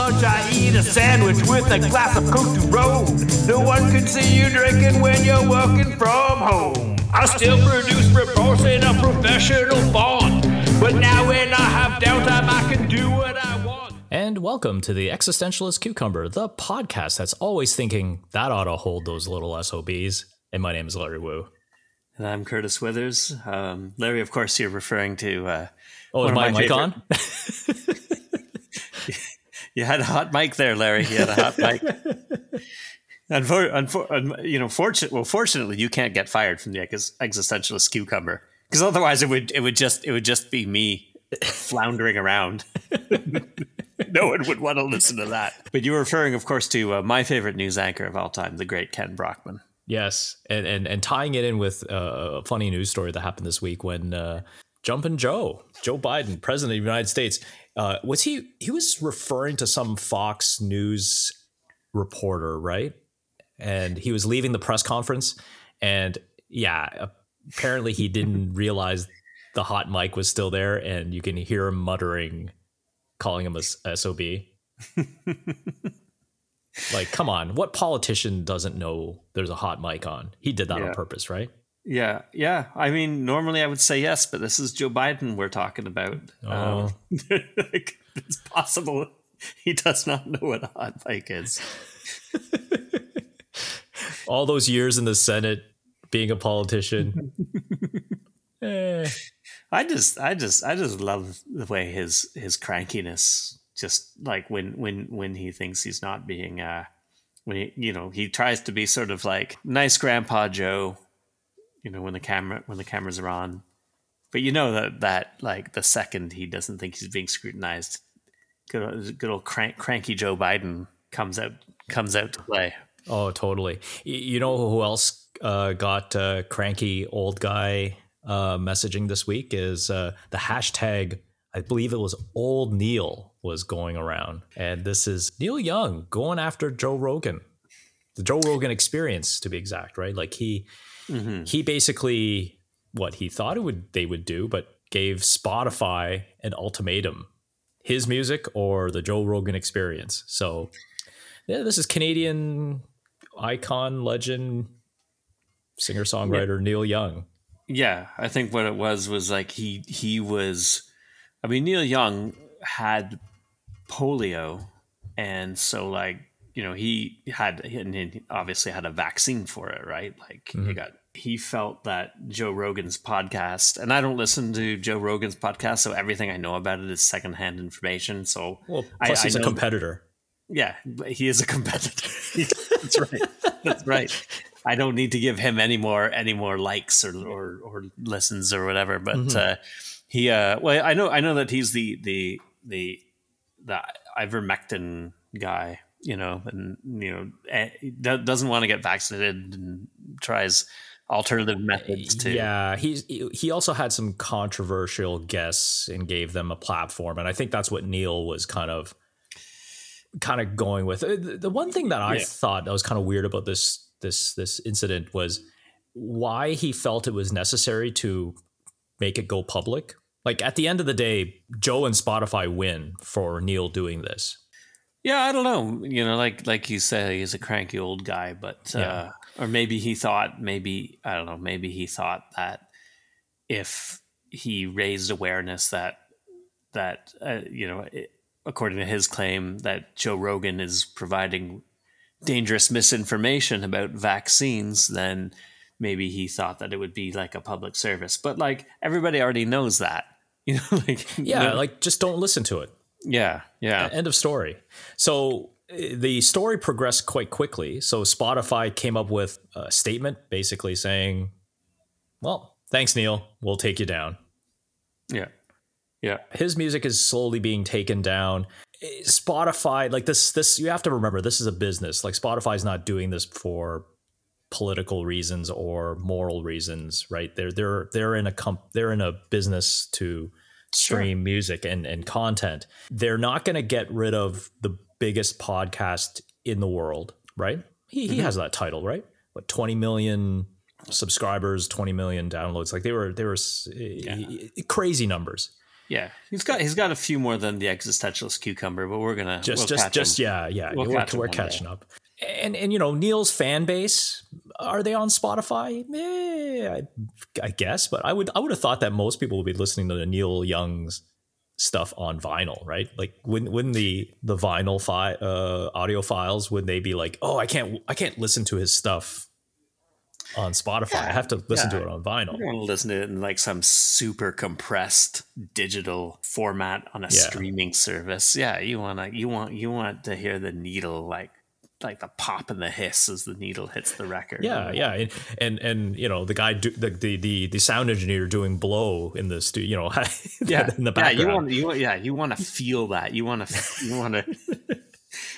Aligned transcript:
lunch, 0.00 0.24
I 0.24 0.50
eat 0.50 0.74
a 0.76 0.82
sandwich 0.82 1.36
with 1.46 1.70
a 1.70 1.78
glass 1.78 2.16
of 2.16 2.24
Coke 2.30 2.54
to 2.54 2.66
roll. 2.68 3.04
No 3.46 3.60
one 3.60 3.90
can 3.90 4.06
see 4.06 4.34
you 4.34 4.48
drinking 4.48 5.02
when 5.02 5.22
you're 5.24 5.46
working 5.46 5.94
from 5.98 6.38
home. 6.38 6.96
I 7.12 7.26
still 7.26 7.58
produce 7.68 8.08
reports 8.12 8.64
in 8.64 8.82
a 8.82 8.94
professional 8.94 9.76
font. 9.92 10.44
But 10.80 10.94
now 10.94 11.28
when 11.28 11.52
I 11.52 11.68
have 11.76 12.02
downtime, 12.02 12.48
I 12.48 12.72
can 12.72 12.88
do 12.88 13.10
what 13.10 13.36
I 13.36 13.66
want. 13.66 13.94
And 14.10 14.38
welcome 14.38 14.80
to 14.82 14.94
the 14.94 15.08
Existentialist 15.08 15.80
Cucumber, 15.80 16.30
the 16.30 16.48
podcast 16.48 17.18
that's 17.18 17.34
always 17.34 17.76
thinking 17.76 18.24
that 18.32 18.50
ought 18.50 18.64
to 18.64 18.76
hold 18.76 19.04
those 19.04 19.28
little 19.28 19.62
SOBs. 19.62 20.24
And 20.50 20.62
my 20.62 20.72
name 20.72 20.86
is 20.86 20.96
Larry 20.96 21.18
Wu. 21.18 21.48
And 22.16 22.26
I'm 22.26 22.46
Curtis 22.46 22.80
Withers. 22.80 23.34
Um, 23.44 23.92
Larry, 23.98 24.22
of 24.22 24.30
course, 24.30 24.58
you're 24.58 24.70
referring 24.70 25.16
to. 25.16 25.46
Uh, 25.46 25.66
oh, 26.14 26.24
is 26.24 26.32
my, 26.32 26.50
my 26.50 26.58
mic 26.58 26.70
favorite... 26.70 26.80
on? 26.80 27.02
you 29.80 29.86
had 29.86 30.00
a 30.00 30.04
hot 30.04 30.30
mic 30.30 30.56
there, 30.56 30.76
Larry. 30.76 31.06
You 31.06 31.16
had 31.16 31.30
a 31.30 31.34
hot 31.34 31.56
mic. 31.56 31.80
Unfor- 33.30 34.46
you 34.46 34.58
know, 34.58 34.68
fortunate. 34.68 35.10
Well, 35.10 35.24
fortunately, 35.24 35.78
you 35.78 35.88
can't 35.88 36.12
get 36.12 36.28
fired 36.28 36.60
from 36.60 36.72
the 36.72 36.80
ex- 36.80 37.12
existentialist 37.18 37.90
cucumber 37.90 38.42
because 38.68 38.82
otherwise, 38.82 39.22
it 39.22 39.30
would 39.30 39.52
it 39.52 39.60
would 39.60 39.76
just 39.76 40.04
it 40.04 40.12
would 40.12 40.24
just 40.26 40.50
be 40.50 40.66
me 40.66 41.14
floundering 41.42 42.18
around. 42.18 42.66
no 44.10 44.28
one 44.28 44.46
would 44.46 44.60
want 44.60 44.76
to 44.76 44.84
listen 44.84 45.16
to 45.16 45.26
that. 45.26 45.54
But 45.72 45.82
you 45.82 45.92
were 45.92 46.00
referring, 46.00 46.34
of 46.34 46.44
course, 46.44 46.68
to 46.68 46.96
uh, 46.96 47.02
my 47.02 47.22
favorite 47.22 47.56
news 47.56 47.78
anchor 47.78 48.04
of 48.04 48.16
all 48.16 48.28
time, 48.28 48.58
the 48.58 48.66
great 48.66 48.92
Kent 48.92 49.16
Brockman. 49.16 49.60
Yes, 49.86 50.36
and 50.50 50.66
and 50.66 50.86
and 50.86 51.02
tying 51.02 51.34
it 51.36 51.44
in 51.46 51.56
with 51.56 51.90
uh, 51.90 51.94
a 51.94 52.44
funny 52.44 52.68
news 52.68 52.90
story 52.90 53.12
that 53.12 53.20
happened 53.20 53.46
this 53.46 53.62
week 53.62 53.82
when 53.82 54.12
uh, 54.12 54.42
Jumpin' 54.82 55.18
Joe, 55.18 55.62
Joe 55.82 55.98
Biden, 55.98 56.40
President 56.40 56.72
of 56.76 56.82
the 56.82 56.88
United 56.88 57.08
States, 57.08 57.40
uh, 57.80 57.98
was 58.04 58.22
he 58.22 58.48
he 58.60 58.70
was 58.70 59.00
referring 59.00 59.56
to 59.56 59.66
some 59.66 59.96
Fox 59.96 60.60
News 60.60 61.32
reporter, 61.92 62.58
right? 62.60 62.94
and 63.60 63.98
he 63.98 64.10
was 64.10 64.26
leaving 64.26 64.52
the 64.52 64.58
press 64.58 64.82
conference 64.82 65.36
and 65.80 66.18
yeah 66.48 67.06
apparently 67.52 67.92
he 67.92 68.08
didn't 68.08 68.54
realize 68.54 69.06
the 69.54 69.62
hot 69.62 69.90
mic 69.90 70.16
was 70.16 70.28
still 70.28 70.50
there 70.50 70.76
and 70.76 71.14
you 71.14 71.20
can 71.20 71.36
hear 71.36 71.66
him 71.66 71.76
muttering 71.76 72.50
calling 73.18 73.44
him 73.46 73.56
a 73.56 73.62
sob 73.62 74.20
like 76.94 77.12
come 77.12 77.28
on 77.28 77.54
what 77.54 77.72
politician 77.72 78.44
doesn't 78.44 78.76
know 78.76 79.22
there's 79.34 79.50
a 79.50 79.54
hot 79.54 79.80
mic 79.80 80.06
on 80.06 80.30
he 80.40 80.52
did 80.52 80.68
that 80.68 80.78
yeah. 80.78 80.88
on 80.88 80.94
purpose 80.94 81.28
right 81.28 81.50
yeah 81.84 82.22
yeah 82.32 82.66
i 82.74 82.90
mean 82.90 83.24
normally 83.24 83.62
i 83.62 83.66
would 83.66 83.80
say 83.80 84.00
yes 84.00 84.26
but 84.26 84.40
this 84.40 84.60
is 84.60 84.72
joe 84.72 84.90
biden 84.90 85.36
we're 85.36 85.48
talking 85.48 85.86
about 85.86 86.20
oh. 86.46 86.50
Um, 86.50 86.90
like, 87.30 87.98
it's 88.16 88.40
possible 88.50 89.06
he 89.64 89.72
does 89.72 90.06
not 90.06 90.26
know 90.26 90.38
what 90.40 90.62
a 90.62 90.70
hot 90.76 91.02
mic 91.06 91.30
is 91.30 91.60
all 94.26 94.46
those 94.46 94.68
years 94.68 94.98
in 94.98 95.04
the 95.04 95.14
Senate 95.14 95.64
being 96.10 96.30
a 96.30 96.36
politician. 96.36 97.32
eh. 98.62 99.08
I 99.72 99.84
just, 99.84 100.18
I 100.18 100.34
just, 100.34 100.64
I 100.64 100.74
just 100.74 101.00
love 101.00 101.40
the 101.52 101.66
way 101.66 101.90
his 101.90 102.30
his 102.34 102.56
crankiness. 102.56 103.58
Just 103.76 104.12
like 104.22 104.50
when 104.50 104.72
when 104.72 105.06
when 105.10 105.34
he 105.34 105.52
thinks 105.52 105.82
he's 105.82 106.02
not 106.02 106.26
being, 106.26 106.60
uh, 106.60 106.84
when 107.44 107.56
he 107.56 107.72
you 107.76 107.92
know 107.92 108.10
he 108.10 108.28
tries 108.28 108.60
to 108.62 108.72
be 108.72 108.86
sort 108.86 109.10
of 109.10 109.24
like 109.24 109.56
nice 109.64 109.96
Grandpa 109.96 110.48
Joe, 110.48 110.98
you 111.82 111.90
know 111.90 112.02
when 112.02 112.12
the 112.12 112.20
camera 112.20 112.62
when 112.66 112.78
the 112.78 112.84
cameras 112.84 113.18
are 113.18 113.28
on, 113.28 113.62
but 114.32 114.42
you 114.42 114.52
know 114.52 114.72
that 114.72 115.00
that 115.00 115.34
like 115.40 115.72
the 115.72 115.82
second 115.82 116.32
he 116.32 116.46
doesn't 116.46 116.78
think 116.78 116.96
he's 116.96 117.08
being 117.08 117.28
scrutinized, 117.28 117.98
good, 118.70 119.18
good 119.18 119.30
old 119.30 119.44
crank, 119.44 119.76
cranky 119.76 120.14
Joe 120.14 120.36
Biden 120.36 120.86
comes 121.10 121.38
out 121.38 121.52
comes 121.88 122.16
out 122.16 122.32
to 122.34 122.42
play. 122.42 122.74
Oh, 123.08 123.30
totally. 123.30 123.80
You 124.04 124.40
know 124.40 124.56
who 124.68 124.82
else 124.82 125.28
uh, 125.40 125.72
got 125.72 126.14
uh, 126.14 126.42
cranky 126.44 127.06
old 127.06 127.40
guy 127.40 127.96
uh, 128.26 128.58
messaging 128.58 129.08
this 129.08 129.26
week 129.26 129.54
is 129.54 129.90
uh, 129.90 130.12
the 130.30 130.38
hashtag. 130.38 131.20
I 131.52 131.60
believe 131.60 131.92
it 131.92 131.98
was 131.98 132.14
old 132.34 132.72
Neil 132.72 133.32
was 133.42 133.64
going 133.64 133.96
around, 133.96 134.42
and 134.54 134.84
this 134.84 135.08
is 135.08 135.32
Neil 135.40 135.58
Young 135.58 136.06
going 136.10 136.38
after 136.38 136.70
Joe 136.70 136.94
Rogan, 136.94 137.40
the 138.14 138.22
Joe 138.22 138.40
Rogan 138.40 138.70
experience 138.70 139.40
to 139.40 139.48
be 139.48 139.56
exact, 139.56 139.98
right? 139.98 140.14
Like 140.14 140.34
he 140.34 140.66
mm-hmm. 141.10 141.44
he 141.44 141.62
basically 141.62 142.60
what 142.92 143.16
he 143.16 143.28
thought 143.28 143.56
it 143.56 143.60
would 143.60 143.92
they 143.92 144.06
would 144.06 144.24
do, 144.24 144.48
but 144.48 144.66
gave 144.90 145.18
Spotify 145.18 146.24
an 146.42 146.54
ultimatum: 146.54 147.26
his 147.82 148.06
music 148.06 148.46
or 148.54 148.90
the 148.90 149.02
Joe 149.02 149.24
Rogan 149.24 149.54
experience. 149.54 150.24
So 150.26 150.70
yeah, 151.46 151.62
this 151.62 151.78
is 151.78 151.86
Canadian 151.86 152.82
icon, 153.38 154.04
legend, 154.04 154.68
singer 155.78 156.04
songwriter 156.04 156.58
yeah. 156.58 156.64
Neil 156.64 156.84
Young. 156.84 157.26
Yeah, 157.68 158.08
I 158.18 158.28
think 158.28 158.52
what 158.52 158.66
it 158.66 158.74
was 158.74 159.08
was 159.08 159.30
like 159.30 159.50
he 159.50 159.84
he 159.86 160.20
was. 160.20 160.82
I 161.42 161.46
mean, 161.46 161.64
Neil 161.64 161.84
Young 161.84 162.34
had 162.62 163.18
polio, 163.88 164.66
and 165.16 165.58
so 165.58 165.88
like 165.88 166.18
you 166.54 166.62
know 166.62 166.72
he 166.72 167.22
had 167.28 167.60
and 167.60 167.94
he 167.94 168.22
obviously 168.28 168.72
had 168.72 168.86
a 168.86 168.90
vaccine 168.90 169.46
for 169.46 169.70
it, 169.70 169.86
right? 169.86 170.14
Like 170.18 170.50
mm-hmm. 170.52 170.68
he 170.68 170.74
got 170.74 170.92
he 171.14 171.36
felt 171.36 171.84
that 171.84 172.12
Joe 172.28 172.52
Rogan's 172.52 172.96
podcast, 172.96 173.78
and 173.78 173.92
I 173.92 174.00
don't 174.00 174.16
listen 174.16 174.52
to 174.52 174.76
Joe 174.76 174.98
Rogan's 174.98 175.36
podcast, 175.36 175.78
so 175.78 175.92
everything 175.92 176.30
I 176.30 176.36
know 176.36 176.54
about 176.54 176.80
it 176.80 176.90
is 176.90 177.02
secondhand 177.02 177.58
information. 177.58 178.24
So 178.24 178.60
well, 178.68 178.84
plus 179.04 179.20
I, 179.20 179.22
he's 179.24 179.36
I 179.36 179.40
a 179.40 179.42
competitor. 179.42 180.02
Yeah, 180.48 180.74
he 181.06 181.28
is 181.28 181.40
a 181.40 181.46
competitor. 181.46 182.08
That's 182.82 182.98
right. 182.98 183.22
That's 183.64 183.86
right. 183.86 184.26
I 184.64 184.74
don't 184.74 184.94
need 184.94 185.12
to 185.12 185.20
give 185.20 185.38
him 185.38 185.58
any 185.58 185.76
more 185.76 186.10
any 186.10 186.32
more 186.32 186.58
likes 186.58 187.04
or 187.04 187.16
or, 187.16 187.60
or 187.62 187.84
listens 188.02 188.52
or 188.52 188.66
whatever. 188.66 188.98
But 188.98 189.16
mm-hmm. 189.16 189.38
uh, 189.38 189.54
he, 190.06 190.30
uh, 190.30 190.58
well, 190.60 190.84
I 190.84 190.94
know 190.94 191.08
I 191.08 191.20
know 191.20 191.34
that 191.34 191.50
he's 191.50 191.72
the 191.72 191.98
the 192.02 192.40
the 192.64 193.00
the 193.64 193.80
ivermectin 194.18 195.12
guy, 195.38 195.80
you 196.02 196.16
know, 196.16 196.42
and 196.46 196.76
you 196.84 197.10
know 197.10 197.30
eh, 197.48 197.70
doesn't 198.00 198.48
want 198.48 198.62
to 198.62 198.68
get 198.68 198.82
vaccinated 198.82 199.54
and 199.54 199.88
tries 200.20 200.66
alternative 201.10 201.60
methods 201.60 202.14
too. 202.14 202.30
Yeah, 202.30 202.76
he's 202.76 203.04
he 203.06 203.50
also 203.50 203.72
had 203.72 203.92
some 203.92 204.14
controversial 204.14 205.18
guests 205.18 205.88
and 205.88 206.06
gave 206.06 206.32
them 206.32 206.50
a 206.50 206.56
platform, 206.56 207.18
and 207.18 207.26
I 207.26 207.32
think 207.32 207.50
that's 207.50 207.70
what 207.70 207.84
Neil 207.84 208.24
was 208.26 208.46
kind 208.46 208.70
of 208.70 208.94
kind 210.20 210.40
of 210.40 210.56
going 210.56 210.86
with. 210.86 211.02
Uh, 211.02 211.16
the 211.38 211.50
one 211.50 211.72
thing 211.72 211.88
that 211.90 212.00
I 212.00 212.16
yeah. 212.16 212.24
thought 212.24 212.64
that 212.64 212.72
was 212.72 212.82
kind 212.82 212.98
of 212.98 213.04
weird 213.04 213.24
about 213.24 213.44
this 213.44 213.88
this 214.00 214.34
this 214.34 214.60
incident 214.64 215.12
was 215.12 215.40
why 215.92 216.52
he 216.52 216.72
felt 216.72 217.08
it 217.08 217.14
was 217.14 217.32
necessary 217.32 217.90
to 217.92 218.34
make 219.00 219.18
it 219.18 219.28
go 219.28 219.42
public. 219.42 219.94
Like 220.24 220.42
at 220.42 220.54
the 220.54 220.68
end 220.68 220.80
of 220.80 220.86
the 220.86 220.94
day, 220.94 221.42
Joe 221.58 221.86
and 221.86 221.94
Spotify 221.94 222.54
win 222.54 222.92
for 223.02 223.40
Neil 223.40 223.68
doing 223.68 224.02
this. 224.02 224.38
Yeah, 225.02 225.20
I 225.20 225.32
don't 225.32 225.44
know. 225.44 225.86
You 225.86 226.04
know, 226.04 226.16
like 226.16 226.46
like 226.46 226.70
you 226.70 226.78
say, 226.78 227.18
he's 227.18 227.34
a 227.34 227.38
cranky 227.38 227.78
old 227.78 228.04
guy, 228.04 228.34
but 228.34 228.72
yeah. 228.74 228.80
uh, 228.80 229.10
or 229.38 229.46
maybe 229.46 229.78
he 229.78 229.94
thought, 229.94 230.40
maybe 230.40 230.98
I 231.04 231.14
don't 231.14 231.26
know, 231.26 231.38
maybe 231.38 231.70
he 231.70 231.86
thought 231.86 232.22
that 232.36 232.60
if 233.48 234.00
he 234.30 234.66
raised 234.66 235.10
awareness 235.10 235.70
that 235.70 235.98
that 236.72 237.12
uh, 237.20 237.40
you 237.50 237.66
know 237.66 237.86
it, 237.92 238.12
according 238.46 238.78
to 238.78 238.86
his 238.86 239.06
claim, 239.06 239.58
that 239.60 239.96
Joe 239.96 240.16
Rogan 240.16 240.60
is 240.60 240.84
providing 240.84 241.62
dangerous 242.24 242.70
misinformation 242.70 243.64
about 243.64 243.90
vaccines, 243.90 244.88
then 244.88 245.32
maybe 245.78 246.10
he 246.10 246.28
thought 246.28 246.58
that 246.58 246.72
it 246.72 246.76
would 246.76 246.94
be 246.94 247.12
like 247.12 247.34
a 247.34 247.40
public 247.40 247.74
service. 247.74 248.16
But 248.16 248.38
like 248.38 248.66
everybody 248.82 249.20
already 249.20 249.44
knows 249.44 249.78
that. 249.78 250.04
You 250.46 250.54
know, 250.54 250.82
like 250.88 251.06
Yeah, 251.18 251.52
like 251.52 251.80
just 251.80 252.00
don't 252.00 252.18
listen 252.18 252.42
to 252.44 252.60
it. 252.60 252.70
Yeah, 253.04 253.42
yeah. 253.60 253.90
End 253.92 254.06
of 254.06 254.14
story. 254.14 254.56
So 254.96 255.50
the 255.72 256.20
story 256.20 256.58
progressed 256.58 257.06
quite 257.06 257.30
quickly. 257.30 257.80
So 257.80 258.02
Spotify 258.02 258.74
came 258.74 258.96
up 258.96 259.10
with 259.10 259.38
a 259.54 259.70
statement 259.70 260.18
basically 260.30 260.74
saying, 260.74 261.30
"Well, 262.20 262.56
thanks 262.70 262.96
Neil, 262.96 263.28
we'll 263.40 263.56
take 263.56 263.80
you 263.80 263.86
down." 263.86 264.16
Yeah. 265.12 265.28
Yeah. 266.02 266.18
His 266.32 266.56
music 266.56 266.86
is 266.86 267.02
slowly 267.02 267.40
being 267.40 267.64
taken 267.64 268.02
down. 268.02 268.46
Spotify, 269.02 269.92
like 269.92 270.06
this, 270.06 270.32
this 270.32 270.58
you 270.58 270.70
have 270.70 270.82
to 270.84 270.90
remember, 270.90 271.20
this 271.20 271.40
is 271.40 271.46
a 271.46 271.52
business. 271.52 272.02
Like 272.04 272.14
Spotify's 272.14 272.64
not 272.64 272.86
doing 272.86 273.10
this 273.10 273.26
for 273.26 273.84
political 274.50 275.04
reasons 275.04 275.50
or 275.50 275.96
moral 275.96 276.42
reasons, 276.42 277.06
right? 277.10 277.34
They're 277.36 277.52
they're 277.52 277.88
they're 277.92 278.14
in 278.14 278.26
a 278.26 278.32
comp, 278.32 278.60
they're 278.72 278.92
in 278.92 279.00
a 279.00 279.12
business 279.30 279.86
to 279.92 280.30
stream 280.74 281.18
sure. 281.18 281.24
music 281.24 281.64
and 281.64 281.86
and 281.86 282.06
content. 282.06 282.66
They're 282.90 283.18
not 283.18 283.44
going 283.44 283.54
to 283.54 283.62
get 283.62 283.92
rid 283.92 284.14
of 284.14 284.50
the 284.62 284.78
biggest 285.00 285.40
podcast 285.40 286.20
in 286.44 286.60
the 286.60 286.68
world, 286.68 287.14
right? 287.36 287.60
He 287.86 288.04
mm-hmm. 288.04 288.14
he 288.14 288.20
has 288.20 288.36
that 288.36 288.52
title, 288.52 288.84
right? 288.84 289.04
What 289.32 289.48
20 289.48 289.74
million 289.74 290.46
subscribers, 290.88 291.66
20 291.68 291.92
million 291.92 292.30
downloads. 292.30 292.72
Like 292.72 292.84
they 292.84 292.92
were 292.92 293.12
they 293.12 293.24
were 293.24 293.36
yeah. 293.74 294.48
crazy 294.68 295.06
numbers 295.06 295.50
Yeah, 295.88 296.10
he's 296.30 296.44
got 296.44 296.60
he's 296.60 296.74
got 296.74 296.92
a 296.92 296.96
few 296.96 297.18
more 297.18 297.36
than 297.36 297.58
the 297.58 297.66
existentialist 297.66 298.40
cucumber, 298.40 298.86
but 298.86 298.98
we're 298.98 299.16
gonna 299.16 299.40
just 299.42 299.62
we'll 299.62 299.78
just 299.78 299.92
just 299.92 300.18
him. 300.18 300.24
yeah 300.24 300.48
yeah 300.48 300.72
We'll 300.74 300.86
we're, 300.86 301.06
we're 301.14 301.28
catching 301.28 301.66
day. 301.66 301.72
up. 301.72 301.84
And 302.38 302.54
and 302.54 302.72
you 302.72 302.78
know 302.78 302.94
Neil's 302.94 303.32
fan 303.32 303.64
base 303.64 304.22
are 304.58 304.82
they 304.82 304.94
on 304.94 305.08
Spotify? 305.08 305.84
Eh, 305.94 306.68
I, 306.68 306.82
I 307.42 307.48
guess, 307.50 307.88
but 307.88 308.04
I 308.04 308.12
would 308.12 308.30
I 308.34 308.40
would 308.40 308.50
have 308.50 308.60
thought 308.60 308.80
that 308.80 308.92
most 308.92 309.20
people 309.20 309.38
would 309.38 309.46
be 309.46 309.54
listening 309.54 309.88
to 309.88 309.94
the 309.94 310.06
Neil 310.06 310.44
Young's 310.44 311.02
stuff 311.60 311.92
on 311.98 312.18
vinyl, 312.18 312.64
right? 312.64 312.88
Like 312.96 313.12
when 313.22 313.52
when 313.52 313.72
the 313.72 314.10
the 314.22 314.36
vinyl 314.36 314.80
fi- 314.82 315.12
uh, 315.14 315.70
audio 315.74 316.00
files 316.00 316.50
would 316.50 316.66
they 316.66 316.80
be 316.80 316.94
like, 316.94 317.18
oh, 317.20 317.38
I 317.38 317.44
can't 317.46 317.80
I 317.86 317.92
can't 317.92 318.18
listen 318.18 318.46
to 318.46 318.56
his 318.56 318.72
stuff 318.72 319.28
on 320.38 320.52
Spotify. 320.52 321.06
I 321.06 321.12
have 321.12 321.28
to 321.28 321.44
listen 321.48 321.70
yeah. 321.70 321.80
to 321.80 321.84
it 321.84 321.88
on 321.88 322.02
vinyl. 322.02 322.38
You 322.38 322.46
want 322.46 322.56
to 322.56 322.64
listen 322.64 322.88
to 322.88 323.02
it 323.02 323.10
in 323.10 323.20
like 323.20 323.38
some 323.38 323.60
super 323.60 324.32
compressed 324.32 325.22
digital 325.52 326.18
format 326.22 326.88
on 326.94 327.04
a 327.04 327.08
Yeah. 327.10 327.28
streaming 327.28 327.74
service. 327.74 328.34
Yeah, 328.34 328.58
you 328.60 328.78
want 328.80 328.98
to 328.98 329.14
you 329.14 329.28
want 329.28 329.52
you 329.52 329.70
want 329.70 330.04
to 330.04 330.16
hear 330.16 330.38
the 330.38 330.52
needle 330.52 331.06
like 331.06 331.30
like 331.82 332.00
the 332.00 332.10
pop 332.16 332.50
and 332.50 332.60
the 332.60 332.70
hiss 332.70 333.08
as 333.08 333.24
the 333.24 333.34
needle 333.34 333.66
hits 333.66 333.92
the 333.92 334.06
record. 334.06 334.40
Yeah, 334.42 334.70
mm. 334.70 334.74
yeah, 334.74 334.92
and 334.92 335.10
and, 335.38 335.58
and 335.58 335.96
you 335.96 336.08
know 336.08 336.24
the 336.24 336.34
guy, 336.34 336.52
do, 336.52 336.70
the, 336.70 336.90
the 336.90 337.16
the 337.16 337.46
the 337.46 337.58
sound 337.58 337.90
engineer 337.90 338.26
doing 338.26 338.58
blow 338.58 339.12
in 339.12 339.28
the 339.28 339.40
studio, 339.40 339.68
you 339.68 339.76
know, 339.76 340.04
yeah, 340.46 340.70
in 340.76 340.84
the 340.84 340.92
yeah. 340.96 341.10
You 341.10 341.16
background. 341.18 341.34
want 341.34 341.50
you 341.50 341.66
want 341.66 341.78
yeah 341.78 341.94
you 341.96 342.14
want 342.14 342.36
to 342.36 342.42
feel 342.42 342.88
that. 342.88 343.14
You 343.14 343.24
want 343.24 343.46
to 343.46 343.84
you 343.84 343.96
want 343.96 344.14
to. 344.14 344.24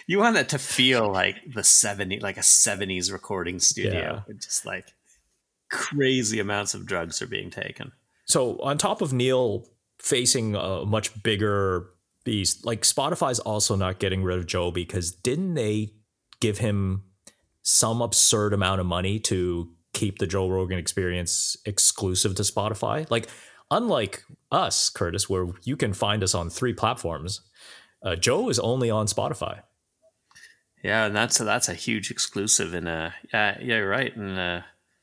You 0.07 0.19
want 0.19 0.37
it 0.37 0.51
to 0.51 0.59
feel 0.59 1.11
like 1.11 1.37
the 1.55 1.65
70 1.65 2.21
like 2.21 2.37
a 2.37 2.41
70s 2.41 3.11
recording 3.11 3.59
studio. 3.59 4.23
Yeah. 4.29 4.35
Just 4.35 4.67
like 4.67 4.93
crazy 5.71 6.41
amounts 6.41 6.75
of 6.75 6.85
drugs 6.85 7.23
are 7.23 7.27
being 7.27 7.51
taken. 7.51 7.93
So 8.27 8.59
on 8.59 8.79
top 8.79 9.01
of 9.01 9.13
Neil 9.13 9.67
facing 9.99 10.55
a 10.55 10.85
much 10.85 11.23
bigger 11.23 11.87
beast, 12.25 12.67
like 12.67 12.83
Spotify's 12.83 13.39
also 13.39 13.77
not 13.77 13.99
getting 13.99 14.23
rid 14.23 14.39
of 14.39 14.47
Joe 14.47 14.71
because 14.71 15.13
didn't 15.13 15.55
they 15.55 15.95
give 16.43 16.59
him 16.59 17.05
some 17.63 18.03
absurd 18.03 18.53
amount 18.53 18.81
of 18.81 18.87
money 18.87 19.19
to 19.21 19.71
keep 19.95 20.19
the 20.19 20.27
Joe 20.27 20.49
Rogan 20.49 20.79
experience 20.79 21.57
exclusive 21.65 22.35
to 22.35 22.43
Spotify? 22.43 23.11
Like 23.11 23.29
unlike 23.71 24.25
us, 24.51 24.91
Curtis, 24.91 25.31
where 25.31 25.47
you 25.63 25.77
can 25.77 25.93
find 25.95 26.23
us 26.23 26.35
on 26.35 26.51
three 26.51 26.75
platforms, 26.75 27.41
uh, 28.05 28.17
Joe 28.17 28.51
is 28.51 28.59
only 28.59 28.91
on 28.91 29.07
Spotify. 29.07 29.63
Yeah, 30.83 31.07
and 31.07 31.15
that's 31.15 31.41
a, 31.41 31.45
that's 31.45 31.69
a 31.69 31.75
huge 31.75 32.11
exclusive 32.11 32.75
in 32.75 32.87
a 32.89 33.15
yeah, 33.33 33.57
yeah, 33.61 33.77
you're 33.77 33.89
right. 33.89 34.15
And 34.17 34.39
uh 34.39 34.61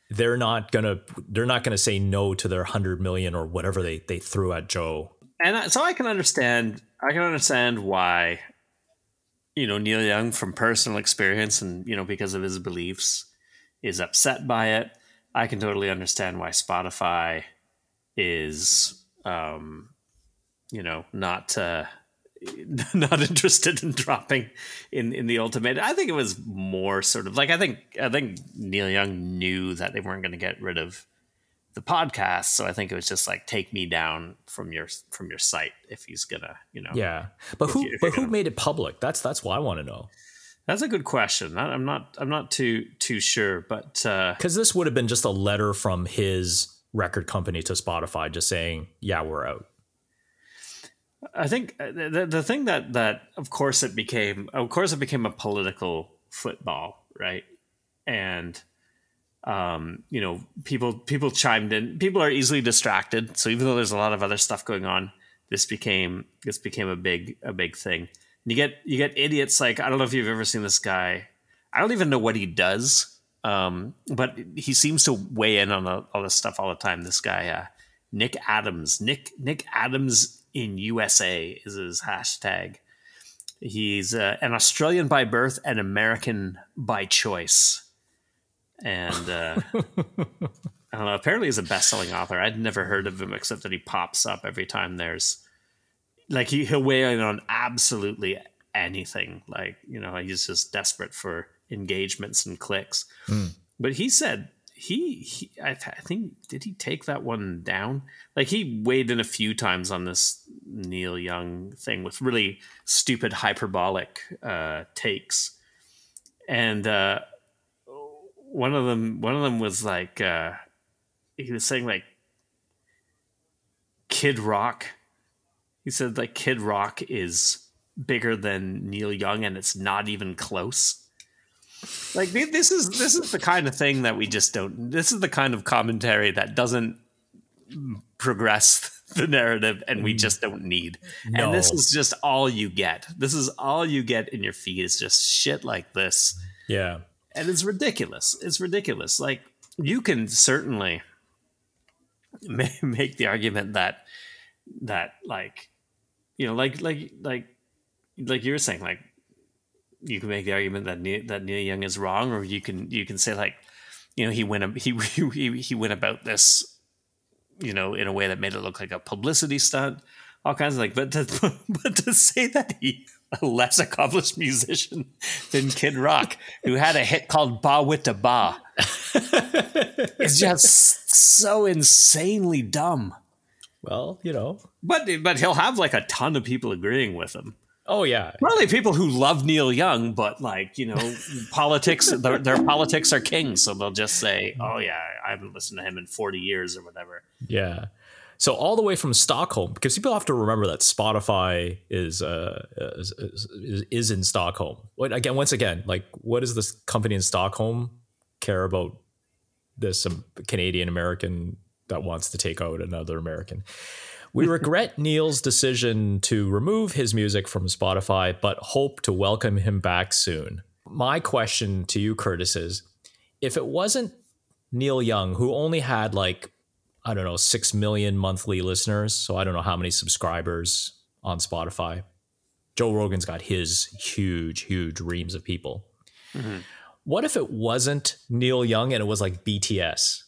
They're 0.10 0.38
not 0.38 0.72
gonna 0.72 1.00
they're 1.30 1.46
not 1.46 1.64
gonna 1.64 1.78
say 1.78 2.00
no 2.00 2.34
to 2.34 2.48
their 2.50 2.66
hundred 2.66 3.00
million 3.00 3.34
or 3.34 3.46
whatever 3.46 3.82
they 3.82 4.00
they 4.08 4.20
threw 4.20 4.52
at 4.54 4.68
Joe. 4.68 5.16
and 5.44 5.72
so 5.72 5.82
I 5.82 5.94
can 5.94 6.06
understand 6.06 6.82
I 7.02 7.14
can 7.14 7.22
understand 7.22 7.80
why 7.80 8.42
you 9.56 9.68
know 9.68 9.78
Neil 9.78 10.02
Young 10.02 10.32
from 10.32 10.54
personal 10.54 10.98
experience 10.98 11.62
and 11.62 11.86
you 11.86 11.96
know 11.96 12.06
because 12.06 12.34
of 12.34 12.42
his 12.42 12.60
beliefs 12.60 13.26
is 13.82 14.00
upset 14.00 14.48
by 14.48 14.68
it. 14.70 14.92
I 15.34 15.48
can 15.48 15.60
totally 15.60 15.90
understand 15.90 16.40
why 16.40 16.50
Spotify 16.50 17.44
is 18.18 19.04
um 19.26 19.90
you 20.72 20.84
know 20.84 21.06
not 21.14 21.58
uh 21.58 21.86
not 22.94 23.22
interested 23.22 23.84
in 23.84 23.92
dropping 23.92 24.50
in 24.92 25.14
in 25.14 25.28
the 25.28 25.40
ultimate. 25.40 25.78
I 25.78 25.94
think 25.94 26.10
it 26.10 26.14
was 26.14 26.40
more 26.46 27.02
sort 27.02 27.28
of 27.28 27.36
like 27.36 27.50
I 27.50 27.58
think 27.58 27.80
I 28.02 28.10
think 28.10 28.40
Neil 28.56 28.90
Young 28.90 29.38
knew 29.38 29.74
that 29.76 29.94
they 29.94 30.00
weren't 30.00 30.22
going 30.22 30.32
to 30.32 30.38
get 30.38 30.62
rid 30.62 30.78
of 30.78 31.06
the 31.80 31.92
podcast, 31.94 32.46
so 32.46 32.66
I 32.66 32.74
think 32.74 32.92
it 32.92 32.96
was 32.96 33.08
just 33.08 33.28
like 33.28 33.48
take 33.48 33.72
me 33.74 33.86
down 33.86 34.36
from 34.48 34.72
your 34.74 34.88
from 35.12 35.30
your 35.30 35.40
site 35.40 35.72
if 35.90 36.04
he's 36.06 36.26
gonna 36.26 36.56
you 36.74 36.82
know. 36.82 36.92
Yeah, 36.94 37.28
but 37.58 37.70
who 37.70 37.86
you- 37.86 37.98
but 38.02 38.12
who 38.12 38.22
gonna- 38.22 38.32
made 38.32 38.48
it 38.48 38.56
public? 38.58 39.00
That's 39.00 39.22
that's 39.22 39.44
what 39.44 39.56
I 39.56 39.60
want 39.60 39.80
to 39.80 39.84
know. 39.84 40.10
that's 40.68 40.82
a 40.82 40.88
good 40.88 41.04
question. 41.06 41.58
I'm 41.58 41.86
not 41.86 42.16
I'm 42.18 42.30
not 42.30 42.52
too 42.52 42.86
too 43.00 43.20
sure, 43.20 43.62
but 43.70 44.06
uh, 44.06 44.34
Because 44.38 44.56
this 44.56 44.76
would 44.76 44.88
have 44.88 44.94
been 44.94 45.08
just 45.08 45.26
a 45.26 45.30
letter 45.30 45.74
from 45.74 46.06
his 46.06 46.76
record 46.94 47.28
company 47.28 47.62
to 47.64 47.74
Spotify, 47.74 48.32
just 48.32 48.48
saying, 48.50 48.88
"Yeah, 49.00 49.22
we're 49.24 49.46
out." 49.48 49.66
I 51.34 51.48
think 51.48 51.76
uh, 51.80 51.92
the 51.92 52.26
the 52.30 52.44
thing 52.44 52.66
that 52.66 52.94
that 52.94 53.24
of 53.38 53.50
course 53.50 53.84
it 53.84 53.94
became 53.96 54.50
of 54.54 54.70
course 54.70 54.94
it 54.94 55.00
became 55.00 55.26
a 55.26 55.32
political 55.32 56.12
football, 56.30 57.06
right? 57.20 57.44
And 58.08 58.62
um, 59.44 60.04
you 60.10 60.22
know, 60.22 60.42
people 60.64 60.94
people 60.94 61.32
chimed 61.32 61.74
in. 61.74 61.98
People 62.00 62.22
are 62.22 62.30
easily 62.30 62.62
distracted, 62.62 63.38
so 63.38 63.50
even 63.50 63.66
though 63.66 63.76
there's 63.76 63.92
a 63.92 63.98
lot 63.98 64.14
of 64.14 64.22
other 64.22 64.38
stuff 64.38 64.66
going 64.66 64.86
on, 64.86 65.12
this 65.50 65.66
became 65.66 66.26
this 66.44 66.58
became 66.58 66.88
a 66.88 66.96
big 66.96 67.38
a 67.44 67.54
big 67.54 67.76
thing. 67.76 68.02
And 68.02 68.10
you 68.46 68.56
get 68.56 68.76
you 68.86 68.98
get 68.98 69.18
idiots 69.18 69.60
like 69.60 69.80
I 69.80 69.90
don't 69.90 69.98
know 69.98 70.04
if 70.04 70.14
you've 70.14 70.28
ever 70.28 70.46
seen 70.46 70.64
this 70.64 70.80
guy. 70.80 71.28
I 71.72 71.82
don't 71.82 71.92
even 71.92 72.10
know 72.10 72.20
what 72.20 72.36
he 72.36 72.46
does, 72.46 73.20
um, 73.44 73.94
but 74.08 74.38
he 74.56 74.74
seems 74.74 75.04
to 75.06 75.14
weigh 75.14 75.60
in 75.60 75.72
on 75.72 75.88
all 75.88 76.24
this 76.24 76.36
stuff 76.36 76.60
all 76.60 76.70
the 76.70 76.76
time. 76.76 77.04
This 77.04 77.22
guy, 77.22 77.48
uh, 77.50 77.66
Nick 78.12 78.36
Adams, 78.48 79.00
Nick 79.00 79.32
Nick 79.40 79.66
Adams 79.74 80.44
in 80.54 80.78
USA 80.78 81.62
is 81.66 81.76
his 81.76 82.02
hashtag. 82.02 82.78
He's 83.62 84.16
uh, 84.16 84.38
an 84.42 84.54
Australian 84.54 85.08
by 85.08 85.26
birth 85.26 85.60
and 85.66 85.80
American 85.80 86.58
by 86.78 87.06
choice, 87.06 87.89
and 88.84 89.30
uh, 89.30 89.62
I 90.92 90.98
don't 90.98 91.06
know. 91.06 91.16
Apparently, 91.16 91.48
he's 91.48 91.58
a 91.58 91.64
best-selling 91.64 92.14
author. 92.14 92.40
I'd 92.40 92.60
never 92.60 92.86
heard 92.86 93.08
of 93.08 93.22
him 93.22 93.34
except 93.34 93.64
that 93.64 93.72
he 93.72 93.80
pops 93.80 94.26
up 94.26 94.42
every 94.44 94.66
time 94.66 94.98
there's 94.98 95.44
like 96.30 96.48
he, 96.48 96.66
he'll 96.66 96.84
weigh 96.84 97.14
in 97.14 97.20
on 97.20 97.42
absolutely 97.50 98.38
anything. 98.74 99.44
Like 99.48 99.78
you 99.88 100.00
know, 100.00 100.16
he's 100.18 100.48
just 100.48 100.72
desperate 100.72 101.14
for 101.14 101.48
engagements 101.72 102.46
and 102.46 102.60
clicks. 102.60 103.06
But 103.80 103.94
he 103.94 104.10
said 104.10 104.50
he, 104.74 105.16
he 105.16 105.52
I, 105.62 105.74
th- 105.74 105.96
I 105.98 106.02
think 106.02 106.34
did 106.48 106.64
he 106.64 106.74
take 106.74 107.06
that 107.06 107.24
one 107.24 107.62
down? 107.64 108.04
Like 108.36 108.48
he 108.48 108.82
weighed 108.84 109.12
in 109.12 109.20
a 109.20 109.26
few 109.26 109.54
times 109.54 109.92
on 109.92 110.06
this 110.06 110.42
Neil 110.66 111.20
Young 111.20 111.72
thing 111.72 112.04
with 112.04 112.22
really 112.22 112.60
stupid 112.86 113.34
hyperbolic 113.34 114.22
uh, 114.42 114.86
takes, 114.96 115.58
and 116.48 116.88
uh, 116.88 117.20
one 118.52 118.74
of 118.74 118.86
them 118.86 119.22
one 119.22 119.36
of 119.36 119.42
them 119.42 119.60
was 119.60 119.84
like 119.84 120.22
uh, 120.22 120.54
he 121.38 121.52
was 121.52 121.66
saying 121.66 121.86
like 121.86 122.04
Kid 124.10 124.40
Rock. 124.40 124.86
He 125.84 125.92
said 125.92 126.18
like 126.18 126.36
Kid 126.36 126.62
Rock 126.62 127.02
is 127.04 127.66
bigger 128.06 128.36
than 128.36 128.90
Neil 128.90 129.14
Young, 129.14 129.46
and 129.46 129.58
it's 129.58 129.76
not 129.76 130.10
even 130.10 130.36
close. 130.36 131.06
Like 132.14 132.30
this 132.30 132.72
is 132.72 132.90
this 132.90 133.16
is 133.16 133.32
the 133.32 133.40
kind 133.40 133.68
of 133.68 133.76
thing 133.76 134.02
that 134.02 134.18
we 134.18 134.28
just 134.28 134.54
don't. 134.54 134.92
This 134.92 135.12
is 135.12 135.22
the 135.22 135.30
kind 135.30 135.54
of 135.54 135.64
commentary 135.64 136.32
that 136.32 136.56
doesn't 136.56 136.98
progress 138.18 139.02
the 139.16 139.28
narrative, 139.28 139.84
and 139.88 140.04
we 140.04 140.14
just 140.14 140.42
don't 140.42 140.64
need. 140.64 140.98
And 141.34 141.54
this 141.54 141.72
is 141.72 141.92
just 141.92 142.14
all 142.22 142.50
you 142.50 142.70
get. 142.70 143.08
This 143.18 143.34
is 143.34 143.50
all 143.50 143.86
you 143.86 144.04
get 144.04 144.30
in 144.30 144.44
your 144.44 144.54
feed 144.54 144.84
is 144.84 145.00
just 145.00 145.24
shit 145.24 145.64
like 145.64 145.94
this 145.94 146.38
Yeah, 146.68 147.00
and 147.34 147.50
it's 147.50 147.64
ridiculous. 147.64 148.38
It's 148.42 148.60
ridiculous. 148.60 149.20
Like 149.20 149.42
you 149.78 150.02
can 150.02 150.28
certainly 150.28 151.02
make 152.82 153.18
the 153.18 153.28
argument 153.28 153.74
that 153.74 154.06
that 154.82 155.14
like 155.26 155.70
you 156.38 156.48
know 156.48 156.54
like 156.54 156.82
like 156.82 157.12
like 157.22 157.48
like 158.18 158.44
you 158.44 158.52
were 158.52 158.60
saying 158.60 158.82
like 158.82 159.00
you 160.02 160.20
can 160.20 160.30
make 160.30 160.46
the 160.46 160.54
argument 160.54 160.86
that 160.86 161.00
Neil, 161.00 161.22
that 161.28 161.44
Neil 161.44 161.60
Young 161.60 161.84
is 161.84 161.98
wrong, 161.98 162.32
or 162.32 162.44
you 162.44 162.62
can 162.62 162.90
you 162.90 163.06
can 163.06 163.18
say 163.18 163.34
like 163.34 163.56
you 164.16 164.26
know 164.26 164.32
he 164.32 164.44
went 164.44 164.78
he 164.82 164.92
he 165.34 165.62
he 165.62 165.76
went 165.76 165.94
about 165.94 166.24
this 166.24 166.78
you 167.60 167.74
know 167.74 167.94
in 167.94 168.08
a 168.08 168.14
way 168.14 168.28
that 168.28 168.40
made 168.40 168.54
it 168.54 168.62
look 168.62 168.80
like 168.80 168.92
a 168.92 169.00
publicity 169.00 169.60
stunt, 169.60 170.00
all 170.46 170.56
kinds 170.56 170.76
of 170.76 170.80
like. 170.80 170.94
But 170.94 171.12
to, 171.14 171.26
but 171.70 171.96
to 171.98 172.14
say 172.14 172.48
that 172.48 172.76
he 172.80 173.06
less 173.42 173.80
accomplished 173.80 174.38
musician 174.38 175.06
than 175.52 175.70
Kid 175.70 175.96
Rock, 175.96 176.38
who 176.64 176.74
had 176.74 176.96
a 176.96 177.04
hit 177.04 177.28
called 177.28 177.62
"Bawitdaba," 177.62 178.58
it's 180.20 180.40
just 180.40 181.12
so 181.12 181.66
insanely 181.66 182.62
dumb. 182.62 183.14
well, 183.82 184.20
you 184.24 184.34
know. 184.34 184.60
But 184.82 185.08
but 185.22 185.40
he'll 185.40 185.54
have 185.54 185.78
like 185.78 185.94
a 185.94 186.02
ton 186.02 186.36
of 186.36 186.44
people 186.44 186.72
agreeing 186.72 187.16
with 187.16 187.36
him. 187.36 187.56
Oh 187.86 188.04
yeah, 188.04 188.34
Probably 188.40 188.68
people 188.68 188.94
who 188.94 189.10
love 189.10 189.44
Neil 189.44 189.74
Young, 189.74 190.14
but 190.14 190.42
like 190.42 190.78
you 190.78 190.86
know, 190.86 191.16
politics 191.52 192.12
their, 192.12 192.38
their 192.38 192.64
politics 192.64 193.12
are 193.14 193.20
king, 193.20 193.56
so 193.56 193.74
they'll 193.74 193.92
just 193.92 194.16
say, 194.20 194.54
mm-hmm. 194.54 194.62
"Oh 194.62 194.78
yeah, 194.78 195.00
I 195.26 195.32
haven't 195.32 195.54
listened 195.54 195.80
to 195.80 195.84
him 195.84 195.98
in 195.98 196.06
forty 196.06 196.40
years 196.40 196.78
or 196.78 196.84
whatever." 196.84 197.24
yeah. 197.48 197.86
So 198.40 198.54
all 198.54 198.78
the 198.78 198.82
way 198.82 198.96
from 198.96 199.14
Stockholm, 199.14 199.74
because 199.74 199.96
people 199.96 200.14
have 200.14 200.24
to 200.26 200.34
remember 200.34 200.66
that 200.68 200.80
Spotify 200.80 201.78
is 201.90 202.22
uh, 202.22 202.66
is, 202.98 203.12
is, 203.12 203.86
is 203.92 204.12
in 204.12 204.24
Stockholm. 204.24 204.78
What 204.96 205.12
again? 205.12 205.36
Once 205.36 205.52
again, 205.52 205.84
like 205.86 206.06
what 206.22 206.40
does 206.40 206.56
this 206.56 206.72
company 206.72 207.16
in 207.16 207.22
Stockholm 207.22 207.92
care 208.40 208.64
about 208.64 208.98
this 209.78 210.06
um, 210.06 210.24
Canadian 210.48 210.88
American 210.88 211.58
that 211.90 212.04
wants 212.04 212.30
to 212.30 212.38
take 212.38 212.62
out 212.62 212.82
another 212.82 213.18
American? 213.18 213.66
We 214.32 214.48
regret 214.58 214.98
Neil's 214.98 215.42
decision 215.42 216.22
to 216.22 216.50
remove 216.50 216.94
his 216.94 217.14
music 217.14 217.46
from 217.46 217.68
Spotify, 217.68 218.40
but 218.40 218.58
hope 218.60 219.02
to 219.02 219.12
welcome 219.12 219.58
him 219.58 219.82
back 219.82 220.14
soon. 220.14 220.62
My 220.88 221.20
question 221.20 221.84
to 221.88 222.00
you, 222.00 222.16
Curtis, 222.16 222.56
is 222.56 222.84
if 223.42 223.58
it 223.58 223.66
wasn't 223.66 224.14
Neil 224.72 225.02
Young, 225.02 225.36
who 225.36 225.54
only 225.54 225.82
had 225.82 226.14
like, 226.14 226.52
I 227.10 227.16
don't 227.16 227.24
know, 227.24 227.38
6 227.38 227.74
million 227.74 228.16
monthly 228.16 228.62
listeners, 228.62 229.16
so 229.16 229.36
I 229.36 229.44
don't 229.44 229.56
know 229.56 229.64
how 229.64 229.76
many 229.76 229.90
subscribers 229.90 230.94
on 231.24 231.40
Spotify. 231.40 232.04
Joe 232.76 232.94
Rogan's 232.94 233.26
got 233.26 233.42
his 233.42 233.86
huge, 234.00 234.62
huge 234.62 235.02
reams 235.02 235.34
of 235.34 235.44
people. 235.44 235.86
Mm-hmm. 236.36 236.58
What 237.06 237.24
if 237.24 237.36
it 237.36 237.50
wasn't 237.50 238.18
Neil 238.30 238.64
Young 238.64 238.94
and 238.94 239.02
it 239.02 239.08
was 239.08 239.22
like 239.22 239.44
BTS? 239.44 240.22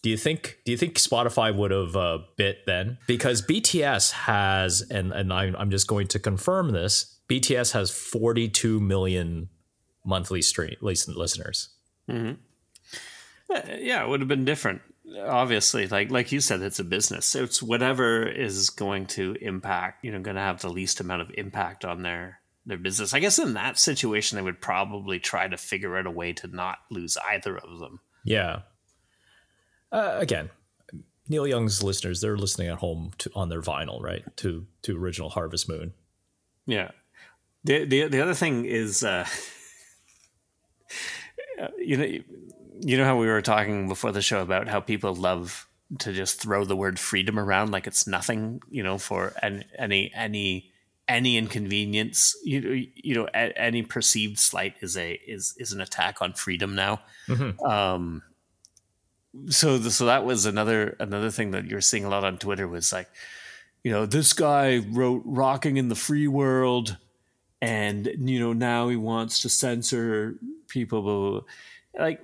Do 0.00 0.08
you 0.08 0.16
think 0.16 0.60
do 0.64 0.72
you 0.72 0.78
think 0.78 0.94
Spotify 0.94 1.54
would 1.54 1.72
have 1.72 1.94
uh, 1.94 2.18
bit 2.36 2.64
then? 2.66 2.96
Because 3.06 3.42
BTS 3.42 4.12
has, 4.12 4.80
and 4.90 5.12
and 5.12 5.30
I'm, 5.30 5.54
I'm 5.56 5.70
just 5.70 5.86
going 5.86 6.06
to 6.08 6.18
confirm 6.18 6.70
this. 6.70 7.18
BTS 7.28 7.72
has 7.72 7.90
42 7.90 8.80
million 8.80 9.50
monthly 10.06 10.40
stream 10.40 10.76
listeners. 10.80 11.68
Mm-hmm. 12.08 12.32
Yeah, 13.50 14.04
it 14.04 14.08
would 14.08 14.20
have 14.20 14.28
been 14.28 14.44
different. 14.44 14.80
Obviously, 15.24 15.86
like 15.86 16.10
like 16.10 16.32
you 16.32 16.40
said, 16.40 16.62
it's 16.62 16.78
a 16.78 16.84
business. 16.84 17.34
It's 17.34 17.62
whatever 17.62 18.26
is 18.26 18.70
going 18.70 19.06
to 19.08 19.36
impact. 19.40 20.04
You 20.04 20.12
know, 20.12 20.20
going 20.20 20.36
to 20.36 20.42
have 20.42 20.60
the 20.60 20.68
least 20.68 21.00
amount 21.00 21.22
of 21.22 21.30
impact 21.34 21.84
on 21.84 22.02
their 22.02 22.40
their 22.64 22.78
business. 22.78 23.14
I 23.14 23.20
guess 23.20 23.38
in 23.38 23.54
that 23.54 23.78
situation, 23.78 24.36
they 24.36 24.42
would 24.42 24.60
probably 24.60 25.20
try 25.20 25.46
to 25.46 25.56
figure 25.56 25.96
out 25.96 26.06
a 26.06 26.10
way 26.10 26.32
to 26.34 26.48
not 26.48 26.78
lose 26.90 27.16
either 27.18 27.56
of 27.56 27.78
them. 27.78 28.00
Yeah, 28.24 28.62
uh, 29.92 30.16
again, 30.18 30.50
Neil 31.28 31.46
Young's 31.46 31.82
listeners, 31.82 32.20
they're 32.20 32.36
listening 32.36 32.68
at 32.68 32.78
home 32.78 33.12
to, 33.18 33.30
on 33.34 33.48
their 33.48 33.62
vinyl, 33.62 34.00
right? 34.02 34.24
To 34.38 34.66
to 34.82 34.96
original 34.96 35.30
Harvest 35.30 35.68
Moon. 35.68 35.94
Yeah. 36.66 36.90
The 37.64 37.84
the 37.84 38.08
the 38.08 38.20
other 38.20 38.34
thing 38.34 38.64
is, 38.64 39.02
uh, 39.02 39.26
you 41.78 41.96
know, 41.96 42.18
you 42.80 42.96
know 42.96 43.04
how 43.04 43.16
we 43.16 43.26
were 43.26 43.42
talking 43.42 43.88
before 43.88 44.12
the 44.12 44.22
show 44.22 44.40
about 44.40 44.68
how 44.68 44.80
people 44.80 45.14
love 45.14 45.66
to 45.98 46.12
just 46.12 46.40
throw 46.40 46.64
the 46.64 46.76
word 46.76 46.98
freedom 46.98 47.38
around 47.38 47.70
like 47.70 47.86
it's 47.86 48.06
nothing, 48.06 48.60
you 48.70 48.82
know, 48.82 48.98
for 48.98 49.32
any 49.42 49.64
any 49.78 50.12
any 50.14 50.72
any 51.08 51.36
inconvenience, 51.36 52.36
you 52.44 52.88
you 52.94 53.14
know, 53.14 53.26
any 53.34 53.82
perceived 53.82 54.38
slight 54.38 54.74
is 54.80 54.96
a 54.96 55.12
is 55.26 55.54
is 55.58 55.72
an 55.72 55.80
attack 55.80 56.20
on 56.20 56.32
freedom 56.32 56.74
now. 56.74 57.00
Mm-hmm. 57.28 57.64
Um, 57.64 58.22
so 59.48 59.78
the, 59.78 59.90
so 59.90 60.06
that 60.06 60.24
was 60.24 60.46
another 60.46 60.96
another 60.98 61.30
thing 61.30 61.52
that 61.52 61.66
you're 61.66 61.80
seeing 61.80 62.04
a 62.04 62.08
lot 62.08 62.24
on 62.24 62.38
Twitter 62.38 62.66
was 62.66 62.92
like, 62.92 63.08
you 63.84 63.92
know, 63.92 64.06
this 64.06 64.32
guy 64.32 64.78
wrote 64.78 65.22
"Rocking 65.24 65.76
in 65.76 65.88
the 65.88 65.94
Free 65.94 66.26
World," 66.26 66.96
and 67.62 68.10
you 68.18 68.40
know 68.40 68.52
now 68.52 68.88
he 68.88 68.96
wants 68.96 69.42
to 69.42 69.48
censor 69.48 70.36
people. 70.68 71.46
Like, 71.98 72.20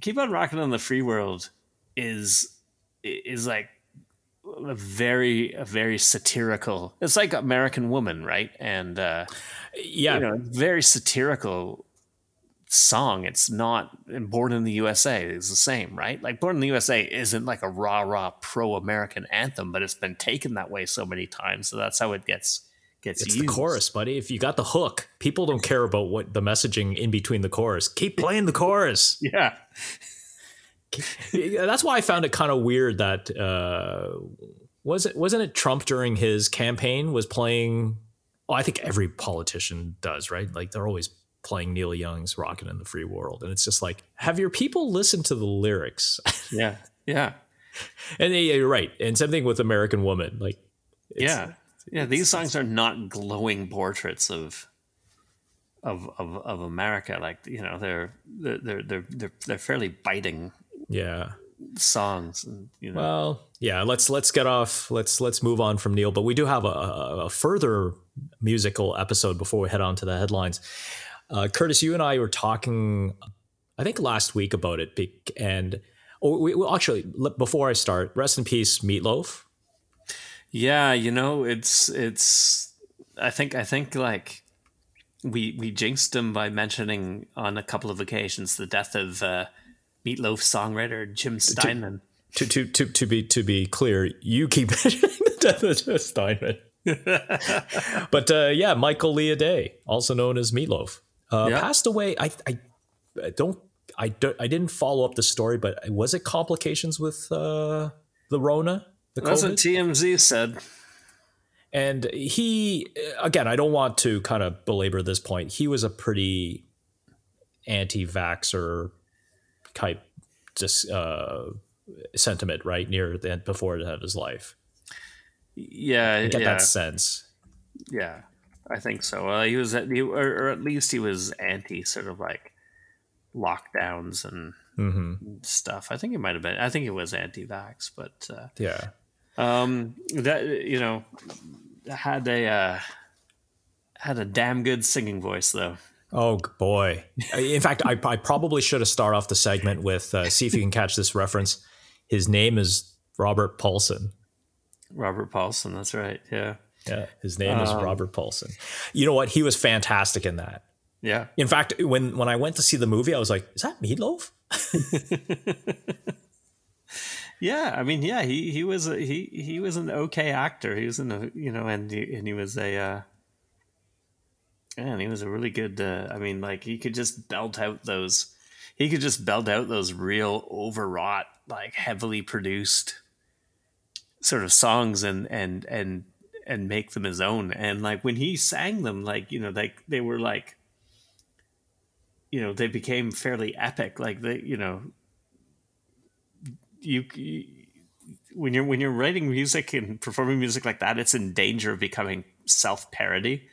keep 0.00 0.18
on 0.18 0.30
rocking 0.30 0.58
in 0.58 0.70
the 0.70 0.78
free 0.78 1.02
world 1.02 1.50
is 1.96 2.56
is 3.02 3.46
like 3.46 3.68
a 4.66 4.74
very 4.74 5.52
a 5.52 5.64
very 5.64 5.98
satirical. 5.98 6.94
It's 7.00 7.16
like 7.16 7.32
American 7.32 7.90
Woman, 7.90 8.24
right? 8.24 8.50
And 8.60 8.98
uh, 8.98 9.26
yeah, 9.74 10.14
you 10.14 10.20
know, 10.20 10.36
very 10.38 10.82
satirical 10.82 11.84
song. 12.68 13.24
It's 13.24 13.50
not 13.50 13.96
Born 14.30 14.52
in 14.52 14.64
the 14.64 14.72
USA 14.72 15.24
is 15.24 15.48
the 15.48 15.56
same, 15.56 15.96
right? 15.96 16.22
Like 16.22 16.40
Born 16.40 16.56
in 16.56 16.60
the 16.60 16.68
USA 16.68 17.02
isn't 17.02 17.44
like 17.44 17.62
a 17.62 17.68
rah 17.68 18.00
rah 18.00 18.32
pro 18.40 18.74
American 18.74 19.26
anthem, 19.30 19.72
but 19.72 19.82
it's 19.82 19.94
been 19.94 20.16
taken 20.16 20.54
that 20.54 20.70
way 20.70 20.86
so 20.86 21.06
many 21.06 21.26
times. 21.26 21.68
So 21.68 21.76
that's 21.76 21.98
how 21.98 22.12
it 22.12 22.26
gets 22.26 22.62
gets 23.04 23.22
it's 23.22 23.36
used. 23.36 23.46
the 23.46 23.52
chorus, 23.52 23.88
buddy. 23.90 24.16
If 24.16 24.30
you 24.30 24.38
got 24.38 24.56
the 24.56 24.64
hook, 24.64 25.08
people 25.18 25.46
don't 25.46 25.62
care 25.62 25.84
about 25.84 26.08
what 26.08 26.32
the 26.32 26.40
messaging 26.40 26.96
in 26.96 27.10
between 27.10 27.42
the 27.42 27.48
chorus. 27.48 27.86
Keep 27.86 28.16
playing 28.16 28.46
the 28.46 28.52
chorus. 28.52 29.18
yeah. 29.22 29.54
That's 31.32 31.84
why 31.84 31.96
I 31.96 32.00
found 32.00 32.24
it 32.24 32.32
kind 32.32 32.50
of 32.50 32.62
weird 32.62 32.98
that 32.98 33.36
uh, 33.36 34.18
was 34.82 35.06
it 35.06 35.16
wasn't 35.16 35.42
it 35.42 35.54
Trump 35.54 35.84
during 35.84 36.16
his 36.16 36.48
campaign 36.48 37.12
was 37.12 37.26
playing. 37.26 37.98
Oh, 38.48 38.54
I 38.54 38.62
think 38.62 38.80
every 38.80 39.08
politician 39.08 39.96
does, 40.00 40.30
right? 40.30 40.52
Like 40.52 40.70
they're 40.70 40.86
always 40.86 41.08
playing 41.42 41.72
Neil 41.72 41.94
Young's 41.94 42.38
"Rockin' 42.38 42.68
in 42.68 42.78
the 42.78 42.84
Free 42.84 43.04
World," 43.04 43.42
and 43.42 43.50
it's 43.50 43.64
just 43.64 43.82
like, 43.82 44.02
have 44.16 44.38
your 44.38 44.50
people 44.50 44.92
listened 44.92 45.24
to 45.26 45.34
the 45.34 45.46
lyrics? 45.46 46.20
yeah, 46.52 46.76
yeah. 47.06 47.32
And 48.20 48.32
yeah, 48.32 48.54
you're 48.54 48.68
right. 48.68 48.92
And 49.00 49.18
same 49.18 49.30
thing 49.30 49.44
with 49.44 49.58
American 49.58 50.04
Woman. 50.04 50.36
Like, 50.40 50.58
yeah, 51.16 51.54
yeah. 51.90 52.04
These 52.04 52.28
songs 52.28 52.56
are 52.56 52.62
not 52.62 53.08
glowing 53.08 53.68
portraits 53.68 54.30
of 54.30 54.68
of 55.82 56.08
of, 56.18 56.36
of 56.38 56.60
America. 56.60 57.18
Like 57.20 57.46
you 57.46 57.62
know, 57.62 57.78
they're 57.78 58.14
they're 58.26 58.58
they're 58.58 59.04
they're 59.08 59.32
they're 59.46 59.58
fairly 59.58 59.88
biting. 59.88 60.52
Yeah 60.88 61.32
songs 61.76 62.44
and, 62.44 62.68
you 62.80 62.92
know. 62.92 63.00
well 63.00 63.48
yeah 63.58 63.82
let's 63.82 64.10
let's 64.10 64.30
get 64.30 64.46
off 64.46 64.90
let's 64.90 65.20
let's 65.20 65.42
move 65.42 65.60
on 65.60 65.78
from 65.78 65.94
neil 65.94 66.10
but 66.10 66.22
we 66.22 66.34
do 66.34 66.44
have 66.44 66.64
a, 66.64 66.68
a 66.68 67.30
further 67.30 67.94
musical 68.42 68.94
episode 68.98 69.38
before 69.38 69.60
we 69.60 69.68
head 69.68 69.80
on 69.80 69.96
to 69.96 70.04
the 70.04 70.18
headlines 70.18 70.60
uh, 71.30 71.48
Curtis, 71.48 71.82
you 71.82 71.94
and 71.94 72.02
I 72.02 72.18
were 72.18 72.28
talking, 72.28 73.14
I 73.78 73.84
think 73.84 73.98
last 73.98 74.34
week 74.34 74.52
about 74.52 74.80
it, 74.80 74.98
and 75.36 75.80
oh, 76.22 76.38
we, 76.38 76.54
we, 76.54 76.66
actually 76.68 77.04
before 77.38 77.68
I 77.68 77.72
start, 77.72 78.12
rest 78.14 78.38
in 78.38 78.44
peace, 78.44 78.80
Meatloaf. 78.80 79.42
Yeah, 80.54 80.92
you 80.92 81.10
know, 81.10 81.42
it's 81.42 81.88
it's. 81.88 82.72
I 83.18 83.30
think 83.30 83.56
I 83.56 83.64
think 83.64 83.96
like 83.96 84.44
we 85.24 85.56
we 85.58 85.72
jinxed 85.72 86.14
him 86.14 86.32
by 86.32 86.48
mentioning 86.48 87.26
on 87.36 87.58
a 87.58 87.62
couple 87.64 87.90
of 87.90 88.00
occasions 88.00 88.56
the 88.56 88.64
death 88.64 88.94
of 88.94 89.20
uh, 89.20 89.46
Meatloaf 90.06 90.38
songwriter 90.38 91.12
Jim 91.12 91.40
Steinman. 91.40 92.02
To, 92.36 92.46
to 92.46 92.66
to 92.66 92.86
to 92.86 93.04
be 93.04 93.24
to 93.24 93.42
be 93.42 93.66
clear, 93.66 94.10
you 94.20 94.46
keep 94.46 94.70
mentioning 94.84 95.16
the 95.24 95.36
death 95.40 95.62
of 95.64 95.76
Jim 95.76 95.98
Steinman. 95.98 96.58
but 98.12 98.30
uh, 98.30 98.50
yeah, 98.54 98.74
Michael 98.74 99.12
Lee 99.12 99.34
Aday, 99.34 99.72
also 99.86 100.14
known 100.14 100.38
as 100.38 100.52
Meatloaf 100.52 101.00
uh, 101.32 101.48
yeah. 101.50 101.60
passed 101.60 101.88
away. 101.88 102.14
I, 102.16 102.30
I, 102.46 102.58
I 103.20 103.30
don't 103.30 103.58
I 103.98 104.10
don't 104.10 104.36
I 104.38 104.46
didn't 104.46 104.70
follow 104.70 105.04
up 105.04 105.16
the 105.16 105.24
story, 105.24 105.58
but 105.58 105.80
was 105.88 106.14
it 106.14 106.22
complications 106.22 107.00
with 107.00 107.26
uh, 107.32 107.90
the 108.30 108.38
Rona? 108.38 108.86
The 109.14 109.20
That's 109.20 109.42
COVID? 109.42 109.50
what 109.50 109.58
TMZ 109.58 110.20
said. 110.20 110.58
And 111.72 112.04
he 112.12 112.88
again, 113.20 113.48
I 113.48 113.56
don't 113.56 113.72
want 113.72 113.98
to 113.98 114.20
kind 114.20 114.42
of 114.42 114.64
belabor 114.64 115.02
this 115.02 115.18
point. 115.18 115.52
He 115.52 115.66
was 115.66 115.82
a 115.82 115.90
pretty 115.90 116.64
anti-vaxer 117.66 118.90
type 119.74 120.02
just 120.54 120.88
uh, 120.90 121.46
sentiment, 122.14 122.64
right 122.64 122.88
near 122.88 123.18
the 123.18 123.32
end 123.32 123.44
before 123.44 123.78
the 123.78 123.84
end 123.84 123.94
of 123.94 124.02
his 124.02 124.16
life. 124.16 124.56
Yeah, 125.56 126.14
I 126.14 126.28
get 126.28 126.40
yeah. 126.40 126.52
that 126.52 126.62
sense. 126.62 127.28
Yeah, 127.90 128.22
I 128.70 128.80
think 128.80 129.02
so. 129.02 129.28
Uh, 129.28 129.44
he 129.44 129.56
was 129.56 129.74
at, 129.74 129.90
he, 129.90 130.00
or, 130.00 130.16
or, 130.16 130.48
at 130.50 130.62
least 130.62 130.92
he 130.92 130.98
was 130.98 131.32
anti 131.32 131.82
sort 131.82 132.06
of 132.06 132.20
like 132.20 132.52
lockdowns 133.34 134.24
and 134.24 134.54
mm-hmm. 134.78 135.36
stuff. 135.42 135.88
I 135.90 135.96
think 135.96 136.12
he 136.12 136.16
might 136.16 136.34
have 136.34 136.42
been. 136.42 136.56
I 136.56 136.68
think 136.68 136.84
he 136.84 136.90
was 136.90 137.14
anti-vax, 137.14 137.90
but 137.96 138.28
uh, 138.30 138.48
yeah, 138.58 138.88
um, 139.36 139.94
that 140.14 140.46
you 140.46 140.80
know 140.80 141.04
had 141.88 142.26
a 142.28 142.46
uh, 142.46 142.78
had 143.98 144.18
a 144.18 144.24
damn 144.24 144.62
good 144.62 144.84
singing 144.84 145.20
voice 145.20 145.52
though. 145.52 145.76
Oh 146.12 146.38
boy! 146.58 147.04
In 147.36 147.60
fact, 147.60 147.82
I, 147.84 147.98
I 148.04 148.16
probably 148.16 148.62
should 148.62 148.80
have 148.80 148.88
started 148.88 149.16
off 149.16 149.28
the 149.28 149.34
segment 149.34 149.82
with 149.82 150.14
uh, 150.14 150.30
see 150.30 150.46
if 150.46 150.54
you 150.54 150.60
can 150.60 150.70
catch 150.70 150.96
this 150.96 151.14
reference. 151.14 151.64
His 152.08 152.28
name 152.28 152.58
is 152.58 152.94
Robert 153.18 153.58
Paulson. 153.58 154.12
Robert 154.92 155.30
Paulson. 155.30 155.74
That's 155.74 155.94
right. 155.94 156.20
Yeah. 156.30 156.56
Yeah, 156.86 157.06
his 157.22 157.38
name 157.38 157.58
is 157.60 157.70
um, 157.70 157.82
Robert 157.82 158.12
Paulson. 158.12 158.50
You 158.92 159.06
know 159.06 159.14
what? 159.14 159.30
He 159.30 159.42
was 159.42 159.56
fantastic 159.56 160.26
in 160.26 160.36
that. 160.36 160.64
Yeah. 161.00 161.26
In 161.36 161.48
fact, 161.48 161.74
when 161.80 162.16
when 162.16 162.28
I 162.28 162.36
went 162.36 162.56
to 162.56 162.62
see 162.62 162.76
the 162.76 162.86
movie, 162.86 163.14
I 163.14 163.18
was 163.18 163.30
like, 163.30 163.48
"Is 163.54 163.62
that 163.62 163.80
Meatloaf?" 163.80 164.30
yeah, 167.40 167.74
I 167.76 167.82
mean, 167.82 168.02
yeah, 168.02 168.22
he 168.22 168.50
he 168.50 168.64
was 168.64 168.86
a, 168.86 168.96
he 168.98 169.24
he 169.32 169.60
was 169.60 169.76
an 169.76 169.90
okay 169.90 170.30
actor. 170.30 170.76
He 170.76 170.86
was 170.86 170.98
in 170.98 171.12
a 171.12 171.30
you 171.34 171.52
know, 171.52 171.66
and 171.66 171.90
he, 171.90 172.14
and 172.14 172.26
he 172.26 172.32
was 172.32 172.56
a 172.56 172.76
uh, 172.76 173.00
and 174.76 175.00
he 175.00 175.08
was 175.08 175.22
a 175.22 175.28
really 175.28 175.50
good. 175.50 175.80
Uh, 175.80 176.08
I 176.10 176.18
mean, 176.18 176.40
like 176.40 176.64
he 176.64 176.78
could 176.78 176.94
just 176.94 177.28
belt 177.28 177.58
out 177.58 177.84
those. 177.84 178.34
He 178.76 178.88
could 178.88 179.00
just 179.00 179.24
belt 179.24 179.48
out 179.48 179.68
those 179.68 179.92
real 179.92 180.48
overwrought, 180.50 181.26
like 181.48 181.74
heavily 181.74 182.22
produced 182.22 183.00
sort 184.20 184.42
of 184.42 184.52
songs 184.52 185.02
and 185.02 185.30
and 185.30 185.64
and 185.66 186.04
and 186.46 186.68
make 186.68 186.92
them 186.92 187.04
his 187.04 187.20
own. 187.20 187.52
And 187.52 187.82
like 187.82 188.02
when 188.02 188.16
he 188.16 188.36
sang 188.36 188.82
them, 188.82 189.04
like 189.04 189.30
you 189.30 189.40
know, 189.40 189.50
like 189.50 189.82
they 189.86 190.00
were 190.00 190.18
like, 190.18 190.56
you 192.30 192.40
know, 192.40 192.52
they 192.52 192.66
became 192.66 193.12
fairly 193.12 193.56
epic. 193.56 193.98
Like 193.98 194.20
they, 194.20 194.40
you 194.40 194.56
know, 194.56 194.82
you, 196.84 197.04
you 197.14 197.44
when 198.34 198.54
you're 198.54 198.64
when 198.64 198.80
you're 198.80 198.90
writing 198.90 199.30
music 199.30 199.72
and 199.72 200.00
performing 200.00 200.38
music 200.38 200.64
like 200.64 200.80
that, 200.80 200.98
it's 200.98 201.14
in 201.14 201.32
danger 201.32 201.72
of 201.72 201.80
becoming 201.80 202.24
self 202.46 202.90
parody. 202.90 203.48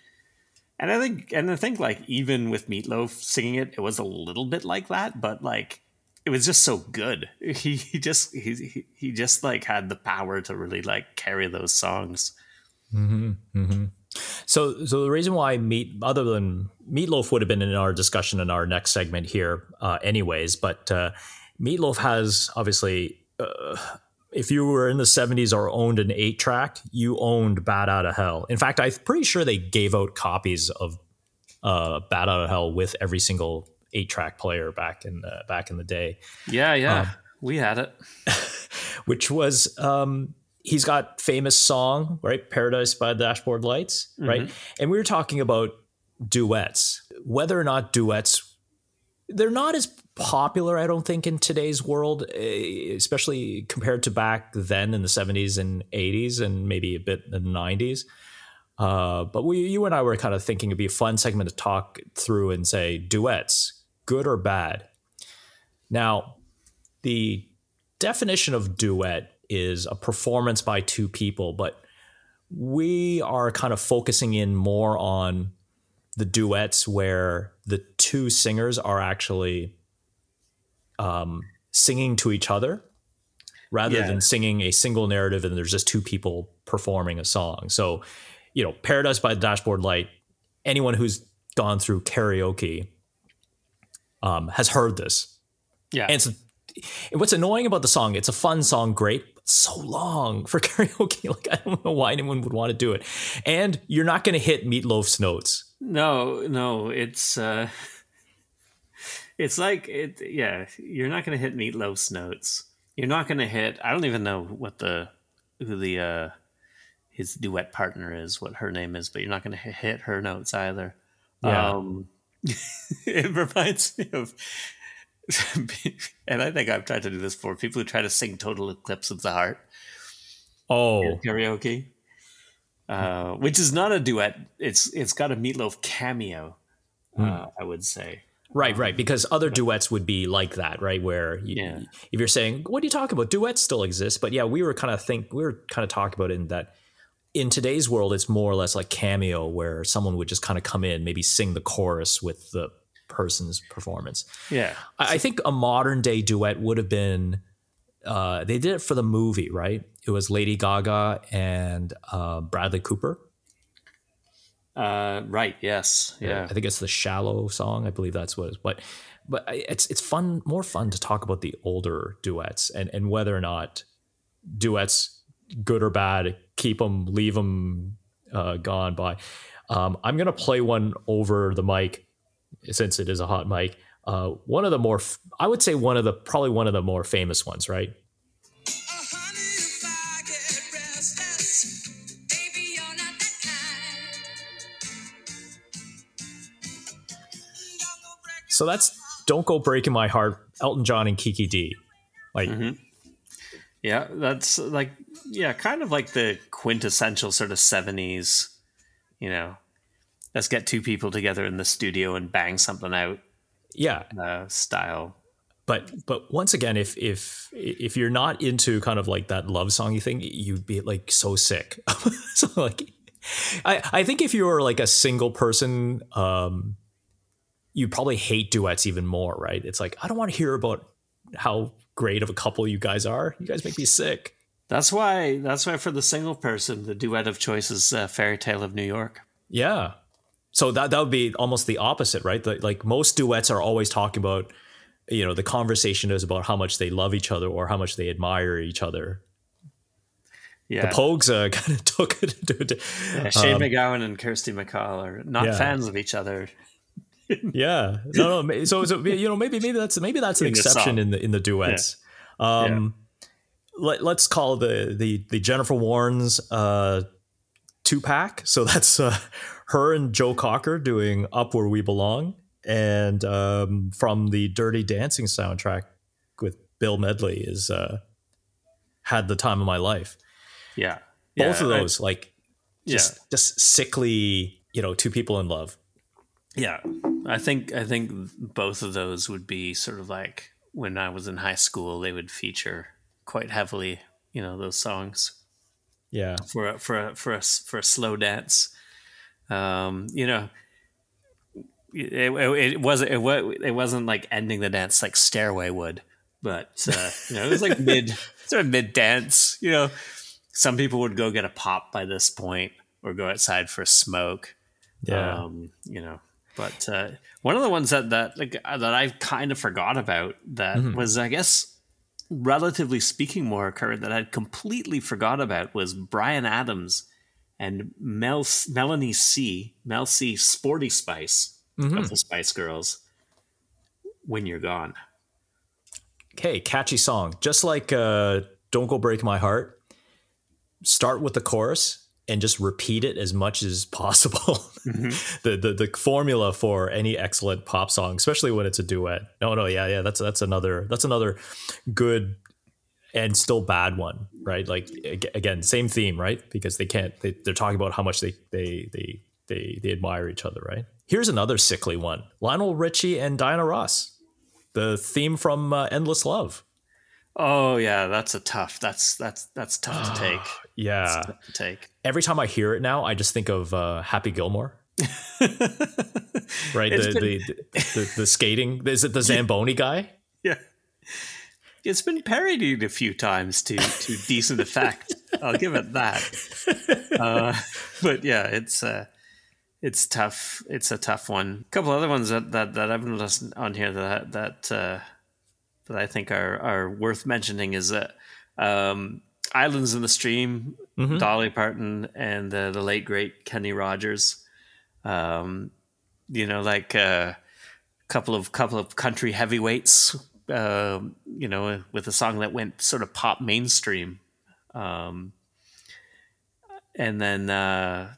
And 0.79 0.91
I 0.91 0.99
think 0.99 1.31
and 1.31 1.51
I 1.51 1.55
think 1.55 1.79
like 1.79 2.01
even 2.07 2.49
with 2.49 2.69
Meatloaf 2.69 3.09
singing 3.09 3.55
it, 3.55 3.75
it 3.77 3.81
was 3.81 3.99
a 3.99 4.03
little 4.03 4.45
bit 4.45 4.65
like 4.65 4.87
that, 4.87 5.21
but 5.21 5.43
like 5.43 5.81
it 6.25 6.29
was 6.29 6.45
just 6.45 6.63
so 6.63 6.77
good. 6.77 7.29
He, 7.39 7.75
he 7.75 7.99
just 7.99 8.33
he, 8.35 8.85
he 8.93 9.11
just 9.11 9.43
like 9.43 9.63
had 9.63 9.89
the 9.89 9.95
power 9.95 10.41
to 10.41 10.55
really 10.55 10.81
like 10.81 11.15
carry 11.15 11.47
those 11.47 11.73
songs. 11.73 12.33
Mm-hmm, 12.93 13.31
mm-hmm. 13.55 13.85
So, 14.45 14.85
so 14.85 15.03
the 15.03 15.11
reason 15.11 15.33
why 15.33 15.57
meat, 15.57 15.95
other 16.01 16.23
than 16.23 16.69
meatloaf, 16.91 17.31
would 17.31 17.41
have 17.41 17.47
been 17.47 17.61
in 17.61 17.73
our 17.75 17.93
discussion 17.93 18.39
in 18.39 18.49
our 18.49 18.65
next 18.65 18.91
segment 18.91 19.27
here, 19.27 19.63
uh, 19.79 19.99
anyways. 20.03 20.57
But 20.57 20.91
uh, 20.91 21.11
meatloaf 21.61 21.97
has 21.97 22.49
obviously, 22.55 23.20
uh, 23.41 23.77
if 24.31 24.49
you 24.49 24.65
were 24.65 24.89
in 24.89 24.97
the 24.97 25.03
'70s 25.03 25.55
or 25.55 25.69
owned 25.69 25.99
an 25.99 26.11
eight 26.11 26.39
track, 26.39 26.79
you 26.91 27.17
owned 27.19 27.65
"Bat 27.65 27.89
Out 27.89 28.05
of 28.05 28.15
Hell." 28.15 28.45
In 28.49 28.57
fact, 28.57 28.79
I'm 28.79 28.91
pretty 29.05 29.23
sure 29.23 29.43
they 29.43 29.57
gave 29.57 29.93
out 29.93 30.15
copies 30.15 30.69
of 30.69 30.97
uh, 31.63 32.01
"Bat 32.09 32.29
Out 32.29 32.43
of 32.43 32.49
Hell" 32.49 32.73
with 32.73 32.95
every 33.01 33.19
single 33.19 33.69
eight 33.93 34.09
track 34.09 34.37
player 34.37 34.71
back 34.71 35.05
in 35.05 35.21
the 35.21 35.43
back 35.47 35.69
in 35.69 35.77
the 35.77 35.83
day. 35.83 36.19
Yeah, 36.47 36.73
yeah, 36.75 37.01
um, 37.01 37.07
we 37.41 37.57
had 37.57 37.77
it, 37.77 37.93
which 39.05 39.29
was. 39.29 39.77
Um, 39.77 40.35
he's 40.63 40.85
got 40.85 41.19
famous 41.19 41.57
song 41.57 42.19
right 42.21 42.51
paradise 42.51 42.93
by 42.93 43.15
dashboard 43.15 43.63
lights 43.63 44.13
right 44.19 44.41
mm-hmm. 44.41 44.73
and 44.79 44.91
we 44.91 44.97
were 44.97 45.03
talking 45.03 45.39
about 45.39 45.71
duets 46.29 47.01
whether 47.25 47.59
or 47.59 47.63
not 47.63 47.91
duets 47.91 48.55
they're 49.27 49.49
not 49.49 49.75
as 49.75 49.87
popular 50.15 50.77
i 50.77 50.85
don't 50.85 51.05
think 51.05 51.25
in 51.25 51.39
today's 51.39 51.83
world 51.83 52.25
eh, 52.35 52.93
especially 52.95 53.63
compared 53.63 54.03
to 54.03 54.11
back 54.11 54.51
then 54.53 54.93
in 54.93 55.01
the 55.01 55.07
70s 55.07 55.57
and 55.57 55.83
80s 55.93 56.41
and 56.41 56.67
maybe 56.67 56.95
a 56.95 56.99
bit 56.99 57.23
in 57.25 57.31
the 57.31 57.39
90s 57.39 58.05
uh, 58.77 59.25
but 59.25 59.43
we 59.43 59.59
you 59.59 59.85
and 59.85 59.95
i 59.95 60.01
were 60.01 60.15
kind 60.17 60.35
of 60.35 60.43
thinking 60.43 60.69
it'd 60.69 60.77
be 60.77 60.85
a 60.85 60.89
fun 60.89 61.17
segment 61.17 61.49
to 61.49 61.55
talk 61.55 61.99
through 62.15 62.51
and 62.51 62.67
say 62.67 62.97
duets 62.97 63.81
good 64.05 64.27
or 64.27 64.37
bad. 64.37 64.85
Now 65.89 66.35
the 67.01 67.47
definition 67.99 68.53
of 68.53 68.77
duet 68.77 69.31
is 69.49 69.85
a 69.85 69.95
performance 69.95 70.61
by 70.61 70.81
two 70.81 71.07
people, 71.07 71.53
but 71.53 71.81
we 72.53 73.21
are 73.21 73.51
kind 73.51 73.71
of 73.71 73.79
focusing 73.79 74.33
in 74.33 74.55
more 74.55 74.97
on 74.97 75.51
the 76.17 76.25
duets 76.25 76.87
where 76.87 77.53
the 77.65 77.83
two 77.97 78.29
singers 78.29 78.77
are 78.77 78.99
actually 78.99 79.77
um, 81.01 81.41
singing 81.71 82.15
to 82.15 82.31
each 82.31 82.51
other 82.51 82.83
rather 83.71 83.97
yeah. 83.97 84.07
than 84.07 84.21
singing 84.21 84.61
a 84.61 84.71
single 84.71 85.07
narrative 85.07 85.43
and 85.43 85.57
there's 85.57 85.71
just 85.71 85.87
two 85.87 86.01
people 86.01 86.49
performing 86.65 87.19
a 87.19 87.25
song. 87.25 87.69
So, 87.69 88.03
you 88.53 88.63
know, 88.63 88.73
Paradise 88.83 89.19
by 89.19 89.33
the 89.33 89.39
Dashboard 89.39 89.81
Light, 89.81 90.09
anyone 90.63 90.93
who's 90.93 91.25
gone 91.55 91.79
through 91.79 92.01
karaoke 92.01 92.87
um, 94.21 94.49
has 94.49 94.69
heard 94.69 94.97
this. 94.97 95.39
Yeah. 95.91 96.05
And, 96.07 96.35
and 97.11 97.19
what's 97.19 97.33
annoying 97.33 97.65
about 97.65 97.81
the 97.81 97.87
song, 97.87 98.15
it's 98.15 98.29
a 98.29 98.33
fun 98.33 98.61
song, 98.61 98.93
great, 98.93 99.25
so 99.45 99.75
long 99.79 100.45
for 100.45 100.59
karaoke. 100.59 101.29
Like 101.29 101.47
I 101.51 101.55
don't 101.65 101.83
know 101.83 101.93
why 101.93 102.11
anyone 102.11 102.41
would 102.41 102.53
want 102.53 102.69
to 102.69 102.77
do 102.77 102.91
it. 102.91 103.03
And 103.45 103.79
you're 103.87 104.05
not 104.05 104.23
going 104.23 104.33
to 104.33 104.39
hit 104.39 104.67
Meatloaf's 104.67 105.19
notes. 105.19 105.73
No, 105.79 106.41
no, 106.41 106.89
it's 106.89 107.39
uh 107.39 107.69
it's 109.41 109.57
like 109.57 109.89
it 109.89 110.21
yeah, 110.21 110.67
you're 110.77 111.09
not 111.09 111.25
going 111.25 111.37
to 111.37 111.41
hit 111.41 111.57
Meatloaf's 111.57 112.11
notes. 112.11 112.65
You're 112.95 113.07
not 113.07 113.27
going 113.27 113.39
to 113.39 113.47
hit 113.47 113.79
I 113.83 113.91
don't 113.91 114.05
even 114.05 114.23
know 114.23 114.43
what 114.43 114.77
the 114.77 115.09
who 115.59 115.77
the 115.77 115.99
uh 115.99 116.29
his 117.09 117.33
duet 117.33 117.73
partner 117.73 118.13
is, 118.13 118.39
what 118.39 118.55
her 118.55 118.71
name 118.71 118.95
is, 118.95 119.09
but 119.09 119.21
you're 119.21 119.31
not 119.31 119.43
going 119.43 119.57
to 119.57 119.57
hit 119.57 120.01
her 120.01 120.21
notes 120.21 120.53
either. 120.53 120.95
Yeah. 121.43 121.71
Um 121.71 122.07
it 122.43 123.35
reminds 123.35 123.97
me 123.97 124.09
of 124.13 124.33
and 126.27 126.41
I 126.41 126.51
think 126.51 126.69
I've 126.69 126.85
tried 126.85 127.03
to 127.03 127.09
do 127.09 127.17
this 127.17 127.35
for 127.35 127.55
people 127.55 127.81
who 127.81 127.85
try 127.87 128.03
to 128.03 128.09
sing 128.09 128.37
"Total 128.37 128.69
Eclipse 128.69 129.09
of 129.09 129.23
the 129.23 129.31
Heart." 129.31 129.59
Oh, 130.69 131.19
karaoke, 131.25 131.85
uh, 132.89 133.33
which 133.33 133.59
is 133.59 133.71
not 133.71 133.91
a 133.91 133.99
duet. 133.99 134.39
It's 134.57 134.91
it's 134.93 135.13
got 135.13 135.31
a 135.31 135.35
Meatloaf 135.35 135.81
cameo. 135.81 136.57
Uh, 137.17 137.21
mm. 137.21 137.51
I 137.59 137.63
would 137.63 137.85
say. 137.85 138.23
Right, 138.53 138.77
right. 138.77 138.95
Because 138.95 139.25
other 139.31 139.49
duets 139.49 139.89
would 139.89 140.05
be 140.05 140.27
like 140.27 140.55
that, 140.55 140.81
right? 140.81 141.01
Where 141.01 141.39
you, 141.39 141.63
yeah. 141.63 141.79
if 142.11 142.19
you're 142.19 142.27
saying, 142.27 142.63
"What 142.67 142.83
are 142.83 142.85
you 142.85 142.89
talking 142.89 143.17
about?" 143.17 143.29
Duets 143.29 143.61
still 143.61 143.83
exist, 143.83 144.19
but 144.21 144.33
yeah, 144.33 144.43
we 144.43 144.61
were 144.61 144.73
kind 144.73 144.93
of 144.93 145.01
think 145.01 145.33
we 145.33 145.43
were 145.43 145.61
kind 145.69 145.83
of 145.83 145.89
talking 145.89 146.17
about 146.17 146.31
it 146.31 146.35
in 146.35 146.47
that 146.47 146.75
in 147.33 147.49
today's 147.49 147.89
world, 147.89 148.13
it's 148.13 148.27
more 148.27 148.51
or 148.51 148.55
less 148.55 148.75
like 148.75 148.89
cameo, 148.89 149.47
where 149.47 149.83
someone 149.83 150.17
would 150.17 150.27
just 150.27 150.41
kind 150.41 150.57
of 150.57 150.63
come 150.63 150.83
in, 150.83 151.03
maybe 151.03 151.21
sing 151.21 151.53
the 151.53 151.61
chorus 151.61 152.21
with 152.21 152.51
the 152.51 152.69
person's 153.07 153.61
performance. 153.69 154.25
Yeah. 154.49 154.73
I, 154.99 155.13
I 155.13 155.17
think 155.17 155.39
a 155.45 155.51
modern 155.51 156.01
day 156.01 156.21
duet 156.21 156.59
would 156.59 156.77
have 156.77 156.89
been 156.89 157.41
uh, 158.05 158.43
they 158.43 158.57
did 158.57 158.75
it 158.75 158.79
for 158.81 158.95
the 158.95 159.03
movie, 159.03 159.49
right? 159.51 159.83
It 160.05 160.11
was 160.11 160.29
Lady 160.29 160.55
Gaga 160.55 161.21
and 161.31 161.93
uh, 162.11 162.41
Bradley 162.41 162.79
Cooper. 162.79 163.19
Uh, 164.75 165.23
right. 165.27 165.55
Yes. 165.61 166.17
Yeah. 166.19 166.47
I 166.49 166.53
think 166.53 166.65
it's 166.65 166.79
the 166.79 166.87
"Shallow" 166.87 167.47
song. 167.47 167.85
I 167.85 167.89
believe 167.89 168.13
that's 168.13 168.37
what 168.37 168.47
it 168.47 168.51
is. 168.51 168.57
But 168.57 168.81
but 169.27 169.43
it's 169.47 169.87
it's 169.87 170.01
fun, 170.01 170.41
more 170.45 170.63
fun 170.63 170.89
to 170.91 170.99
talk 170.99 171.23
about 171.23 171.41
the 171.41 171.55
older 171.63 172.17
duets 172.21 172.69
and 172.69 172.89
and 172.93 173.09
whether 173.09 173.35
or 173.35 173.41
not 173.41 173.83
duets, 174.57 175.21
good 175.63 175.83
or 175.83 175.89
bad, 175.89 176.37
keep 176.55 176.79
them, 176.79 177.05
leave 177.05 177.33
them, 177.35 177.97
uh, 178.33 178.57
gone 178.57 178.95
by. 178.95 179.17
Um, 179.69 179.97
I'm 180.03 180.17
gonna 180.17 180.31
play 180.31 180.61
one 180.61 180.93
over 181.07 181.53
the 181.53 181.63
mic 181.63 182.05
since 182.71 182.99
it 182.99 183.09
is 183.09 183.19
a 183.19 183.27
hot 183.27 183.47
mic. 183.47 183.77
Uh, 184.05 184.29
one 184.45 184.65
of 184.65 184.71
the 184.71 184.79
more, 184.79 184.99
I 185.39 185.47
would 185.47 185.61
say, 185.61 185.75
one 185.75 185.97
of 185.97 186.03
the 186.03 186.13
probably 186.13 186.49
one 186.49 186.67
of 186.67 186.73
the 186.73 186.81
more 186.81 187.03
famous 187.03 187.45
ones, 187.45 187.69
right? 187.69 187.93
So 198.61 198.67
that's 198.67 199.23
"Don't 199.25 199.43
Go 199.43 199.57
Breaking 199.57 199.91
My 199.91 200.07
Heart," 200.07 200.37
Elton 200.61 200.85
John 200.85 201.07
and 201.07 201.17
Kiki 201.17 201.47
Dee. 201.47 201.75
Like, 202.35 202.47
mm-hmm. 202.47 202.73
yeah, 203.81 204.05
that's 204.11 204.59
like, 204.59 204.91
yeah, 205.31 205.51
kind 205.53 205.81
of 205.81 205.91
like 205.91 206.11
the 206.11 206.37
quintessential 206.51 207.31
sort 207.31 207.51
of 207.51 207.57
seventies, 207.57 208.49
you 209.19 209.29
know, 209.29 209.57
let's 210.35 210.47
get 210.47 210.67
two 210.67 210.83
people 210.83 211.09
together 211.09 211.43
in 211.43 211.57
the 211.57 211.65
studio 211.65 212.13
and 212.13 212.31
bang 212.31 212.59
something 212.59 212.93
out. 212.93 213.17
Yeah, 213.73 214.03
uh, 214.21 214.47
style. 214.47 215.15
But 215.65 216.05
but 216.05 216.31
once 216.31 216.53
again, 216.53 216.77
if 216.77 216.95
if 216.99 217.49
if 217.53 217.97
you're 217.97 218.11
not 218.11 218.43
into 218.43 218.79
kind 218.81 218.99
of 218.99 219.07
like 219.07 219.29
that 219.29 219.47
love 219.47 219.69
songy 219.69 220.03
thing, 220.03 220.21
you'd 220.21 220.67
be 220.67 220.81
like 220.81 221.11
so 221.11 221.35
sick. 221.35 221.79
so 222.35 222.47
like, 222.55 222.93
I 223.65 223.81
I 223.91 224.03
think 224.03 224.21
if 224.21 224.35
you 224.35 224.45
were 224.45 224.61
like 224.61 224.79
a 224.79 224.85
single 224.85 225.31
person, 225.31 226.03
um, 226.11 226.77
you 227.73 227.87
probably 227.87 228.17
hate 228.17 228.51
duets 228.51 228.85
even 228.85 229.05
more, 229.05 229.35
right? 229.35 229.63
It's 229.63 229.79
like 229.79 229.97
I 230.01 230.07
don't 230.07 230.17
want 230.17 230.31
to 230.31 230.37
hear 230.37 230.53
about 230.53 230.87
how 231.35 231.71
great 231.95 232.23
of 232.23 232.29
a 232.29 232.33
couple 232.33 232.67
you 232.67 232.77
guys 232.79 233.05
are. 233.05 233.35
You 233.39 233.47
guys 233.47 233.63
make 233.63 233.77
me 233.77 233.85
sick. 233.85 234.35
That's 234.67 234.91
why. 234.91 235.39
That's 235.39 235.65
why 235.65 235.77
for 235.77 235.91
the 235.91 236.01
single 236.01 236.35
person, 236.35 236.83
the 236.83 236.95
duet 236.95 237.27
of 237.27 237.39
choice 237.39 237.71
is 237.71 237.93
uh, 237.93 238.07
"Fairy 238.07 238.37
Tale 238.37 238.63
of 238.63 238.73
New 238.73 238.83
York." 238.83 239.21
Yeah, 239.49 239.93
so 240.51 240.71
that 240.71 240.91
that 240.91 240.99
would 240.99 241.09
be 241.09 241.33
almost 241.35 241.67
the 241.67 241.77
opposite, 241.77 242.23
right? 242.23 242.43
The, 242.43 242.55
like 242.55 242.85
most 242.85 243.17
duets 243.17 243.49
are 243.49 243.61
always 243.61 243.89
talking 243.89 244.21
about, 244.21 244.51
you 245.09 245.25
know, 245.25 245.33
the 245.33 245.43
conversation 245.43 246.11
is 246.11 246.23
about 246.23 246.45
how 246.45 246.57
much 246.57 246.77
they 246.77 246.89
love 246.89 247.13
each 247.13 247.31
other 247.31 247.47
or 247.47 247.67
how 247.67 247.77
much 247.77 247.95
they 247.95 248.09
admire 248.09 248.57
each 248.59 248.83
other. 248.83 249.21
Yeah. 250.67 250.87
The 250.87 250.95
Pogues 250.95 251.29
uh, 251.29 251.49
kind 251.57 251.79
of 251.79 251.85
took 251.85 252.21
it. 252.21 252.35
To, 252.47 252.65
to, 252.65 252.79
yeah, 253.15 253.29
Shane 253.29 253.55
um, 253.55 253.61
MacGowan 253.61 254.01
and 254.03 254.17
Kirsty 254.17 254.51
MacColl 254.51 255.03
are 255.03 255.23
not 255.23 255.45
yeah. 255.45 255.57
fans 255.57 255.87
of 255.87 255.95
each 255.95 256.13
other. 256.13 256.49
Yeah, 257.53 257.97
no, 258.13 258.41
no. 258.41 258.63
So, 258.65 258.85
so 258.85 258.99
you 258.99 259.27
know, 259.27 259.35
maybe 259.35 259.59
maybe 259.59 259.77
that's 259.77 259.99
maybe 259.99 260.19
that's 260.19 260.41
an 260.41 260.47
in 260.47 260.53
exception 260.53 260.99
in 260.99 261.11
the 261.11 261.23
in 261.23 261.31
the 261.31 261.39
duets. 261.39 261.97
Yeah. 262.39 262.63
Um, 262.63 262.95
let, 263.77 264.01
us 264.01 264.27
call 264.27 264.57
the 264.57 264.95
the 264.97 265.25
the 265.29 265.39
Jennifer 265.39 265.73
Warnes 265.73 266.39
uh, 266.51 267.03
two 267.83 268.01
pack. 268.01 268.41
So 268.45 268.63
that's 268.63 268.99
uh, 268.99 269.17
her 269.67 269.93
and 269.93 270.13
Joe 270.13 270.33
Cocker 270.33 270.79
doing 270.79 271.27
"Up 271.31 271.53
Where 271.53 271.67
We 271.67 271.81
Belong," 271.81 272.35
and 272.65 273.23
um, 273.25 273.91
from 273.95 274.27
the 274.27 274.47
Dirty 274.49 274.83
Dancing 274.83 275.25
soundtrack 275.25 275.83
with 276.41 276.57
Bill 276.79 276.97
Medley 276.97 277.39
is 277.39 277.69
uh, 277.69 277.99
"Had 279.03 279.27
the 279.27 279.35
Time 279.35 279.59
of 279.59 279.67
My 279.67 279.77
Life." 279.77 280.17
Yeah, 280.75 280.99
both 281.35 281.59
yeah, 281.59 281.63
of 281.63 281.69
those 281.69 281.99
I, 281.99 282.03
like 282.03 282.33
just 282.87 283.15
yeah. 283.15 283.23
just 283.31 283.59
sickly, 283.59 284.61
you 284.73 284.81
know, 284.81 284.93
two 284.93 285.11
people 285.11 285.39
in 285.39 285.47
love. 285.47 285.77
Yeah, 286.55 286.79
I 287.25 287.37
think 287.37 287.71
I 287.73 287.83
think 287.83 288.11
both 288.37 288.81
of 288.83 288.93
those 288.93 289.29
would 289.29 289.45
be 289.47 289.73
sort 289.73 289.99
of 289.99 290.09
like 290.09 290.51
when 290.73 290.97
I 290.97 291.09
was 291.09 291.27
in 291.27 291.37
high 291.37 291.55
school, 291.55 291.99
they 291.99 292.11
would 292.11 292.31
feature 292.31 292.87
quite 293.25 293.51
heavily 293.51 293.99
you 294.33 294.41
know 294.41 294.57
those 294.57 294.77
songs 294.77 295.33
Yeah. 296.09 296.37
for 296.51 296.67
a, 296.69 296.79
for 296.79 297.07
a, 297.09 297.15
for 297.15 297.33
a 297.33 297.41
for 297.41 297.79
a 297.79 297.83
slow 297.83 298.15
dance. 298.15 298.69
Um, 299.49 300.07
you 300.13 300.25
know, 300.25 300.49
it, 301.93 302.13
it, 302.13 302.31
it 302.73 302.81
wasn't 302.81 303.11
it, 303.11 303.17
wa- 303.17 303.51
it 303.63 303.71
wasn't 303.71 304.05
like 304.05 304.27
ending 304.31 304.59
the 304.61 304.69
dance 304.69 305.01
like 305.03 305.15
Stairway 305.17 305.69
would, 305.69 306.01
but 306.41 306.87
uh, 306.91 307.09
you 307.29 307.35
know 307.35 307.45
it 307.45 307.49
was 307.49 307.61
like 307.61 307.79
mid 307.91 308.15
sort 308.45 308.61
of 308.61 308.67
mid 308.67 308.93
dance. 308.93 309.57
You 309.61 309.71
know, 309.71 309.89
some 310.53 310.77
people 310.77 310.99
would 311.01 311.17
go 311.17 311.31
get 311.31 311.45
a 311.45 311.49
pop 311.49 311.91
by 311.91 312.05
this 312.05 312.29
point 312.29 312.71
or 313.03 313.13
go 313.13 313.29
outside 313.29 313.69
for 313.69 313.81
a 313.81 313.87
smoke. 313.87 314.55
Yeah. 315.03 315.43
Um, 315.43 315.71
you 315.85 315.99
know, 316.01 316.19
but 316.55 316.87
uh, 316.89 317.11
one 317.41 317.55
of 317.55 317.61
the 317.61 317.69
ones 317.69 317.89
that 317.91 318.09
that 318.09 318.37
like 318.37 318.55
uh, 318.63 318.77
that 318.77 318.93
I 318.93 319.09
kind 319.09 319.51
of 319.51 319.59
forgot 319.59 319.97
about 319.97 320.35
that 320.53 320.77
Mhm. 320.77 320.95
was 320.95 321.17
I 321.17 321.27
guess 321.27 321.77
relatively 322.29 322.99
speaking 322.99 323.45
more 323.45 323.71
current 323.71 324.01
that 324.01 324.11
I'd 324.11 324.31
completely 324.31 324.99
forgot 324.99 325.39
about 325.41 325.73
was 325.73 325.93
Bryan 325.93 326.45
Adams 326.45 327.03
and 327.59 327.91
Mel 327.99 328.45
Melanie 328.69 329.13
C 329.13 329.75
Mel 329.85 330.05
C 330.05 330.35
Sporty 330.35 330.89
Spice 330.89 331.59
Mhm. 331.77 331.97
of 331.99 332.09
the 332.09 332.17
Spice 332.17 332.51
Girls. 332.51 332.99
When 334.25 334.45
you're 334.45 334.59
gone, 334.59 334.93
Okay, 336.35 336.59
catchy 336.59 336.95
song. 336.97 337.33
Just 337.41 337.63
like 337.63 337.91
uh, 337.91 338.41
Don't 338.71 338.87
Go 338.87 338.97
Break 338.97 339.23
My 339.23 339.37
Heart, 339.37 339.81
start 340.83 341.21
with 341.21 341.33
the 341.33 341.41
chorus 341.41 342.00
and 342.31 342.41
just 342.41 342.59
repeat 342.59 343.03
it 343.03 343.17
as 343.17 343.33
much 343.33 343.61
as 343.61 343.85
possible. 343.85 344.63
the, 344.85 345.57
the 345.61 345.73
the 345.77 345.97
formula 345.97 346.53
for 346.53 346.89
any 346.89 347.17
excellent 347.17 347.65
pop 347.65 347.91
song, 347.91 348.15
especially 348.15 348.51
when 348.51 348.65
it's 348.65 348.79
a 348.79 348.83
duet. 348.83 349.23
No, 349.41 349.53
no, 349.53 349.65
yeah, 349.65 349.87
yeah, 349.87 350.01
that's 350.01 350.19
that's 350.19 350.41
another 350.41 350.87
that's 350.89 351.03
another 351.03 351.37
good 351.93 352.35
and 353.13 353.35
still 353.35 353.61
bad 353.61 353.97
one, 353.97 354.27
right? 354.43 354.65
Like 354.67 354.89
again, 355.35 355.61
same 355.61 355.89
theme, 355.89 356.19
right? 356.19 356.41
Because 356.49 356.77
they 356.77 356.85
can't 356.85 357.19
they, 357.19 357.35
they're 357.43 357.53
talking 357.53 357.75
about 357.75 357.91
how 357.91 358.03
much 358.03 358.21
they 358.21 358.33
they 358.51 358.89
they 358.93 359.21
they 359.47 359.79
they 359.83 359.91
admire 359.91 360.29
each 360.29 360.45
other, 360.45 360.61
right? 360.67 360.85
Here's 361.07 361.27
another 361.27 361.57
sickly 361.57 361.97
one. 361.97 362.23
Lionel 362.39 362.75
Richie 362.75 363.19
and 363.19 363.37
Diana 363.37 363.65
Ross. 363.65 364.17
The 364.73 364.97
theme 364.97 365.35
from 365.35 365.73
uh, 365.73 365.89
Endless 365.91 366.25
Love. 366.25 366.63
Oh 367.35 367.77
yeah, 367.77 368.07
that's 368.07 368.35
a 368.35 368.39
tough. 368.39 368.79
That's 368.79 369.15
that's 369.15 369.45
that's 369.55 369.77
tough 369.77 370.13
to 370.13 370.19
take. 370.19 370.39
Yeah. 370.75 371.21
To 371.45 371.51
take. 371.53 371.89
Every 372.03 372.23
time 372.23 372.39
I 372.39 372.47
hear 372.47 372.73
it 372.73 372.81
now, 372.81 373.03
I 373.03 373.13
just 373.13 373.33
think 373.33 373.49
of 373.49 373.71
uh, 373.73 374.01
Happy 374.01 374.31
Gilmore, 374.31 374.73
right? 376.73 376.91
The, 376.91 377.11
been- 377.13 377.55
the, 377.73 377.81
the 377.93 378.13
the 378.17 378.25
skating. 378.25 378.81
Is 378.87 379.03
it 379.03 379.13
the 379.13 379.21
Zamboni 379.29 379.73
guy? 379.73 380.09
Yeah. 380.43 380.55
It's 381.83 382.01
been 382.01 382.21
parodied 382.21 382.83
a 382.83 382.89
few 382.89 383.13
times 383.13 383.61
to 383.63 383.75
to 383.77 384.17
decent 384.27 384.59
effect. 384.59 385.13
I'll 385.41 385.57
give 385.57 385.75
it 385.75 385.93
that. 385.93 386.21
Uh, 387.19 387.53
but 388.01 388.23
yeah, 388.23 388.47
it's 388.47 388.81
uh, 388.81 389.05
it's 389.81 390.07
tough. 390.07 390.63
It's 390.69 390.89
a 390.91 390.97
tough 390.97 391.29
one. 391.29 391.65
A 391.67 391.69
couple 391.69 391.91
other 391.91 392.07
ones 392.07 392.29
that 392.29 392.51
that, 392.53 392.73
that 392.73 392.89
I've 392.89 393.05
noticed 393.05 393.43
on 393.57 393.75
here 393.75 393.91
that 393.91 394.31
that 394.31 394.71
uh, 394.71 394.99
that 395.91 395.99
I 396.01 396.07
think 396.07 396.31
are 396.31 396.59
are 396.59 396.89
worth 396.89 397.25
mentioning 397.25 397.73
is 397.73 397.89
that 397.89 398.15
um, 398.57 399.21
Islands 399.53 399.93
in 399.93 400.01
the 400.01 400.07
Stream, 400.07 400.77
Mhm. 400.97 401.19
Dolly 401.19 401.49
Parton, 401.49 402.07
and 402.15 402.53
uh, 402.53 402.71
the 402.71 402.81
late 402.81 403.05
great 403.05 403.45
Kenny 403.45 403.73
Rogers. 403.73 404.45
Um, 405.03 405.71
you 406.29 406.45
know, 406.47 406.61
like 406.61 406.93
a 406.95 407.37
couple 408.07 408.35
of 408.35 408.51
couple 408.51 408.77
of 408.77 408.95
country 408.95 409.31
heavyweights. 409.31 410.15
Um, 410.49 411.15
you 411.25 411.47
know, 411.47 411.83
with 411.91 412.07
a 412.07 412.11
song 412.11 412.39
that 412.39 412.51
went 412.51 412.81
sort 412.81 413.01
of 413.01 413.13
pop 413.13 413.39
mainstream. 413.41 414.19
Um, 414.75 415.31
and 416.95 417.21
then 417.21 417.49
uh, 417.49 418.13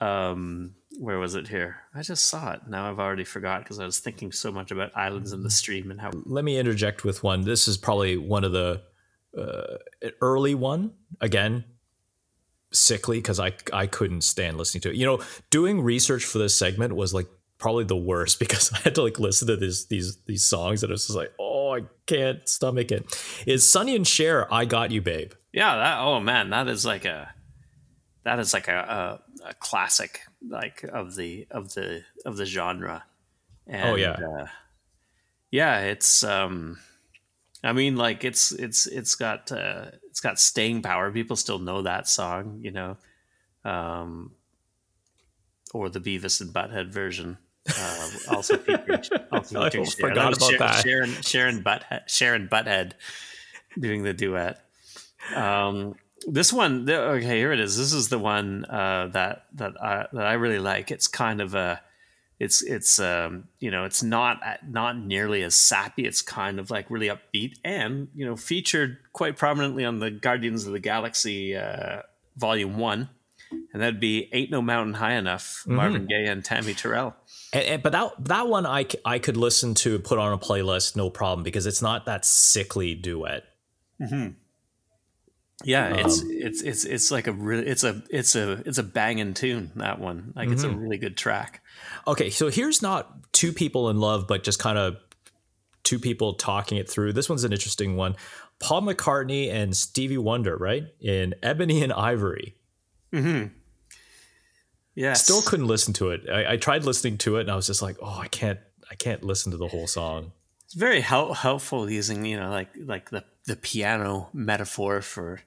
um, 0.00 0.74
where 0.98 1.18
was 1.18 1.34
it 1.34 1.48
here? 1.48 1.76
I 1.94 2.02
just 2.02 2.26
saw 2.26 2.52
it. 2.52 2.60
Now 2.68 2.90
I've 2.90 2.98
already 2.98 3.24
forgot 3.24 3.62
because 3.62 3.78
I 3.78 3.84
was 3.84 3.98
thinking 3.98 4.32
so 4.32 4.52
much 4.52 4.70
about 4.70 4.96
Islands 4.96 5.32
in 5.32 5.42
the 5.42 5.50
Stream 5.50 5.90
and 5.90 6.00
how 6.00 6.10
Let 6.24 6.44
me 6.44 6.58
interject 6.58 7.04
with 7.04 7.22
one. 7.22 7.42
This 7.42 7.68
is 7.68 7.76
probably 7.76 8.16
one 8.16 8.44
of 8.44 8.52
the 8.52 8.82
uh, 9.36 9.78
early 10.20 10.54
one. 10.54 10.92
Again, 11.20 11.64
sickly 12.72 13.18
because 13.18 13.40
I 13.40 13.52
I 13.72 13.86
couldn't 13.86 14.22
stand 14.22 14.58
listening 14.58 14.82
to 14.82 14.90
it. 14.90 14.96
You 14.96 15.06
know, 15.06 15.20
doing 15.50 15.80
research 15.80 16.24
for 16.24 16.38
this 16.38 16.54
segment 16.54 16.94
was 16.94 17.14
like 17.14 17.26
probably 17.58 17.84
the 17.84 17.96
worst 17.96 18.38
because 18.38 18.72
I 18.72 18.78
had 18.78 18.94
to 18.96 19.02
like 19.02 19.18
listen 19.18 19.48
to 19.48 19.56
this 19.56 19.86
these 19.86 20.18
these 20.26 20.44
songs 20.44 20.82
and 20.82 20.90
it 20.90 20.94
was 20.94 21.06
just 21.06 21.16
like, 21.16 21.32
oh, 21.38 21.74
I 21.74 21.80
can't 22.06 22.48
stomach 22.48 22.92
it. 22.92 23.06
Is 23.46 23.68
Sonny 23.68 23.96
and 23.96 24.06
Cher, 24.06 24.52
"I 24.52 24.64
Got 24.64 24.90
You, 24.90 25.00
Babe"? 25.00 25.32
Yeah, 25.52 25.76
that 25.76 26.00
oh 26.00 26.20
man, 26.20 26.50
that 26.50 26.68
is 26.68 26.84
like 26.84 27.04
a 27.04 27.34
that 28.24 28.38
is 28.38 28.54
like 28.54 28.68
a, 28.68 29.20
a, 29.33 29.33
a 29.44 29.54
classic 29.54 30.20
like 30.48 30.82
of 30.84 31.14
the 31.16 31.46
of 31.50 31.74
the 31.74 32.02
of 32.24 32.36
the 32.36 32.46
genre. 32.46 33.04
And, 33.66 33.90
Oh, 33.90 33.94
yeah. 33.96 34.10
uh, 34.12 34.46
yeah. 35.50 35.80
It's 35.80 36.22
um, 36.24 36.78
I 37.62 37.72
mean, 37.72 37.96
like 37.96 38.24
it's 38.24 38.52
it's 38.52 38.86
it's 38.86 39.14
got 39.14 39.50
uh, 39.52 39.86
it's 40.10 40.20
got 40.20 40.38
staying 40.38 40.82
power. 40.82 41.10
People 41.12 41.36
still 41.36 41.58
know 41.58 41.82
that 41.82 42.08
song, 42.08 42.60
you 42.62 42.70
know, 42.70 42.96
um, 43.64 44.32
or 45.72 45.88
the 45.88 46.00
Beavis 46.00 46.40
and 46.40 46.52
Butthead 46.52 46.88
version. 46.92 47.38
Uh, 47.78 48.10
also 48.30 48.56
featuring, 48.58 49.00
also 49.32 49.62
I 49.62 49.70
Cher. 49.70 49.84
forgot 49.86 50.36
about 50.36 50.50
Cher- 50.50 50.58
that. 50.58 50.82
Sharon 50.84 51.10
Sharon 51.22 51.62
Butthead 51.64 52.02
Sharon 52.08 52.48
Butthead 52.48 52.92
doing 53.78 54.02
the 54.02 54.12
duet. 54.12 54.60
Um, 55.34 55.94
this 56.26 56.52
one, 56.52 56.88
okay, 56.88 57.24
here 57.38 57.52
it 57.52 57.60
is. 57.60 57.76
This 57.76 57.92
is 57.92 58.08
the 58.08 58.18
one 58.18 58.64
uh, 58.66 59.08
that 59.12 59.46
that 59.54 59.80
I 59.82 60.06
that 60.12 60.26
I 60.26 60.34
really 60.34 60.58
like. 60.58 60.90
It's 60.90 61.06
kind 61.06 61.40
of 61.40 61.54
a, 61.54 61.80
it's 62.38 62.62
it's 62.62 62.98
um, 62.98 63.48
you 63.60 63.70
know, 63.70 63.84
it's 63.84 64.02
not 64.02 64.40
not 64.68 64.96
nearly 64.98 65.42
as 65.42 65.54
sappy. 65.54 66.04
It's 66.04 66.22
kind 66.22 66.58
of 66.58 66.70
like 66.70 66.90
really 66.90 67.08
upbeat, 67.08 67.54
and 67.64 68.08
you 68.14 68.24
know, 68.26 68.36
featured 68.36 68.98
quite 69.12 69.36
prominently 69.36 69.84
on 69.84 69.98
the 69.98 70.10
Guardians 70.10 70.66
of 70.66 70.72
the 70.72 70.78
Galaxy 70.80 71.56
uh, 71.56 72.02
Volume 72.36 72.76
One, 72.78 73.08
and 73.72 73.80
that'd 73.82 74.00
be 74.00 74.28
"Ain't 74.32 74.50
No 74.50 74.60
Mountain 74.62 74.94
High 74.94 75.14
Enough." 75.14 75.64
Marvin 75.66 76.06
Gaye 76.06 76.26
and 76.26 76.44
Tammy 76.44 76.74
Terrell. 76.74 77.14
And, 77.52 77.64
and- 77.64 77.82
but 77.82 77.92
that 77.92 78.12
that 78.24 78.48
one 78.48 78.66
I, 78.66 78.86
I 79.04 79.18
could 79.18 79.36
listen 79.36 79.74
to 79.76 79.98
put 80.00 80.18
on 80.18 80.32
a 80.32 80.38
playlist 80.38 80.96
no 80.96 81.10
problem 81.10 81.42
because 81.44 81.66
it's 81.66 81.82
not 81.82 82.06
that 82.06 82.24
sickly 82.24 82.94
duet. 82.94 83.44
Yeah, 85.64 85.94
it's 85.94 86.22
Um, 86.22 86.28
it's 86.30 86.62
it's 86.62 86.84
it's 86.84 87.10
like 87.10 87.26
a 87.26 87.32
really 87.32 87.66
it's 87.66 87.84
a 87.84 88.02
it's 88.10 88.36
a 88.36 88.62
it's 88.66 88.78
a 88.78 88.82
banging 88.82 89.34
tune 89.34 89.72
that 89.76 89.98
one. 89.98 90.32
Like 90.36 90.50
it's 90.50 90.62
a 90.62 90.68
really 90.70 90.98
good 90.98 91.16
track. 91.16 91.62
Okay, 92.06 92.30
so 92.30 92.48
here's 92.50 92.82
not 92.82 93.32
two 93.32 93.52
people 93.52 93.88
in 93.90 93.98
love, 93.98 94.26
but 94.28 94.44
just 94.44 94.58
kind 94.58 94.78
of 94.78 94.96
two 95.82 95.98
people 95.98 96.34
talking 96.34 96.78
it 96.78 96.88
through. 96.88 97.12
This 97.12 97.28
one's 97.28 97.44
an 97.44 97.52
interesting 97.52 97.96
one. 97.96 98.16
Paul 98.58 98.82
McCartney 98.82 99.50
and 99.50 99.76
Stevie 99.76 100.18
Wonder, 100.18 100.56
right? 100.56 100.84
In 101.00 101.34
Ebony 101.42 101.82
and 101.82 101.92
Ivory. 101.92 102.54
Yeah, 104.94 105.14
Still 105.14 105.42
couldn't 105.42 105.66
listen 105.66 105.92
to 105.94 106.10
it. 106.10 106.28
I, 106.30 106.52
I 106.52 106.56
tried 106.56 106.84
listening 106.84 107.18
to 107.18 107.36
it 107.36 107.42
and 107.42 107.50
I 107.50 107.56
was 107.56 107.66
just 107.66 107.82
like, 107.82 107.96
oh, 108.00 108.18
I 108.20 108.28
can't 108.28 108.60
I 108.90 108.94
can't 108.94 109.24
listen 109.24 109.50
to 109.52 109.58
the 109.58 109.68
whole 109.68 109.86
song. 109.86 110.32
it's 110.64 110.74
very 110.74 111.00
help, 111.00 111.36
helpful 111.36 111.90
using 111.90 112.24
you 112.24 112.38
know 112.38 112.50
like 112.50 112.68
like 112.78 113.10
the 113.10 113.24
the 113.46 113.56
piano 113.56 114.28
metaphor 114.32 115.00
for 115.02 115.40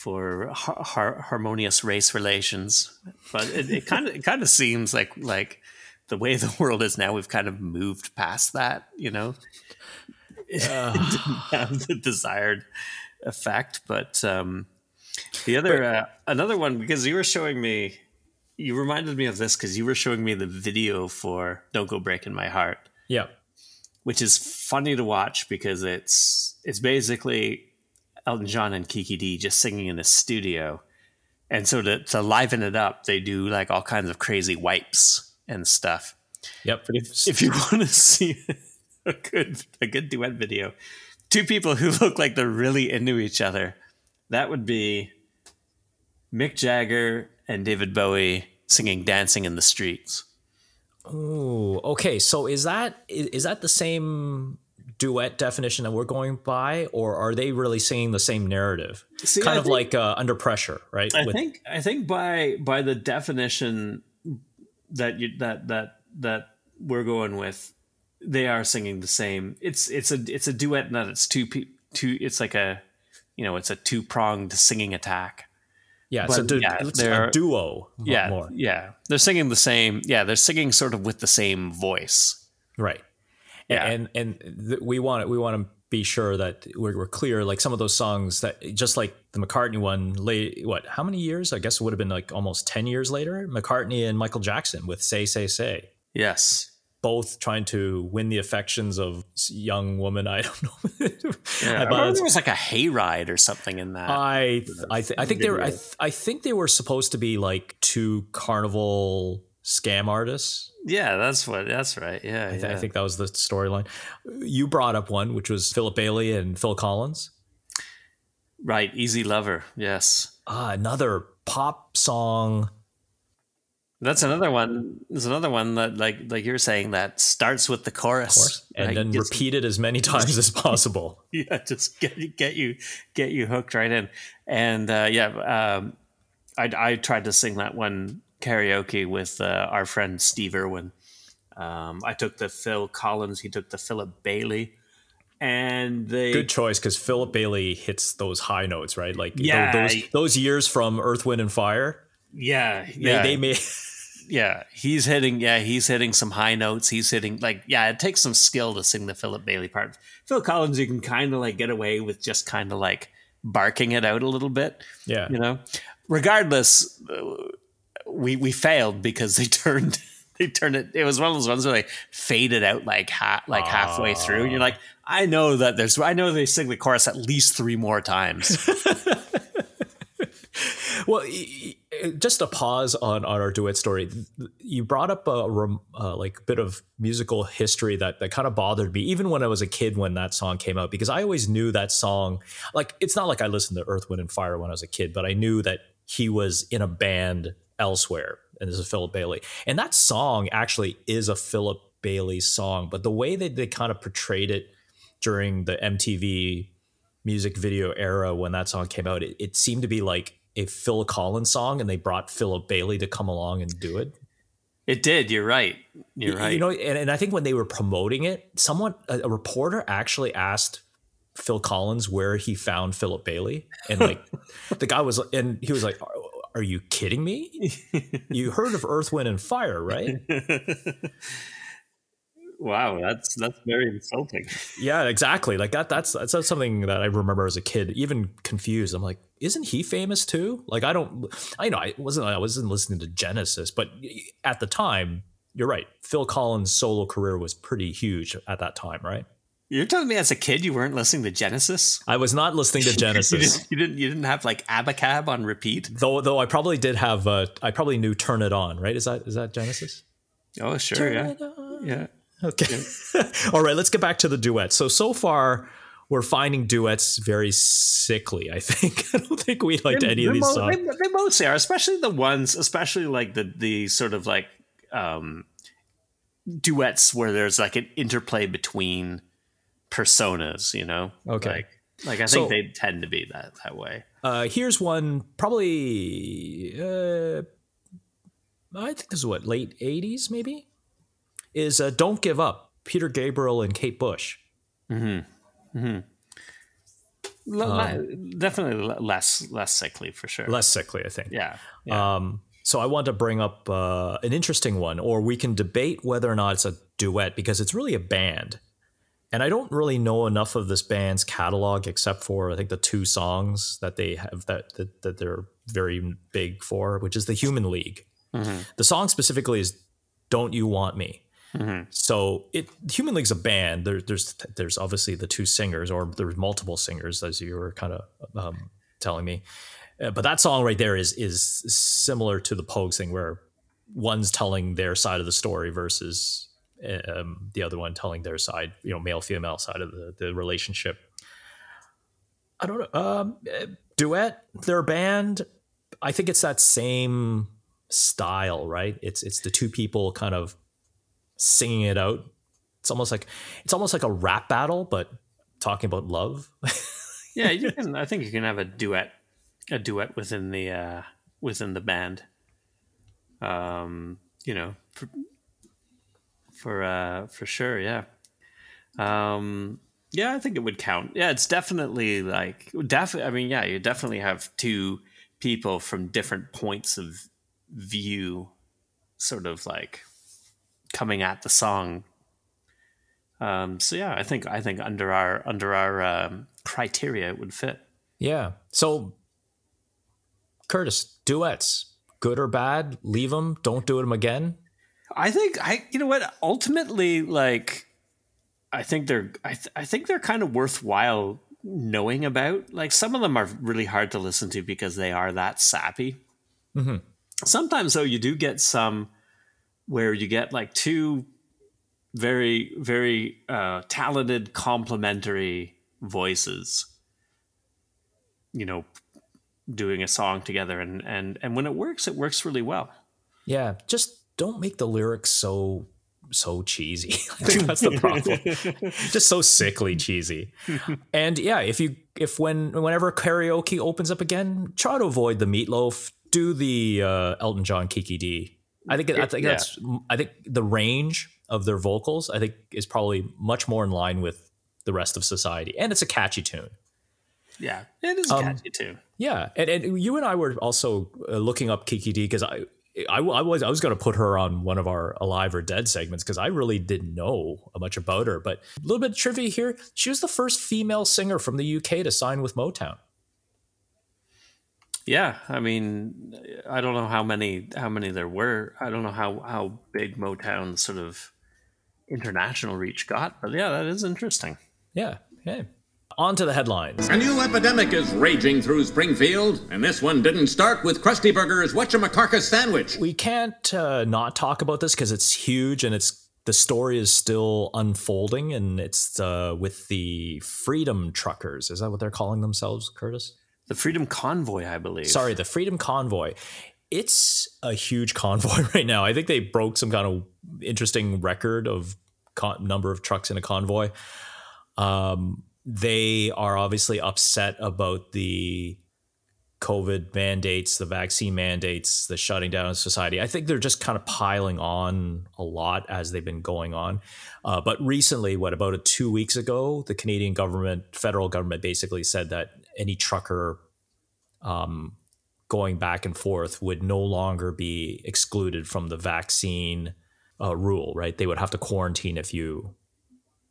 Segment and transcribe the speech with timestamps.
[0.00, 2.98] for har- har- harmonious race relations.
[3.32, 5.60] But it kind of it kind of seems like like
[6.08, 9.34] the way the world is now we've kind of moved past that you know?
[10.48, 12.64] It didn't have the desired
[13.22, 14.66] effect but um
[15.44, 17.98] the other uh, another one because you were showing me
[18.56, 22.00] you reminded me of this because you were showing me the video for don't go
[22.00, 22.78] breaking my heart.
[23.08, 23.26] Yeah.
[24.02, 27.69] which is funny to watch because it's it's basically
[28.30, 30.80] Elton John and Kiki Dee just singing in a studio.
[31.50, 35.32] And so to, to liven it up, they do like all kinds of crazy wipes
[35.48, 36.14] and stuff.
[36.62, 36.84] Yep.
[36.86, 38.40] But if, if you want to see
[39.04, 40.72] a good a good duet video,
[41.28, 43.74] two people who look like they're really into each other,
[44.28, 45.10] that would be
[46.32, 50.22] Mick Jagger and David Bowie singing "Dancing in the Streets."
[51.04, 52.20] Oh, okay.
[52.20, 54.58] So is that is, is that the same
[55.00, 59.04] duet definition that we're going by, or are they really singing the same narrative?
[59.18, 61.12] See, kind I of think- like uh, under pressure, right?
[61.12, 64.02] I With- think I think by by the definition
[64.92, 66.46] that you that that that
[66.78, 67.72] we're going with,
[68.24, 69.56] they are singing the same.
[69.60, 72.16] It's it's a it's a duet in that it's two pe- two.
[72.20, 72.80] It's like a
[73.36, 75.46] you know it's a two pronged singing attack.
[76.10, 77.88] yeah, but so du- yeah, it's they're- a duo.
[78.04, 78.90] Yeah, more yeah.
[79.08, 80.02] They're singing the same.
[80.04, 82.44] Yeah, they're singing sort of with the same voice.
[82.76, 83.00] right.
[83.70, 83.84] Yeah.
[83.86, 87.44] and and th- we want we want to be sure that we're, we're clear.
[87.44, 90.86] Like some of those songs that just like the McCartney one, late what?
[90.86, 91.52] How many years?
[91.52, 93.48] I guess it would have been like almost ten years later.
[93.48, 96.66] McCartney and Michael Jackson with "Say Say Say." Yes.
[97.02, 100.26] both trying to win the affections of young woman.
[100.36, 100.70] I don't know.
[101.62, 104.10] Yeah, I remember there was like a hayride or something in that.
[104.10, 107.18] I I, th- I think they were I, th- I think they were supposed to
[107.18, 110.72] be like two carnival scam artists.
[110.86, 111.66] yeah, that's what.
[111.68, 112.22] That's right.
[112.24, 112.72] Yeah, I, th- yeah.
[112.72, 113.86] I think that was the storyline.
[114.40, 117.30] You brought up one, which was Philip Bailey and Phil Collins.
[118.64, 118.90] right.
[118.94, 119.64] Easy Lover.
[119.76, 120.38] Yes.
[120.46, 122.70] Ah, another pop song.
[124.02, 124.96] That's another one.
[125.10, 128.94] There's another one that, like, like you're saying, that starts with the chorus, and right?
[128.94, 131.22] then Gets- repeat it as many times as possible.
[131.30, 132.76] Yeah, just get you, get you,
[133.12, 134.08] get you hooked right in.
[134.46, 135.92] And uh, yeah, um,
[136.56, 140.92] I, I tried to sing that one karaoke with uh, our friend Steve Irwin.
[141.56, 143.40] Um, I took the Phil Collins.
[143.40, 144.72] He took the Philip Bailey,
[145.40, 149.14] and they Good choice because Philip Bailey hits those high notes, right?
[149.16, 149.72] Like Yeah.
[149.72, 152.02] those those years from Earth, Wind, and Fire.
[152.32, 153.58] yeah, They, yeah, they made
[154.28, 154.62] yeah.
[154.72, 156.88] He's hitting, yeah, he's hitting some high notes.
[156.88, 159.98] He's hitting like, yeah, it takes some skill to sing the Philip Bailey part.
[160.26, 163.08] Phil Collins, you can kind of like get away with just kind of like
[163.44, 164.82] barking it out a little bit.
[165.06, 165.26] yeah.
[165.30, 165.58] you know
[166.08, 167.34] regardless uh,
[168.12, 170.00] we we failed because they turned
[170.38, 173.42] they turned it it was one of those ones where they faded out like ha-
[173.46, 176.76] like halfway through and you're like i know that there's i know they sing the
[176.76, 178.68] chorus at least three more times
[181.06, 181.24] Well,
[182.18, 184.10] just a pause on, on our duet story.
[184.58, 188.92] You brought up a uh, like bit of musical history that that kind of bothered
[188.92, 191.48] me, even when I was a kid when that song came out, because I always
[191.48, 192.42] knew that song.
[192.74, 194.86] Like, it's not like I listened to Earth, Wind, and Fire when I was a
[194.86, 199.12] kid, but I knew that he was in a band elsewhere, and this is Philip
[199.12, 203.66] Bailey, and that song actually is a Philip Bailey song, but the way that they
[203.66, 204.70] kind of portrayed it
[205.20, 206.68] during the MTV
[207.24, 210.66] music video era when that song came out, it, it seemed to be like a
[210.66, 214.18] Phil Collins song, and they brought Philip Bailey to come along and do it.
[214.86, 215.30] it did.
[215.30, 215.76] You're right.
[216.16, 219.20] You're right You know, and, and I think when they were promoting it, someone, a,
[219.20, 220.80] a reporter actually asked
[221.36, 224.20] Phil Collins where he found Philip Bailey, and like
[224.78, 225.98] the guy was, and he was like,
[226.54, 227.72] "Are, you kidding me?
[228.30, 230.16] You heard of Earth, Wind, and Fire, right?"
[232.60, 234.46] wow that's that's very insulting
[234.78, 235.56] Yeah, exactly.
[235.56, 235.88] Like that.
[235.88, 238.94] That's that's something that I remember as a kid, even confused.
[238.94, 240.62] I'm like, isn't he famous too?
[240.66, 241.26] Like I don't.
[241.58, 242.26] I know I wasn't.
[242.26, 243.88] I wasn't listening to Genesis, but
[244.44, 245.22] at the time,
[245.54, 245.86] you're right.
[246.02, 249.24] Phil Collins' solo career was pretty huge at that time, right?
[249.70, 252.82] You're telling me as a kid you weren't listening to genesis I was not listening
[252.84, 256.20] to you, Genesis, didn't, you didn't you didn't have like abacab on repeat though.
[256.20, 257.26] Though I probably did have.
[257.26, 258.96] Uh, I probably knew "Turn It On." Right?
[258.96, 260.02] Is that is that Genesis?
[260.60, 261.34] oh sure yeah
[261.82, 262.06] yeah
[262.42, 262.82] Okay.
[263.52, 263.76] All right.
[263.76, 264.74] Let's get back to the duets.
[264.76, 265.68] So so far.
[266.08, 268.50] We're finding duets very sickly.
[268.50, 269.04] I think.
[269.14, 270.76] I don't think we liked any of They these mo- songs.
[270.76, 274.46] They, they mostly are, especially the ones, especially like the the sort of like
[274.90, 275.44] um,
[276.60, 279.22] duets where there's like an interplay between
[279.90, 280.74] personas.
[280.74, 281.50] You know, Okay.
[281.50, 281.68] Like,
[282.06, 284.04] like I think So- they tend to be that that way.
[284.22, 286.74] Uh, here's one, probably.
[286.78, 287.42] Uh,
[288.76, 290.68] I think this is what late '80s, maybe.
[291.54, 294.38] Is uh, "Don't Give Up." Peter Gabriel and Kate Bush.
[294.90, 295.98] mm-hmm
[297.52, 300.46] L- le- definitely less less sickly for sure.
[300.46, 301.28] Less sickly, I think.
[301.32, 302.16] yeah, yeah.
[302.16, 306.00] Um, so I want to bring up uh, an interesting one, or we can debate
[306.04, 308.60] whether or not it's a duet because it's really a band.
[309.32, 312.76] And I don't really know enough of this band's catalog except for I think the
[312.76, 317.34] two songs that they have that that, that they're very big for, which is the
[317.34, 318.06] Human League.
[318.76, 319.78] The song specifically is
[320.30, 321.22] "Don't You Want Me."
[321.90, 323.84] So it Human League's a band.
[323.84, 327.92] There, there's there's obviously the two singers, or there's multiple singers, as you were kind
[327.92, 328.02] of
[328.36, 329.42] um, telling me.
[330.00, 333.40] Uh, but that song right there is is similar to the Pogues thing, where
[333.94, 336.48] one's telling their side of the story versus
[337.08, 340.34] um, the other one telling their side, you know, male female side of the, the
[340.34, 340.98] relationship.
[342.58, 343.00] I don't know.
[343.00, 343.36] Um,
[343.96, 345.42] duet, their band.
[346.02, 347.48] I think it's that same
[347.88, 348.98] style, right?
[349.02, 350.56] It's it's the two people kind of
[351.36, 352.24] singing it out
[352.80, 353.26] it's almost like
[353.64, 355.10] it's almost like a rap battle, but
[355.60, 356.50] talking about love.
[357.36, 357.94] yeah, you can.
[357.94, 359.12] I think you can have a duet,
[359.70, 361.02] a duet within the uh,
[361.40, 362.22] within the band.
[363.42, 364.74] Um, you know,
[366.60, 368.04] for uh, for sure, yeah.
[368.98, 369.80] Um,
[370.12, 371.12] yeah, I think it would count.
[371.14, 373.26] Yeah, it's definitely like definitely.
[373.26, 375.00] I mean, yeah, you definitely have two
[375.40, 377.28] people from different points of
[377.74, 378.50] view,
[379.16, 380.02] sort of like
[380.92, 382.04] coming at the song.
[383.40, 387.54] Um, so yeah, I think I think under our under our um, criteria, it would
[387.54, 387.78] fit.
[388.18, 388.52] Yeah.
[388.70, 389.14] So,
[390.68, 392.98] Curtis, duets, good or bad?
[393.02, 393.56] Leave them.
[393.62, 394.58] Don't do them again.
[395.16, 395.84] I think I.
[395.90, 396.34] You know what?
[396.42, 397.86] Ultimately, like,
[398.72, 399.32] I think they're.
[399.44, 402.72] I, th- I think they're kind of worthwhile knowing about.
[402.72, 406.16] Like, some of them are really hard to listen to because they are that sappy.
[406.76, 406.96] Mm-hmm.
[407.44, 409.08] Sometimes, though, you do get some
[409.90, 411.26] where you get like two
[412.14, 416.86] very very uh, talented complementary voices
[418.52, 418.84] you know
[419.72, 422.90] doing a song together and and and when it works it works really well
[423.46, 425.86] yeah just don't make the lyrics so
[426.32, 427.10] so cheesy.
[427.40, 428.38] That's the problem.
[429.10, 430.52] Just so sickly cheesy.
[431.12, 435.46] And yeah if you if when whenever karaoke opens up again try to avoid the
[435.46, 436.12] Meat Loaf.
[436.30, 438.58] Do the uh, elton john Kiki Dee.
[438.88, 439.50] I think i think yeah.
[439.50, 443.90] that's i think the range of their vocals i think is probably much more in
[443.90, 444.50] line with
[444.84, 445.78] the rest of society.
[445.78, 446.70] And it's a catchy tune.
[447.58, 448.96] Yeah, it is um, catchy too.
[449.18, 452.60] Yeah, and, and you and I were also uh, looking up Kiki Dee because I,
[453.08, 455.62] I, I was I was going to put her on one of our alive or
[455.62, 458.40] dead segments because I really didn't know much about her.
[458.40, 461.76] But a little bit of trivia here: she was the first female singer from the
[461.76, 462.98] UK to sign with Motown.
[465.06, 466.34] Yeah, I mean,
[466.68, 468.74] I don't know how many how many there were.
[468.80, 471.32] I don't know how how big Motown's sort of
[472.08, 474.58] international reach got, but yeah, that is interesting.
[474.94, 475.18] Yeah.
[475.44, 475.66] Hey.
[476.20, 477.08] On to the headlines.
[477.08, 481.72] A new epidemic is raging through Springfield, and this one didn't start with Krusty Burger's
[481.72, 482.98] Whatchamacarcus sandwich.
[482.98, 487.10] We can't uh, not talk about this because it's huge and it's the story is
[487.10, 491.70] still unfolding, and it's uh, with the Freedom Truckers.
[491.70, 493.32] Is that what they're calling themselves, Curtis?
[493.68, 495.06] The Freedom Convoy, I believe.
[495.06, 496.34] Sorry, the Freedom Convoy.
[496.90, 499.06] It's a huge convoy right now.
[499.06, 500.24] I think they broke some kind of
[500.60, 501.96] interesting record of
[502.34, 503.88] con- number of trucks in a convoy.
[504.76, 508.78] Um, they are obviously upset about the
[509.60, 513.20] COVID mandates, the vaccine mandates, the shutting down of society.
[513.20, 517.00] I think they're just kind of piling on a lot as they've been going on.
[517.44, 522.02] Uh, but recently, what about a two weeks ago, the Canadian government, federal government, basically
[522.02, 523.60] said that any trucker
[524.40, 524.96] um,
[525.48, 529.92] going back and forth would no longer be excluded from the vaccine
[530.40, 530.94] uh, rule.
[530.96, 531.16] Right?
[531.18, 532.76] They would have to quarantine if you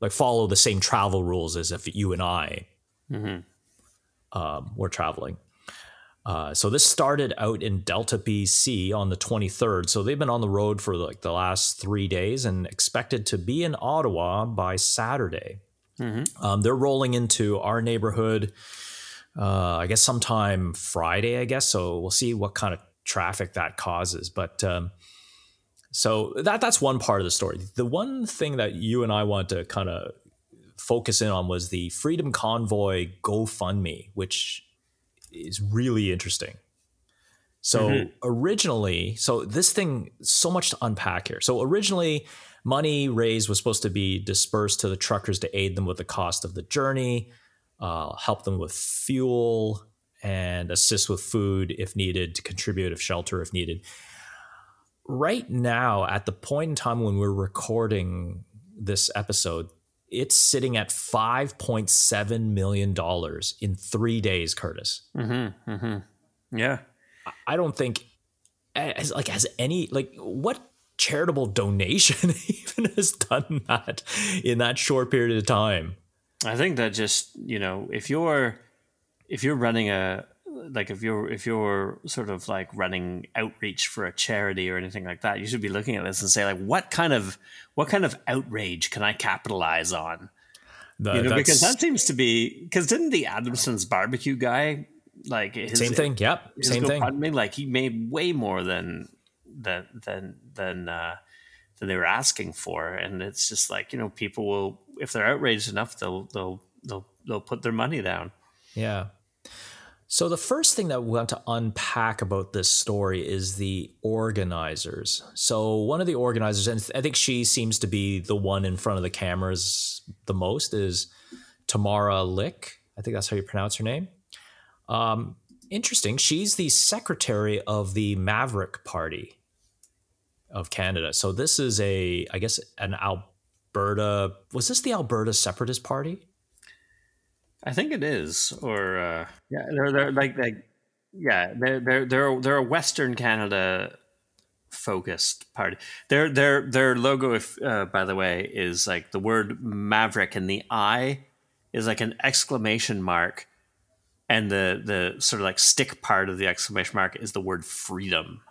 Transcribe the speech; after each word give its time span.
like 0.02 0.12
follow 0.12 0.48
the 0.48 0.56
same 0.56 0.80
travel 0.80 1.24
rules 1.24 1.58
as 1.58 1.72
if 1.72 1.94
you 1.94 2.14
and 2.14 2.22
I 2.22 2.68
mm-hmm. 3.12 4.40
um, 4.40 4.72
were 4.76 4.90
traveling. 4.90 5.38
Uh, 6.26 6.54
so 6.54 6.70
this 6.70 6.86
started 6.86 7.34
out 7.38 7.64
in 7.64 7.82
Delta, 7.82 8.18
BC 8.18 8.94
on 8.94 9.10
the 9.10 9.18
23rd. 9.18 9.90
So 9.90 10.04
they've 10.04 10.20
been 10.20 10.30
on 10.30 10.42
the 10.42 10.50
road 10.50 10.82
for 10.82 10.96
like 10.96 11.22
the 11.22 11.32
last 11.32 11.82
three 11.82 12.08
days 12.08 12.46
and 12.46 12.68
expected 12.68 13.26
to 13.28 13.38
be 13.38 13.64
in 13.64 13.76
Ottawa 13.80 14.46
by 14.46 14.76
Saturday. 14.76 15.60
Mm-hmm. 16.00 16.46
Um, 16.46 16.62
they're 16.62 16.76
rolling 16.76 17.14
into 17.14 17.60
our 17.60 17.82
neighborhood, 17.82 18.54
uh, 19.38 19.78
I 19.78 19.88
guess 19.88 20.02
sometime 20.02 20.74
Friday, 20.74 21.38
I 21.38 21.46
guess. 21.46 21.66
So 21.66 22.00
we'll 22.00 22.12
see 22.12 22.34
what 22.34 22.54
kind 22.54 22.74
of 22.74 22.80
traffic 23.06 23.54
that 23.54 23.78
causes. 23.78 24.30
But 24.30 24.64
um, 24.64 24.92
so 25.92 26.34
that 26.36 26.62
that's 26.62 26.82
one 26.82 27.00
part 27.00 27.22
of 27.22 27.26
the 27.26 27.32
story. 27.32 27.60
The 27.76 27.86
one 27.86 28.26
thing 28.26 28.58
that 28.58 28.74
you 28.76 29.04
and 29.04 29.12
I 29.12 29.24
want 29.24 29.50
to 29.50 29.66
kind 29.66 29.90
of 29.90 30.12
focus 30.78 31.22
in 31.22 31.30
on 31.30 31.48
was 31.48 31.70
the 31.70 31.90
Freedom 31.90 32.32
Convoy 32.32 33.10
GoFundMe, 33.24 34.10
which 34.14 34.64
is 35.32 35.62
really 35.62 36.12
interesting. 36.12 36.56
So 37.62 37.90
mm-hmm. 37.90 38.10
originally, 38.24 39.16
so 39.16 39.44
this 39.46 39.74
thing 39.74 40.12
so 40.22 40.50
much 40.52 40.70
to 40.70 40.78
unpack 40.82 41.28
here. 41.28 41.42
So 41.42 41.62
originally, 41.62 42.26
money 42.64 43.10
raised 43.10 43.50
was 43.50 43.58
supposed 43.58 43.82
to 43.82 43.90
be 43.90 44.20
dispersed 44.20 44.80
to 44.82 44.90
the 44.90 44.96
truckers 44.96 45.40
to 45.40 45.58
aid 45.58 45.76
them 45.76 45.86
with 45.86 45.98
the 45.98 46.06
cost 46.06 46.46
of 46.46 46.54
the 46.54 46.62
journey, 46.62 47.32
uh, 47.80 48.16
help 48.16 48.44
them 48.44 48.60
with 48.60 48.72
fuel, 48.72 49.84
and 50.22 50.72
assist 50.72 51.10
with 51.10 51.22
food 51.22 51.74
if 51.78 51.96
needed, 51.96 52.36
to 52.36 52.42
contribute 52.42 52.92
if 52.92 53.02
shelter 53.02 53.42
if 53.42 53.54
needed 53.54 53.84
right 55.10 55.50
now, 55.50 56.06
at 56.06 56.28
the 56.28 56.32
point 56.32 56.70
in 56.70 56.76
time 56.76 57.02
when 57.02 57.18
we're 57.18 57.34
recording 57.34 58.46
this 58.80 59.10
episode, 59.16 59.70
it's 60.08 60.36
sitting 60.36 60.78
at 60.78 60.90
$5.7 60.90 62.42
million 62.42 62.96
in 63.60 63.76
three 63.76 64.22
days, 64.22 64.54
Curtis. 64.54 65.02
Mm-hmm, 65.18 65.72
mm-hmm. 65.72 66.58
Yeah. 66.58 66.80
I 67.48 67.56
don't 67.58 67.76
think, 67.76 68.06
as 68.76 69.12
like, 69.12 69.28
has 69.28 69.48
any, 69.58 69.88
like, 69.92 70.14
what 70.16 70.60
charitable 70.98 71.48
donation 71.48 72.30
even 72.48 72.92
has 72.96 73.12
done 73.12 73.62
that 73.68 74.04
in 74.44 74.60
that 74.60 74.78
short 74.78 75.10
period 75.10 75.38
of 75.38 75.46
time? 75.46 75.96
I 76.46 76.56
think 76.56 76.78
that 76.78 76.94
just, 76.94 77.36
you 77.36 77.58
know, 77.58 77.90
if 77.92 78.12
you're, 78.12 78.60
if 79.28 79.44
you're 79.44 79.56
running 79.56 79.90
a, 79.90 80.26
like 80.72 80.90
if 80.90 81.02
you're 81.02 81.30
if 81.30 81.46
you're 81.46 82.00
sort 82.06 82.30
of 82.30 82.48
like 82.48 82.70
running 82.76 83.28
outreach 83.36 83.88
for 83.88 84.06
a 84.06 84.12
charity 84.12 84.70
or 84.70 84.78
anything 84.78 85.06
like 85.06 85.22
that, 85.22 85.40
you 85.40 85.48
should 85.48 85.62
be 85.62 85.70
looking 85.70 85.96
at 85.96 86.04
this 86.04 86.22
and 86.22 86.30
say 86.30 86.46
like, 86.46 86.60
what 86.60 86.92
kind 86.92 87.14
of 87.14 87.38
what 87.76 87.88
kind 87.88 88.06
of 88.06 88.18
outrage 88.28 88.92
can 88.92 89.04
I 89.04 89.14
capitalize 89.14 89.94
on? 89.94 90.30
The, 91.00 91.14
you 91.14 91.22
know, 91.24 91.36
because 91.36 91.62
that 91.62 91.80
seems 91.80 92.06
to 92.06 92.14
be 92.14 92.64
because 92.64 92.88
didn't 92.88 93.12
the 93.12 93.26
Adamson's 93.26 93.86
barbecue 93.86 94.36
guy 94.36 94.88
like 95.26 95.56
his, 95.56 95.80
same 95.80 95.94
thing? 95.94 96.16
Yep, 96.18 96.54
same 96.62 96.86
thing. 96.86 97.20
Me, 97.20 97.32
like 97.32 97.54
he 97.54 97.66
made 97.66 98.12
way 98.12 98.34
more 98.34 98.64
than 98.64 99.10
than 99.46 99.88
than 99.94 100.36
than 100.56 100.90
uh, 100.90 101.16
than 101.78 101.88
they 101.88 101.96
were 101.96 102.06
asking 102.06 102.54
for, 102.54 102.88
and 102.94 103.22
it's 103.22 103.48
just 103.48 103.70
like 103.70 103.94
you 103.94 104.00
know 104.00 104.10
people 104.10 104.48
will 104.48 104.82
if 105.00 105.14
they're 105.14 105.26
outraged 105.26 105.70
enough 105.70 105.98
they'll 105.98 106.24
they'll 106.34 106.62
they'll 106.84 107.06
they'll 107.26 107.42
put 107.42 107.62
their 107.62 107.72
money 107.72 108.02
down. 108.02 108.32
Yeah, 108.74 109.08
So, 110.12 110.28
the 110.28 110.38
first 110.38 110.76
thing 110.76 110.88
that 110.88 111.04
we 111.04 111.12
want 111.12 111.30
to 111.30 111.42
unpack 111.46 112.24
about 112.24 112.52
this 112.52 112.68
story 112.68 113.22
is 113.22 113.58
the 113.58 113.94
organizers. 114.02 115.22
So, 115.36 115.76
one 115.76 116.02
of 116.02 116.08
the 116.08 116.16
organizers, 116.16 116.68
and 116.68 116.84
I 116.98 117.02
think 117.02 117.16
she 117.16 117.44
seems 117.44 117.78
to 117.80 117.88
be 117.88 118.20
the 118.20 118.36
one 118.36 118.66
in 118.66 118.76
front 118.76 118.98
of 118.98 119.04
the 119.04 119.12
cameras 119.12 120.02
the 120.26 120.34
most, 120.34 120.74
is 120.74 121.14
Tamara 121.68 122.24
Lich. 122.24 122.80
I 122.98 123.04
think 123.04 123.14
that's 123.14 123.30
how 123.30 123.36
you 123.36 123.44
pronounce 123.44 123.76
her 123.76 123.84
name. 123.84 124.08
Um, 124.88 125.36
interesting. 125.70 126.18
She's 126.18 126.56
the 126.56 126.70
secretary 126.70 127.62
of 127.62 127.94
the 127.94 128.16
Maverick 128.16 128.84
Party 128.84 129.38
of 130.50 130.72
Canada. 130.72 131.14
So, 131.14 131.32
this 131.32 131.60
is 131.60 131.80
a, 131.82 132.26
I 132.34 132.40
guess, 132.40 132.60
an 132.80 132.96
Alberta. 132.96 134.34
Was 134.54 134.70
this 134.70 134.82
the 134.82 134.94
Alberta 134.94 135.34
Separatist 135.34 135.84
Party? 135.84 136.26
I 137.64 137.74
think 137.74 137.92
it 137.92 138.04
is, 138.04 138.54
or 138.62 138.98
uh, 138.98 139.28
yeah, 139.50 139.66
they're 139.70 139.92
they're 139.92 140.12
like 140.12 140.38
like 140.38 140.56
yeah, 141.14 141.54
they're 141.60 141.80
they're 141.80 142.06
they're 142.06 142.42
they're 142.42 142.58
a 142.58 142.64
Western 142.64 143.16
Canada 143.16 143.98
focused 144.72 145.54
party. 145.54 145.78
Their 146.10 146.30
their 146.30 146.62
their 146.62 146.96
logo, 146.96 147.34
if 147.34 147.62
uh, 147.62 147.86
by 147.86 148.06
the 148.06 148.16
way, 148.16 148.50
is 148.54 148.88
like 148.88 149.12
the 149.12 149.20
word 149.20 149.64
maverick, 149.64 150.36
and 150.36 150.50
the 150.50 150.64
I 150.70 151.26
is 151.74 151.88
like 151.88 152.02
an 152.02 152.16
exclamation 152.24 153.02
mark, 153.02 153.48
and 154.30 154.50
the 154.50 154.82
the 154.84 155.22
sort 155.22 155.42
of 155.42 155.44
like 155.44 155.60
stick 155.60 156.02
part 156.02 156.30
of 156.30 156.38
the 156.38 156.48
exclamation 156.48 156.96
mark 156.96 157.18
is 157.20 157.34
the 157.34 157.42
word 157.42 157.66
freedom. 157.66 158.42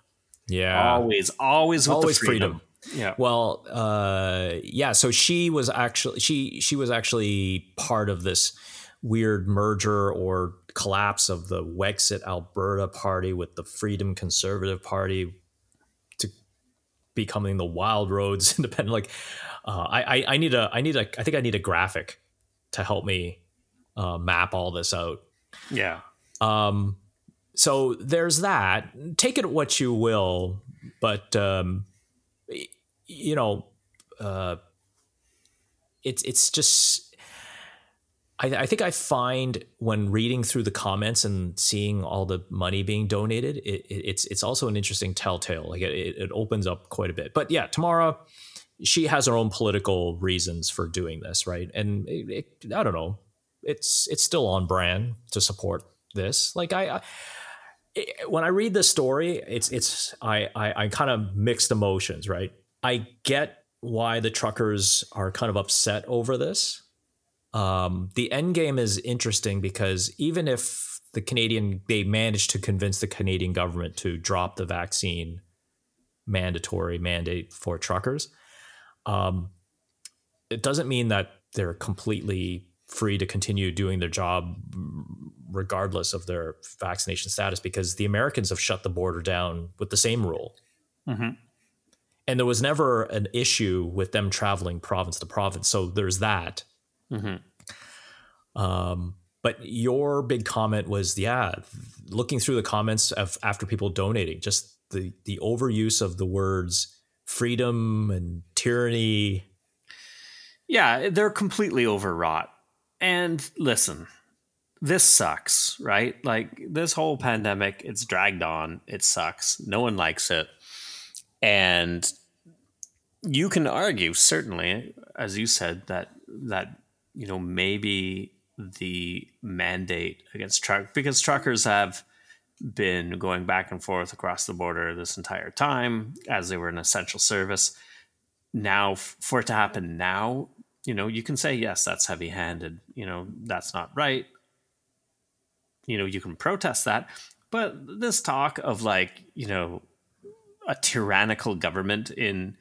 Yeah, 0.49 0.93
always, 0.93 1.31
always, 1.39 1.89
with 1.89 1.97
always 1.97 2.19
freedom. 2.19 2.61
freedom. 2.61 2.69
Yeah. 2.95 3.15
Well, 3.19 3.67
uh, 3.71 4.55
yeah. 4.63 4.93
So 4.93 5.11
she 5.11 5.51
was 5.51 5.69
actually 5.69 6.21
she 6.21 6.61
she 6.61 6.77
was 6.77 6.91
actually 6.91 7.73
part 7.77 8.09
of 8.09 8.23
this 8.23 8.53
weird 9.03 9.49
merger 9.49 10.13
or 10.13 10.55
collapse 10.75 11.29
of 11.29 11.49
the 11.49 11.63
Wexit 11.63 12.23
Alberta 12.25 12.89
party 12.89 13.33
with 13.33 13.55
the 13.55 13.65
Freedom 13.65 14.15
Conservative 14.15 14.83
Party 14.83 15.35
to 16.19 16.29
becoming 17.15 17.57
the 17.57 17.65
Wildrose 17.65 18.55
Independent. 18.59 18.93
Like, 18.93 19.11
uh, 19.65 19.87
I, 19.89 20.25
I 20.27 20.37
need 20.37 20.55
a 20.55 20.71
I 20.73 20.81
need 20.81 20.97
a 20.97 21.09
I 21.19 21.23
think 21.23 21.37
I 21.37 21.41
need 21.41 21.55
a 21.55 21.61
graphic 21.61 22.21
to 22.73 22.85
help 22.85 23.05
me 23.05 23.41
uh, 23.97 24.19
map 24.19 24.55
all 24.55 24.71
this 24.71 24.95
out. 24.95 25.21
Yeah. 25.71 26.01
Um. 26.41 26.97
So 27.55 27.95
there's 27.95 28.43
that. 28.43 29.17
Take 29.17 29.37
it 29.37 29.51
what 29.51 29.81
you 29.81 29.93
will, 29.93 30.63
but 31.01 31.35
um, 31.35 31.87
you 33.07 33.35
know, 33.35 33.67
uh, 34.21 34.57
it's 36.05 36.23
it's 36.23 36.51
just 36.51 37.08
I, 38.41 38.47
I, 38.49 38.66
think 38.66 38.82
I 38.82 38.91
find 38.91 39.64
when 39.78 40.11
reading 40.11 40.45
through 40.45 40.62
the 40.62 40.70
comments 40.70 41.24
and 41.24 41.59
seeing 41.59 42.05
all 42.05 42.24
the 42.24 42.41
money 42.51 42.82
being 42.82 43.09
donated, 43.09 43.59
it, 43.59 43.86
it, 43.86 44.09
it's 44.09 44.24
it's 44.26 44.43
also 44.43 44.68
an 44.68 44.76
interesting 44.76 45.14
telltale. 45.14 45.68
Like 45.68 45.82
it, 45.82 46.16
it 46.16 46.30
opens 46.32 46.66
up 46.66 46.89
quite 46.89 47.11
a 47.11 47.12
bit. 47.12 47.34
But 47.34 47.51
yeah, 47.51 47.66
Tamara, 47.66 48.16
she 48.82 49.07
has 49.07 49.26
her 49.26 49.36
own 49.36 49.51
political 49.51 50.16
reasons 50.18 50.70
for 50.70 50.86
doing 50.86 51.20
this, 51.20 51.47
right? 51.47 51.70
And 51.74 52.09
I 52.09 52.82
don't 52.82 52.95
know, 52.95 53.18
it's 53.62 54.07
it's 54.09 54.22
still 54.22 54.47
on 54.47 54.66
brand 54.66 55.14
to 55.32 55.41
support 55.41 55.82
this. 56.14 56.55
Like 56.55 56.72
I, 56.72 57.01
I 57.97 58.05
when 58.28 58.45
I 58.45 58.49
read 58.49 58.72
this 58.72 58.89
story, 58.89 59.43
it's 59.49 59.70
it's 59.70 60.14
I 60.22 60.49
I, 60.55 60.84
I 60.84 60.89
kind 60.89 61.11
of 61.11 61.34
mixed 61.34 61.72
emotions, 61.72 62.28
right? 62.28 62.53
I 62.84 63.09
get 63.24 63.64
why 63.80 64.20
the 64.20 64.30
truckers 64.30 65.05
are 65.12 65.32
kind 65.32 65.51
of 65.51 65.57
upset 65.57 66.05
over 66.07 66.36
this 66.36 66.82
um, 67.55 68.11
the 68.15 68.31
end 68.31 68.55
game 68.55 68.79
is 68.79 68.99
interesting 68.99 69.61
because 69.61 70.13
even 70.19 70.49
if 70.49 71.01
the 71.15 71.21
Canadian 71.21 71.81
they 71.89 72.05
managed 72.05 72.51
to 72.51 72.59
convince 72.59 73.01
the 73.01 73.07
Canadian 73.07 73.53
government 73.53 73.97
to 73.99 74.17
drop 74.17 74.57
the 74.57 74.67
vaccine 74.67 75.41
mandatory 76.27 76.99
mandate 76.99 77.53
for 77.53 77.79
truckers, 77.79 78.29
um, 79.07 79.51
it 80.51 80.63
doesn't 80.63 80.89
mean 80.89 81.09
that 81.09 81.31
they're 81.55 81.75
completely 81.75 82.69
free 82.87 83.19
to 83.19 83.27
continue 83.27 83.71
doing 83.71 83.99
their 83.99 84.09
job 84.09 84.57
regardless 85.51 86.13
of 86.13 86.27
their 86.27 86.57
vaccination 86.81 87.31
status 87.31 87.61
because 87.61 87.95
the 87.95 88.05
Americans 88.05 88.51
have 88.51 88.61
shut 88.61 88.83
the 88.83 88.91
border 88.91 89.21
down 89.21 89.71
with 89.79 89.91
the 89.91 89.97
same 89.97 90.25
rule. 90.25 90.55
Mm-hmm. 91.09 91.31
And 92.27 92.39
there 92.39 92.47
was 92.47 92.61
never 92.61 93.05
an 93.05 93.29
issue 93.33 93.91
with 93.93 94.13
them 94.13 94.29
traveling 94.29 94.81
province 94.81 95.19
to 95.21 95.27
province. 95.27 95.69
So 95.69 95.87
there's 95.87 96.19
that. 96.19 96.65
Mm-hmm. 97.13 98.61
Um, 98.61 99.15
but 99.43 99.59
your 99.63 100.23
big 100.23 100.45
comment 100.45 100.89
was, 100.89 101.19
yeah, 101.19 101.55
looking 102.09 102.41
through 102.41 102.57
the 102.57 102.63
comments 102.63 103.13
of 103.13 103.39
after 103.43 103.67
people 103.67 103.89
donating, 103.89 104.41
just 104.41 104.75
the 104.91 105.13
the 105.25 105.39
overuse 105.43 106.03
of 106.03 106.17
the 106.17 106.27
words 106.27 106.95
freedom 107.27 108.11
and 108.11 108.43
tyranny. 108.55 109.45
Yeah, 110.67 111.11
they're 111.11 111.31
completely 111.31 111.87
overwrought. 111.87 112.51
And 113.01 113.49
listen, 113.59 114.07
this 114.81 115.05
sucks, 115.05 115.79
right? 115.79 116.17
Like 116.25 116.61
this 116.69 116.95
whole 116.95 117.17
pandemic, 117.17 117.83
it's 117.85 118.05
dragged 118.07 118.43
on. 118.43 118.81
It 118.87 119.03
sucks. 119.03 119.61
No 119.61 119.81
one 119.81 119.97
likes 119.97 120.31
it. 120.31 120.49
And 121.43 122.11
you 123.23 123.49
can 123.49 123.67
argue, 123.67 124.15
certainly, 124.15 124.95
as 125.17 125.37
you 125.37 125.47
said, 125.47 125.87
that 125.87 126.09
that 126.27 126.79
you 127.19 127.27
know, 127.27 127.39
maybe 127.39 128.33
the 128.57 129.27
mandate 129.43 130.23
against 130.35 130.62
truck 130.62 130.95
because 130.95 131.21
truckers 131.21 131.64
have 131.64 132.05
been 132.75 133.19
going 133.19 133.45
back 133.45 133.73
and 133.73 133.83
forth 133.83 134.12
across 134.12 134.47
the 134.47 134.55
border 134.55 134.95
this 134.95 135.16
entire 135.16 135.51
time 135.51 136.14
as 136.29 136.49
they 136.49 136.57
were 136.57 136.69
an 136.69 136.79
essential 136.79 137.19
service. 137.19 137.77
Now, 138.55 138.95
for 138.95 139.41
it 139.41 139.49
to 139.49 139.53
happen 139.53 139.97
now, 139.97 140.51
you 140.85 140.95
know, 140.95 141.09
you 141.09 141.25
can 141.25 141.37
say, 141.37 141.55
yes, 141.57 141.85
that's 141.85 142.07
heavy 142.07 142.29
handed. 142.29 142.79
You 142.95 143.07
know, 143.07 143.27
that's 143.43 143.75
not 143.75 143.91
right. 143.97 144.27
You 145.87 145.99
know, 145.99 146.07
you 146.07 146.21
can 146.21 146.37
protest 146.37 146.85
that. 146.85 147.09
But 147.51 147.75
this 147.99 148.23
talk 148.23 148.61
of 148.62 148.83
like, 148.83 149.25
you 149.35 149.49
know, 149.49 149.83
a 150.69 150.77
tyrannical 150.77 151.57
government 151.57 152.11
in 152.11 152.57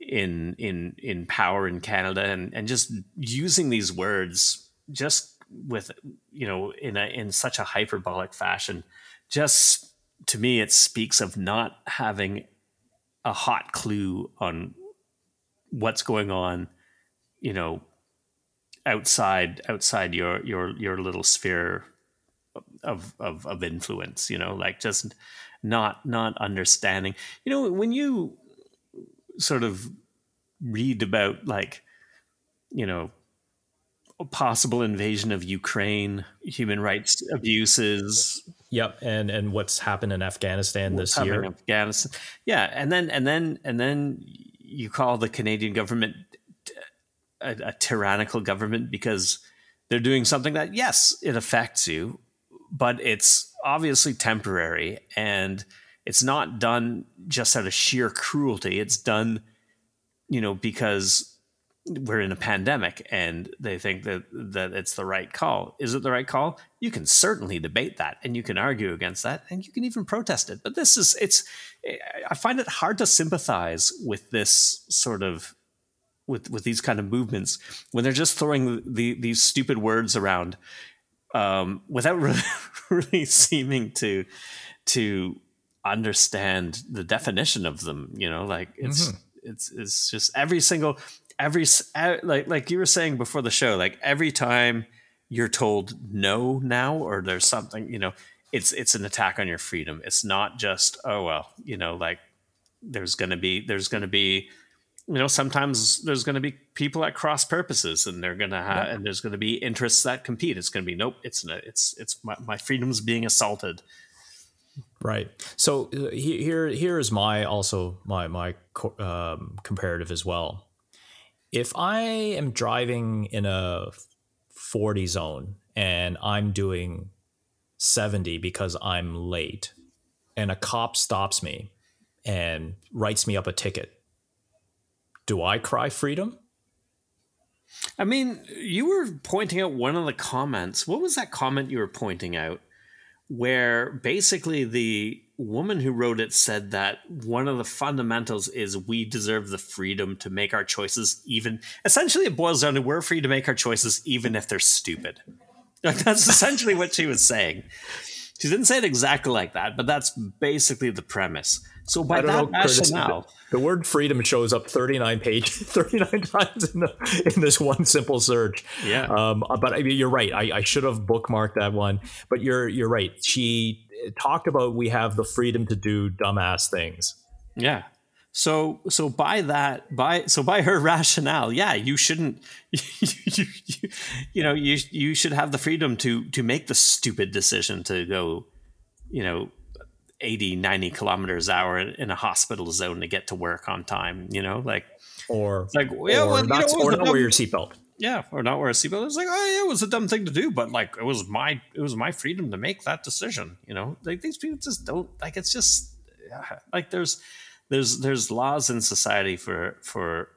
in 0.00 0.54
in 0.58 0.94
in 0.98 1.26
power 1.26 1.66
in 1.66 1.80
Canada 1.80 2.24
and 2.24 2.54
and 2.54 2.68
just 2.68 2.92
using 3.16 3.70
these 3.70 3.92
words 3.92 4.68
just 4.90 5.34
with 5.50 5.90
you 6.32 6.46
know 6.46 6.72
in 6.72 6.96
a 6.96 7.06
in 7.06 7.30
such 7.32 7.58
a 7.58 7.64
hyperbolic 7.64 8.34
fashion 8.34 8.84
just 9.30 9.94
to 10.26 10.38
me 10.38 10.60
it 10.60 10.72
speaks 10.72 11.20
of 11.20 11.36
not 11.36 11.78
having 11.86 12.44
a 13.24 13.32
hot 13.32 13.72
clue 13.72 14.30
on 14.38 14.74
what's 15.70 16.02
going 16.02 16.30
on 16.30 16.68
you 17.40 17.52
know 17.52 17.80
outside 18.86 19.60
outside 19.68 20.14
your 20.14 20.44
your 20.44 20.70
your 20.76 21.00
little 21.00 21.22
sphere 21.22 21.84
of 22.82 23.14
of 23.18 23.46
of 23.46 23.62
influence 23.62 24.28
you 24.28 24.38
know 24.38 24.54
like 24.54 24.78
just 24.80 25.14
not 25.64 26.04
not 26.06 26.36
understanding. 26.36 27.14
You 27.44 27.50
know 27.50 27.72
when 27.72 27.90
you 27.90 28.36
sort 29.38 29.62
of 29.62 29.88
read 30.62 31.02
about 31.02 31.46
like 31.46 31.82
you 32.70 32.86
know 32.86 33.10
a 34.20 34.24
possible 34.24 34.82
invasion 34.82 35.32
of 35.32 35.42
Ukraine, 35.42 36.24
human 36.42 36.80
rights 36.80 37.22
abuses. 37.32 38.48
Yep, 38.70 38.98
and 39.02 39.30
and 39.30 39.52
what's 39.52 39.78
happened 39.78 40.12
in 40.12 40.22
Afghanistan 40.22 40.96
this 40.96 41.18
year? 41.18 41.44
Afghanistan, 41.44 42.12
yeah, 42.46 42.70
and 42.72 42.90
then 42.90 43.10
and 43.10 43.26
then 43.26 43.58
and 43.64 43.78
then 43.78 44.24
you 44.58 44.90
call 44.90 45.18
the 45.18 45.28
Canadian 45.28 45.72
government 45.72 46.16
a, 47.40 47.56
a 47.66 47.72
tyrannical 47.72 48.40
government 48.40 48.90
because 48.90 49.38
they're 49.90 50.00
doing 50.00 50.24
something 50.24 50.54
that 50.54 50.74
yes, 50.74 51.16
it 51.22 51.36
affects 51.36 51.86
you, 51.86 52.18
but 52.72 53.00
it's 53.00 53.52
obviously 53.64 54.14
temporary 54.14 54.98
and 55.16 55.64
it's 56.06 56.22
not 56.22 56.58
done 56.58 57.06
just 57.28 57.56
out 57.56 57.66
of 57.66 57.74
sheer 57.74 58.10
cruelty. 58.10 58.78
It's 58.78 58.96
done, 58.96 59.42
you 60.28 60.40
know, 60.40 60.54
because 60.54 61.34
we're 61.86 62.20
in 62.20 62.32
a 62.32 62.36
pandemic 62.36 63.06
and 63.10 63.54
they 63.60 63.78
think 63.78 64.04
that 64.04 64.22
that 64.32 64.72
it's 64.72 64.94
the 64.94 65.04
right 65.04 65.32
call. 65.32 65.76
Is 65.78 65.94
it 65.94 66.02
the 66.02 66.10
right 66.10 66.26
call? 66.26 66.58
You 66.80 66.90
can 66.90 67.04
certainly 67.04 67.58
debate 67.58 67.98
that 67.98 68.16
and 68.22 68.34
you 68.34 68.42
can 68.42 68.56
argue 68.56 68.92
against 68.92 69.22
that 69.22 69.44
and 69.50 69.66
you 69.66 69.72
can 69.72 69.84
even 69.84 70.04
protest 70.04 70.48
it. 70.50 70.60
But 70.62 70.74
this 70.74 70.96
is 70.96 71.14
it's 71.20 71.44
I 72.30 72.34
find 72.34 72.58
it 72.58 72.68
hard 72.68 72.98
to 72.98 73.06
sympathize 73.06 73.92
with 74.02 74.30
this 74.30 74.84
sort 74.88 75.22
of 75.22 75.54
with 76.26 76.50
with 76.50 76.64
these 76.64 76.80
kind 76.80 76.98
of 76.98 77.10
movements 77.10 77.58
when 77.92 78.02
they're 78.02 78.12
just 78.12 78.38
throwing 78.38 78.82
the, 78.86 79.20
these 79.20 79.42
stupid 79.42 79.78
words 79.78 80.16
around 80.16 80.56
um, 81.34 81.82
without 81.88 82.18
really, 82.18 82.40
really 82.90 83.24
seeming 83.26 83.90
to 83.92 84.24
to 84.86 85.38
understand 85.84 86.82
the 86.90 87.04
definition 87.04 87.66
of 87.66 87.80
them 87.82 88.12
you 88.16 88.28
know 88.28 88.44
like 88.44 88.68
it's 88.76 89.08
mm-hmm. 89.08 89.50
it's 89.50 89.70
it's 89.72 90.10
just 90.10 90.30
every 90.34 90.60
single 90.60 90.98
every 91.38 91.66
like 92.22 92.46
like 92.46 92.70
you 92.70 92.78
were 92.78 92.86
saying 92.86 93.16
before 93.16 93.42
the 93.42 93.50
show 93.50 93.76
like 93.76 93.98
every 94.02 94.32
time 94.32 94.86
you're 95.28 95.48
told 95.48 95.94
no 96.12 96.58
now 96.60 96.96
or 96.96 97.20
there's 97.20 97.44
something 97.44 97.88
you 97.92 97.98
know 97.98 98.12
it's 98.54 98.72
it's 98.72 98.94
an 98.94 99.04
attack 99.04 99.40
on 99.40 99.48
your 99.48 99.58
freedom. 99.58 100.00
It's 100.04 100.24
not 100.24 100.58
just 100.58 100.96
oh 101.04 101.24
well, 101.24 101.50
you 101.64 101.76
know, 101.76 101.96
like 101.96 102.20
there's 102.80 103.16
going 103.16 103.30
to 103.30 103.36
be 103.36 103.66
there's 103.66 103.88
going 103.88 104.02
to 104.02 104.08
be 104.08 104.48
you 105.08 105.14
know 105.14 105.26
sometimes 105.26 106.02
there's 106.04 106.22
going 106.22 106.36
to 106.36 106.40
be 106.40 106.52
people 106.74 107.04
at 107.04 107.16
cross 107.16 107.44
purposes 107.44 108.06
and 108.06 108.22
they're 108.22 108.36
going 108.36 108.52
to 108.52 108.62
have 108.62 108.86
yeah. 108.86 108.94
and 108.94 109.04
there's 109.04 109.20
going 109.20 109.32
to 109.32 109.38
be 109.38 109.54
interests 109.54 110.04
that 110.04 110.22
compete 110.22 110.56
it's 110.56 110.68
going 110.68 110.84
to 110.84 110.90
be 110.90 110.94
nope 110.94 111.16
it's 111.24 111.44
it's 111.44 111.94
it's 111.98 112.16
my, 112.24 112.34
my 112.46 112.56
freedom's 112.56 113.00
being 113.00 113.26
assaulted 113.26 113.82
right 115.04 115.30
so 115.56 115.88
uh, 115.94 116.10
here 116.10 116.66
here 116.66 116.98
is 116.98 117.12
my 117.12 117.44
also 117.44 117.98
my 118.04 118.26
my 118.26 118.54
um, 118.98 119.56
comparative 119.62 120.10
as 120.10 120.24
well 120.24 120.66
if 121.52 121.72
i 121.76 122.00
am 122.00 122.50
driving 122.50 123.26
in 123.26 123.46
a 123.46 123.86
40 124.48 125.06
zone 125.06 125.54
and 125.76 126.18
i'm 126.20 126.50
doing 126.50 127.10
70 127.78 128.38
because 128.38 128.76
i'm 128.82 129.14
late 129.14 129.72
and 130.36 130.50
a 130.50 130.56
cop 130.56 130.96
stops 130.96 131.42
me 131.42 131.70
and 132.24 132.74
writes 132.92 133.26
me 133.28 133.36
up 133.36 133.46
a 133.46 133.52
ticket 133.52 134.00
do 135.26 135.42
I 135.42 135.58
cry 135.58 135.88
freedom? 135.88 136.38
I 137.98 138.04
mean, 138.04 138.40
you 138.56 138.88
were 138.88 139.10
pointing 139.22 139.60
out 139.60 139.72
one 139.72 139.96
of 139.96 140.06
the 140.06 140.12
comments. 140.12 140.86
What 140.86 141.00
was 141.00 141.14
that 141.16 141.30
comment 141.30 141.70
you 141.70 141.78
were 141.78 141.88
pointing 141.88 142.36
out? 142.36 142.60
Where 143.28 143.90
basically 143.90 144.64
the 144.64 145.20
woman 145.36 145.80
who 145.80 145.92
wrote 145.92 146.20
it 146.20 146.32
said 146.32 146.70
that 146.70 146.98
one 147.08 147.48
of 147.48 147.58
the 147.58 147.64
fundamentals 147.64 148.48
is 148.48 148.78
we 148.78 149.04
deserve 149.04 149.48
the 149.48 149.58
freedom 149.58 150.16
to 150.16 150.30
make 150.30 150.54
our 150.54 150.64
choices, 150.64 151.22
even 151.26 151.60
essentially, 151.84 152.26
it 152.26 152.36
boils 152.36 152.62
down 152.62 152.74
to 152.74 152.82
we're 152.82 153.02
free 153.02 153.20
to 153.20 153.28
make 153.28 153.48
our 153.48 153.54
choices, 153.54 154.00
even 154.04 154.36
if 154.36 154.46
they're 154.46 154.58
stupid. 154.58 155.20
That's 155.82 156.26
essentially 156.26 156.74
what 156.74 156.94
she 156.94 157.06
was 157.06 157.26
saying. 157.26 157.64
She 158.40 158.48
didn't 158.48 158.64
say 158.64 158.78
it 158.78 158.84
exactly 158.84 159.32
like 159.32 159.54
that, 159.54 159.76
but 159.76 159.86
that's 159.86 160.10
basically 160.10 160.90
the 160.90 161.02
premise. 161.02 161.60
So 161.86 162.02
by 162.02 162.22
that 162.22 162.26
know, 162.26 162.46
rationale, 162.46 163.22
Curtis, 163.22 163.34
the, 163.50 163.58
word 163.58 163.86
freedom 163.86 164.22
shows 164.22 164.52
up 164.52 164.68
39 164.68 165.20
page 165.20 165.50
39 165.52 166.22
times 166.22 166.74
in, 166.74 166.80
the, 166.80 167.32
in 167.34 167.40
this 167.40 167.60
one 167.60 167.84
simple 167.84 168.20
search. 168.20 168.64
Yeah. 168.84 169.04
Um, 169.04 169.44
but 169.60 169.74
I 169.74 169.82
mean, 169.82 169.96
you're 169.96 170.10
right. 170.10 170.32
I, 170.32 170.58
I 170.58 170.62
should 170.62 170.84
have 170.84 171.00
bookmarked 171.00 171.54
that 171.54 171.72
one. 171.72 172.00
But 172.28 172.40
you're 172.40 172.68
you're 172.68 172.88
right. 172.88 173.12
She 173.22 173.86
talked 174.18 174.46
about 174.48 174.74
we 174.74 174.88
have 174.88 175.16
the 175.16 175.24
freedom 175.24 175.66
to 175.66 175.76
do 175.76 176.10
dumbass 176.10 176.70
things. 176.70 177.14
Yeah. 177.54 177.82
So 178.36 178.80
so 178.88 179.08
by 179.08 179.42
that 179.42 179.94
by 179.94 180.26
so 180.26 180.42
by 180.42 180.62
her 180.62 180.80
rationale, 180.92 181.52
yeah, 181.52 181.74
you 181.74 181.96
shouldn't 181.96 182.42
you, 182.72 182.80
you, 183.26 183.88
you, 184.32 184.42
know 184.42 184.52
you 184.52 184.76
you 184.90 185.14
should 185.14 185.32
have 185.32 185.52
the 185.52 185.58
freedom 185.58 185.96
to 185.98 186.24
to 186.30 186.42
make 186.42 186.66
the 186.66 186.74
stupid 186.74 187.30
decision 187.30 187.84
to 187.84 188.04
go, 188.04 188.46
you 189.08 189.22
know, 189.22 189.52
80 190.20 190.56
90 190.56 190.90
kilometers 190.90 191.48
hour 191.48 191.78
in 191.78 192.10
a 192.10 192.16
hospital 192.16 192.72
zone 192.72 193.00
to 193.02 193.06
get 193.06 193.28
to 193.28 193.36
work 193.36 193.68
on 193.68 193.84
time 193.84 194.28
you 194.30 194.42
know 194.42 194.62
like 194.64 194.84
or 195.28 195.68
like 195.74 195.90
yeah, 195.90 196.22
or 196.22 196.30
well, 196.30 196.44
not, 196.44 196.70
you 196.72 196.78
know, 196.78 196.84
or 196.84 196.90
not 196.92 197.04
wear 197.04 197.18
your 197.18 197.30
seatbelt. 197.30 197.72
Yeah 197.98 198.24
or 198.32 198.42
not 198.42 198.58
wear 198.58 198.68
a 198.68 198.72
seatbelt. 198.72 199.06
It's 199.06 199.16
like 199.16 199.28
oh 199.30 199.54
yeah 199.54 199.64
it 199.64 199.68
was 199.68 199.82
a 199.82 199.86
dumb 199.86 200.08
thing 200.08 200.24
to 200.24 200.32
do 200.32 200.50
but 200.50 200.72
like 200.72 200.96
it 200.98 201.04
was 201.04 201.28
my 201.28 201.60
it 201.72 201.80
was 201.80 201.94
my 201.94 202.10
freedom 202.10 202.50
to 202.50 202.56
make 202.56 202.82
that 202.82 203.04
decision 203.04 203.58
you 203.64 203.74
know? 203.74 203.96
Like 204.02 204.22
these 204.22 204.38
people 204.38 204.58
just 204.58 204.84
don't 204.84 205.08
like 205.22 205.36
it's 205.36 205.52
just 205.52 205.92
like 206.72 206.90
there's 206.90 207.22
there's 207.68 208.00
there's 208.00 208.30
laws 208.30 208.70
in 208.70 208.80
society 208.80 209.36
for 209.36 209.76
for 209.82 210.28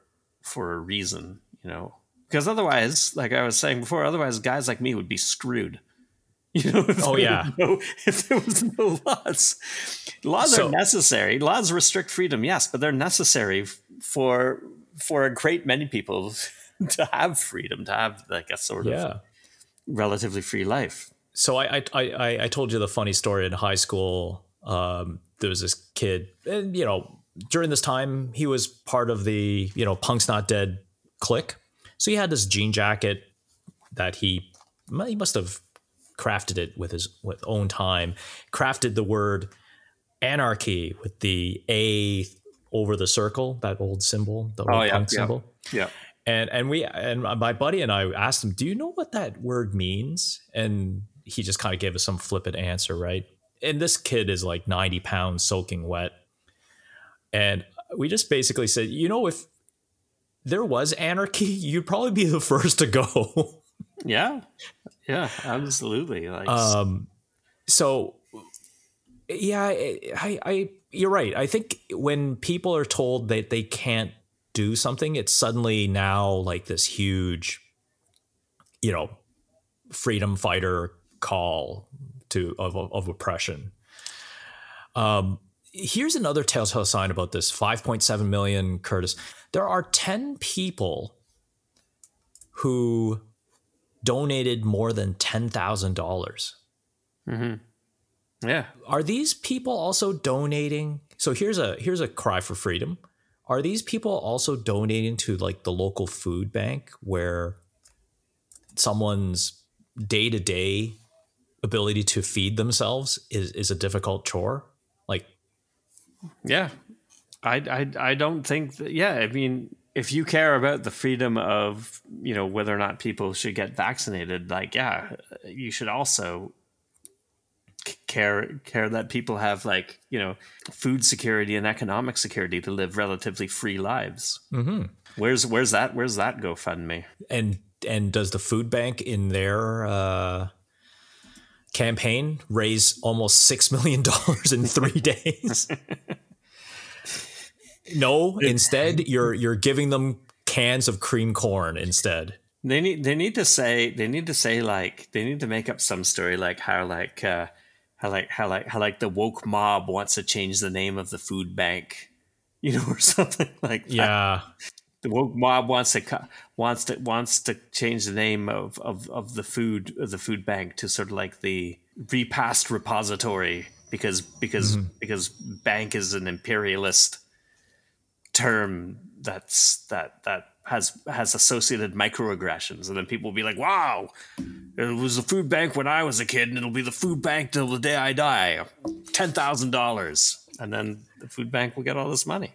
for 0.42 0.72
a 0.72 0.78
reason 0.78 1.40
you 1.62 1.70
know 1.70 1.94
because 2.28 2.48
otherwise 2.48 3.14
like 3.16 3.32
i 3.32 3.42
was 3.42 3.56
saying 3.56 3.80
before 3.80 4.04
otherwise 4.04 4.38
guys 4.38 4.68
like 4.68 4.80
me 4.80 4.94
would 4.94 5.08
be 5.08 5.16
screwed 5.16 5.80
You 6.54 6.72
know, 6.72 6.86
oh 7.04 7.16
yeah. 7.16 7.50
No, 7.58 7.78
if 8.06 8.28
there 8.28 8.38
was 8.38 8.62
no 8.62 8.98
laws, 9.04 9.56
laws 10.24 10.54
so, 10.54 10.66
are 10.66 10.70
necessary. 10.70 11.38
Laws 11.38 11.70
restrict 11.70 12.10
freedom, 12.10 12.42
yes, 12.42 12.66
but 12.66 12.80
they're 12.80 12.90
necessary 12.90 13.66
for 14.00 14.62
for 14.96 15.24
a 15.24 15.32
great 15.32 15.66
many 15.66 15.86
people 15.86 16.32
to 16.88 17.04
have 17.12 17.38
freedom, 17.38 17.84
to 17.84 17.92
have 17.92 18.24
like 18.30 18.48
a 18.50 18.56
sort 18.56 18.86
yeah. 18.86 19.04
of 19.04 19.20
relatively 19.86 20.40
free 20.40 20.64
life. 20.64 21.12
So 21.34 21.58
I, 21.58 21.84
I 21.92 22.02
I 22.10 22.44
I 22.44 22.48
told 22.48 22.72
you 22.72 22.78
the 22.78 22.88
funny 22.88 23.12
story 23.12 23.44
in 23.44 23.52
high 23.52 23.76
school. 23.76 24.46
Um, 24.64 25.20
there 25.40 25.50
was 25.50 25.60
this 25.60 25.74
kid, 25.94 26.30
and 26.46 26.74
you 26.74 26.86
know, 26.86 27.17
during 27.50 27.70
this 27.70 27.80
time 27.80 28.32
he 28.34 28.46
was 28.46 28.66
part 28.66 29.10
of 29.10 29.24
the 29.24 29.70
you 29.74 29.84
know 29.84 29.96
Punk's 29.96 30.28
Not 30.28 30.48
Dead 30.48 30.78
clique. 31.20 31.56
So 31.98 32.10
he 32.10 32.16
had 32.16 32.30
this 32.30 32.46
jean 32.46 32.72
jacket 32.72 33.22
that 33.92 34.16
he 34.16 34.50
he 35.06 35.16
must 35.16 35.34
have 35.34 35.60
crafted 36.18 36.58
it 36.58 36.76
with 36.76 36.90
his 36.90 37.18
with 37.22 37.42
own 37.46 37.68
time, 37.68 38.14
crafted 38.52 38.94
the 38.94 39.04
word 39.04 39.48
anarchy 40.20 40.94
with 41.02 41.20
the 41.20 41.62
A 41.68 42.26
over 42.72 42.96
the 42.96 43.06
circle, 43.06 43.54
that 43.62 43.80
old 43.80 44.02
symbol, 44.02 44.52
the 44.56 44.62
old 44.62 44.70
oh, 44.72 44.82
yeah, 44.82 44.92
punk 44.92 45.08
yeah, 45.12 45.16
symbol. 45.16 45.44
Yeah. 45.72 45.88
And 46.26 46.50
and 46.50 46.68
we 46.68 46.84
and 46.84 47.22
my 47.22 47.52
buddy 47.52 47.80
and 47.80 47.90
I 47.90 48.10
asked 48.10 48.44
him, 48.44 48.52
"Do 48.52 48.66
you 48.66 48.74
know 48.74 48.92
what 48.92 49.12
that 49.12 49.40
word 49.40 49.74
means?" 49.74 50.42
And 50.52 51.02
he 51.24 51.42
just 51.42 51.58
kind 51.58 51.74
of 51.74 51.80
gave 51.80 51.94
us 51.94 52.04
some 52.04 52.18
flippant 52.18 52.56
answer, 52.56 52.96
right? 52.96 53.24
And 53.62 53.80
this 53.80 53.96
kid 53.96 54.30
is 54.30 54.44
like 54.44 54.68
90 54.68 55.00
pounds 55.00 55.42
soaking 55.42 55.86
wet. 55.86 56.12
And 57.32 57.64
we 57.96 58.08
just 58.08 58.30
basically 58.30 58.66
said, 58.66 58.88
you 58.88 59.08
know, 59.08 59.26
if 59.26 59.44
there 60.44 60.64
was 60.64 60.92
anarchy, 60.94 61.44
you'd 61.44 61.86
probably 61.86 62.12
be 62.12 62.24
the 62.24 62.40
first 62.40 62.78
to 62.78 62.86
go. 62.86 63.62
yeah. 64.04 64.40
Yeah, 65.06 65.30
absolutely. 65.44 66.28
Like, 66.28 66.48
um, 66.48 67.08
so 67.66 68.16
yeah, 69.28 69.64
I, 69.64 70.38
I, 70.44 70.70
you're 70.90 71.10
right. 71.10 71.34
I 71.36 71.46
think 71.46 71.78
when 71.92 72.36
people 72.36 72.74
are 72.74 72.84
told 72.84 73.28
that 73.28 73.50
they 73.50 73.62
can't 73.62 74.12
do 74.52 74.74
something, 74.74 75.16
it's 75.16 75.32
suddenly 75.32 75.86
now 75.86 76.30
like 76.32 76.66
this 76.66 76.84
huge, 76.84 77.60
you 78.82 78.92
know, 78.92 79.10
freedom 79.92 80.36
fighter 80.36 80.92
call 81.20 81.88
to 82.30 82.54
of 82.58 82.76
of 82.76 83.08
oppression. 83.08 83.72
Um, 84.94 85.38
here's 85.72 86.14
another 86.14 86.42
telltale 86.42 86.84
sign 86.84 87.10
about 87.10 87.32
this 87.32 87.50
5.7 87.50 88.26
million 88.26 88.78
Curtis. 88.78 89.16
There 89.52 89.66
are 89.66 89.82
10 89.82 90.38
people 90.38 91.16
who 92.50 93.20
donated 94.04 94.64
more 94.64 94.92
than 94.92 95.14
10,000. 95.14 95.94
dollars 95.94 96.56
mm-hmm. 97.28 97.54
Yeah. 98.46 98.66
Are 98.86 99.02
these 99.02 99.34
people 99.34 99.72
also 99.72 100.12
donating? 100.12 101.00
So 101.16 101.34
here's 101.34 101.58
a 101.58 101.74
here's 101.80 102.00
a 102.00 102.06
cry 102.06 102.40
for 102.40 102.54
freedom. 102.54 102.98
Are 103.46 103.60
these 103.62 103.82
people 103.82 104.12
also 104.12 104.54
donating 104.54 105.16
to 105.18 105.36
like 105.36 105.64
the 105.64 105.72
local 105.72 106.06
food 106.06 106.52
bank 106.52 106.92
where 107.00 107.56
someone's 108.76 109.64
day-to-day 110.06 110.92
ability 111.64 112.04
to 112.04 112.22
feed 112.22 112.56
themselves 112.56 113.18
is 113.30 113.50
is 113.52 113.72
a 113.72 113.74
difficult 113.74 114.24
chore? 114.24 114.64
Yeah. 116.44 116.70
I 117.42 117.56
I 117.56 118.10
I 118.10 118.14
don't 118.14 118.46
think 118.46 118.76
that, 118.76 118.92
yeah, 118.92 119.14
I 119.14 119.28
mean 119.28 119.74
if 119.98 120.12
you 120.12 120.24
care 120.24 120.54
about 120.54 120.84
the 120.84 120.92
freedom 120.92 121.36
of 121.36 122.00
you 122.22 122.32
know 122.32 122.46
whether 122.46 122.72
or 122.72 122.78
not 122.78 123.00
people 123.00 123.32
should 123.32 123.56
get 123.56 123.74
vaccinated 123.74 124.48
like 124.48 124.74
yeah 124.76 125.10
you 125.44 125.72
should 125.72 125.88
also 125.88 126.52
care 128.06 128.60
care 128.64 128.88
that 128.88 129.08
people 129.08 129.38
have 129.38 129.64
like 129.64 129.98
you 130.08 130.18
know 130.18 130.36
food 130.70 131.04
security 131.04 131.56
and 131.56 131.66
economic 131.66 132.16
security 132.16 132.60
to 132.60 132.70
live 132.70 132.96
relatively 132.96 133.48
free 133.48 133.78
lives 133.78 134.38
mm-hmm. 134.52 134.84
where's 135.16 135.44
where's 135.44 135.72
that 135.72 135.96
where's 135.96 136.14
that 136.14 136.38
gofundme 136.38 137.04
and 137.28 137.58
and 137.86 138.12
does 138.12 138.30
the 138.30 138.38
food 138.38 138.70
bank 138.70 139.00
in 139.00 139.30
their 139.30 139.84
uh 139.84 140.48
campaign 141.72 142.40
raise 142.48 142.98
almost 143.02 143.44
six 143.44 143.70
million 143.72 144.02
dollars 144.02 144.52
in 144.52 144.64
three 144.64 145.00
days 145.00 145.68
no, 147.94 148.38
instead 148.38 149.06
you're 149.08 149.34
you're 149.34 149.54
giving 149.54 149.90
them 149.90 150.20
cans 150.46 150.88
of 150.88 151.00
cream 151.00 151.34
corn 151.34 151.76
instead. 151.76 152.38
They 152.64 152.80
need 152.80 153.04
they 153.04 153.14
need 153.14 153.34
to 153.36 153.44
say 153.44 153.90
they 153.90 154.08
need 154.08 154.26
to 154.26 154.34
say 154.34 154.60
like 154.60 155.08
they 155.12 155.24
need 155.24 155.40
to 155.40 155.46
make 155.46 155.68
up 155.68 155.80
some 155.80 156.04
story 156.04 156.36
like 156.36 156.60
how 156.60 156.84
like 156.84 157.22
uh 157.22 157.46
how 157.96 158.10
like 158.10 158.30
how 158.30 158.48
like 158.48 158.66
how 158.66 158.80
like 158.80 159.00
the 159.00 159.08
woke 159.08 159.46
mob 159.46 159.88
wants 159.88 160.14
to 160.16 160.22
change 160.22 160.60
the 160.60 160.70
name 160.70 160.98
of 160.98 161.10
the 161.10 161.18
food 161.18 161.54
bank, 161.54 162.10
you 162.60 162.72
know, 162.72 162.84
or 162.88 162.98
something 162.98 163.50
like 163.62 163.86
that. 163.86 163.94
Yeah. 163.94 164.40
The 165.02 165.10
woke 165.10 165.34
mob 165.34 165.68
wants 165.68 165.92
to 165.92 166.28
wants 166.56 166.84
to 166.86 166.96
wants 166.96 167.40
to 167.42 167.56
change 167.72 168.04
the 168.04 168.12
name 168.12 168.48
of, 168.48 168.78
of, 168.80 169.08
of 169.10 169.34
the 169.34 169.44
food 169.44 169.94
of 169.98 170.10
the 170.10 170.18
food 170.18 170.44
bank 170.44 170.76
to 170.76 170.88
sort 170.88 171.08
of 171.08 171.12
like 171.12 171.40
the 171.40 171.78
repast 172.10 172.70
repository 172.70 173.68
because 173.90 174.20
because 174.20 174.76
mm-hmm. 174.76 174.88
because 174.98 175.28
bank 175.28 175.94
is 175.94 176.14
an 176.14 176.26
imperialist 176.26 177.18
term 178.32 178.98
that's 179.20 179.86
that 179.86 180.22
that 180.24 180.48
has 180.64 180.98
has 181.06 181.34
associated 181.34 181.94
microaggressions, 181.94 182.88
and 182.88 182.96
then 182.96 183.06
people 183.06 183.30
will 183.30 183.36
be 183.36 183.42
like, 183.42 183.58
"Wow, 183.58 184.10
it 184.76 184.96
was 184.96 185.16
the 185.16 185.22
food 185.22 185.48
bank 185.48 185.76
when 185.76 185.86
I 185.86 186.02
was 186.02 186.20
a 186.20 186.26
kid, 186.26 186.48
and 186.48 186.58
it'll 186.58 186.70
be 186.70 186.82
the 186.82 186.92
food 186.92 187.22
bank 187.22 187.52
till 187.52 187.68
the 187.68 187.78
day 187.78 187.96
I 187.96 188.12
die, 188.12 188.64
ten 189.12 189.32
thousand 189.32 189.70
dollars." 189.70 190.38
And 190.60 190.72
then 190.72 191.02
the 191.20 191.28
food 191.28 191.50
bank 191.52 191.76
will 191.76 191.84
get 191.84 191.96
all 191.96 192.10
this 192.10 192.26
money. 192.26 192.52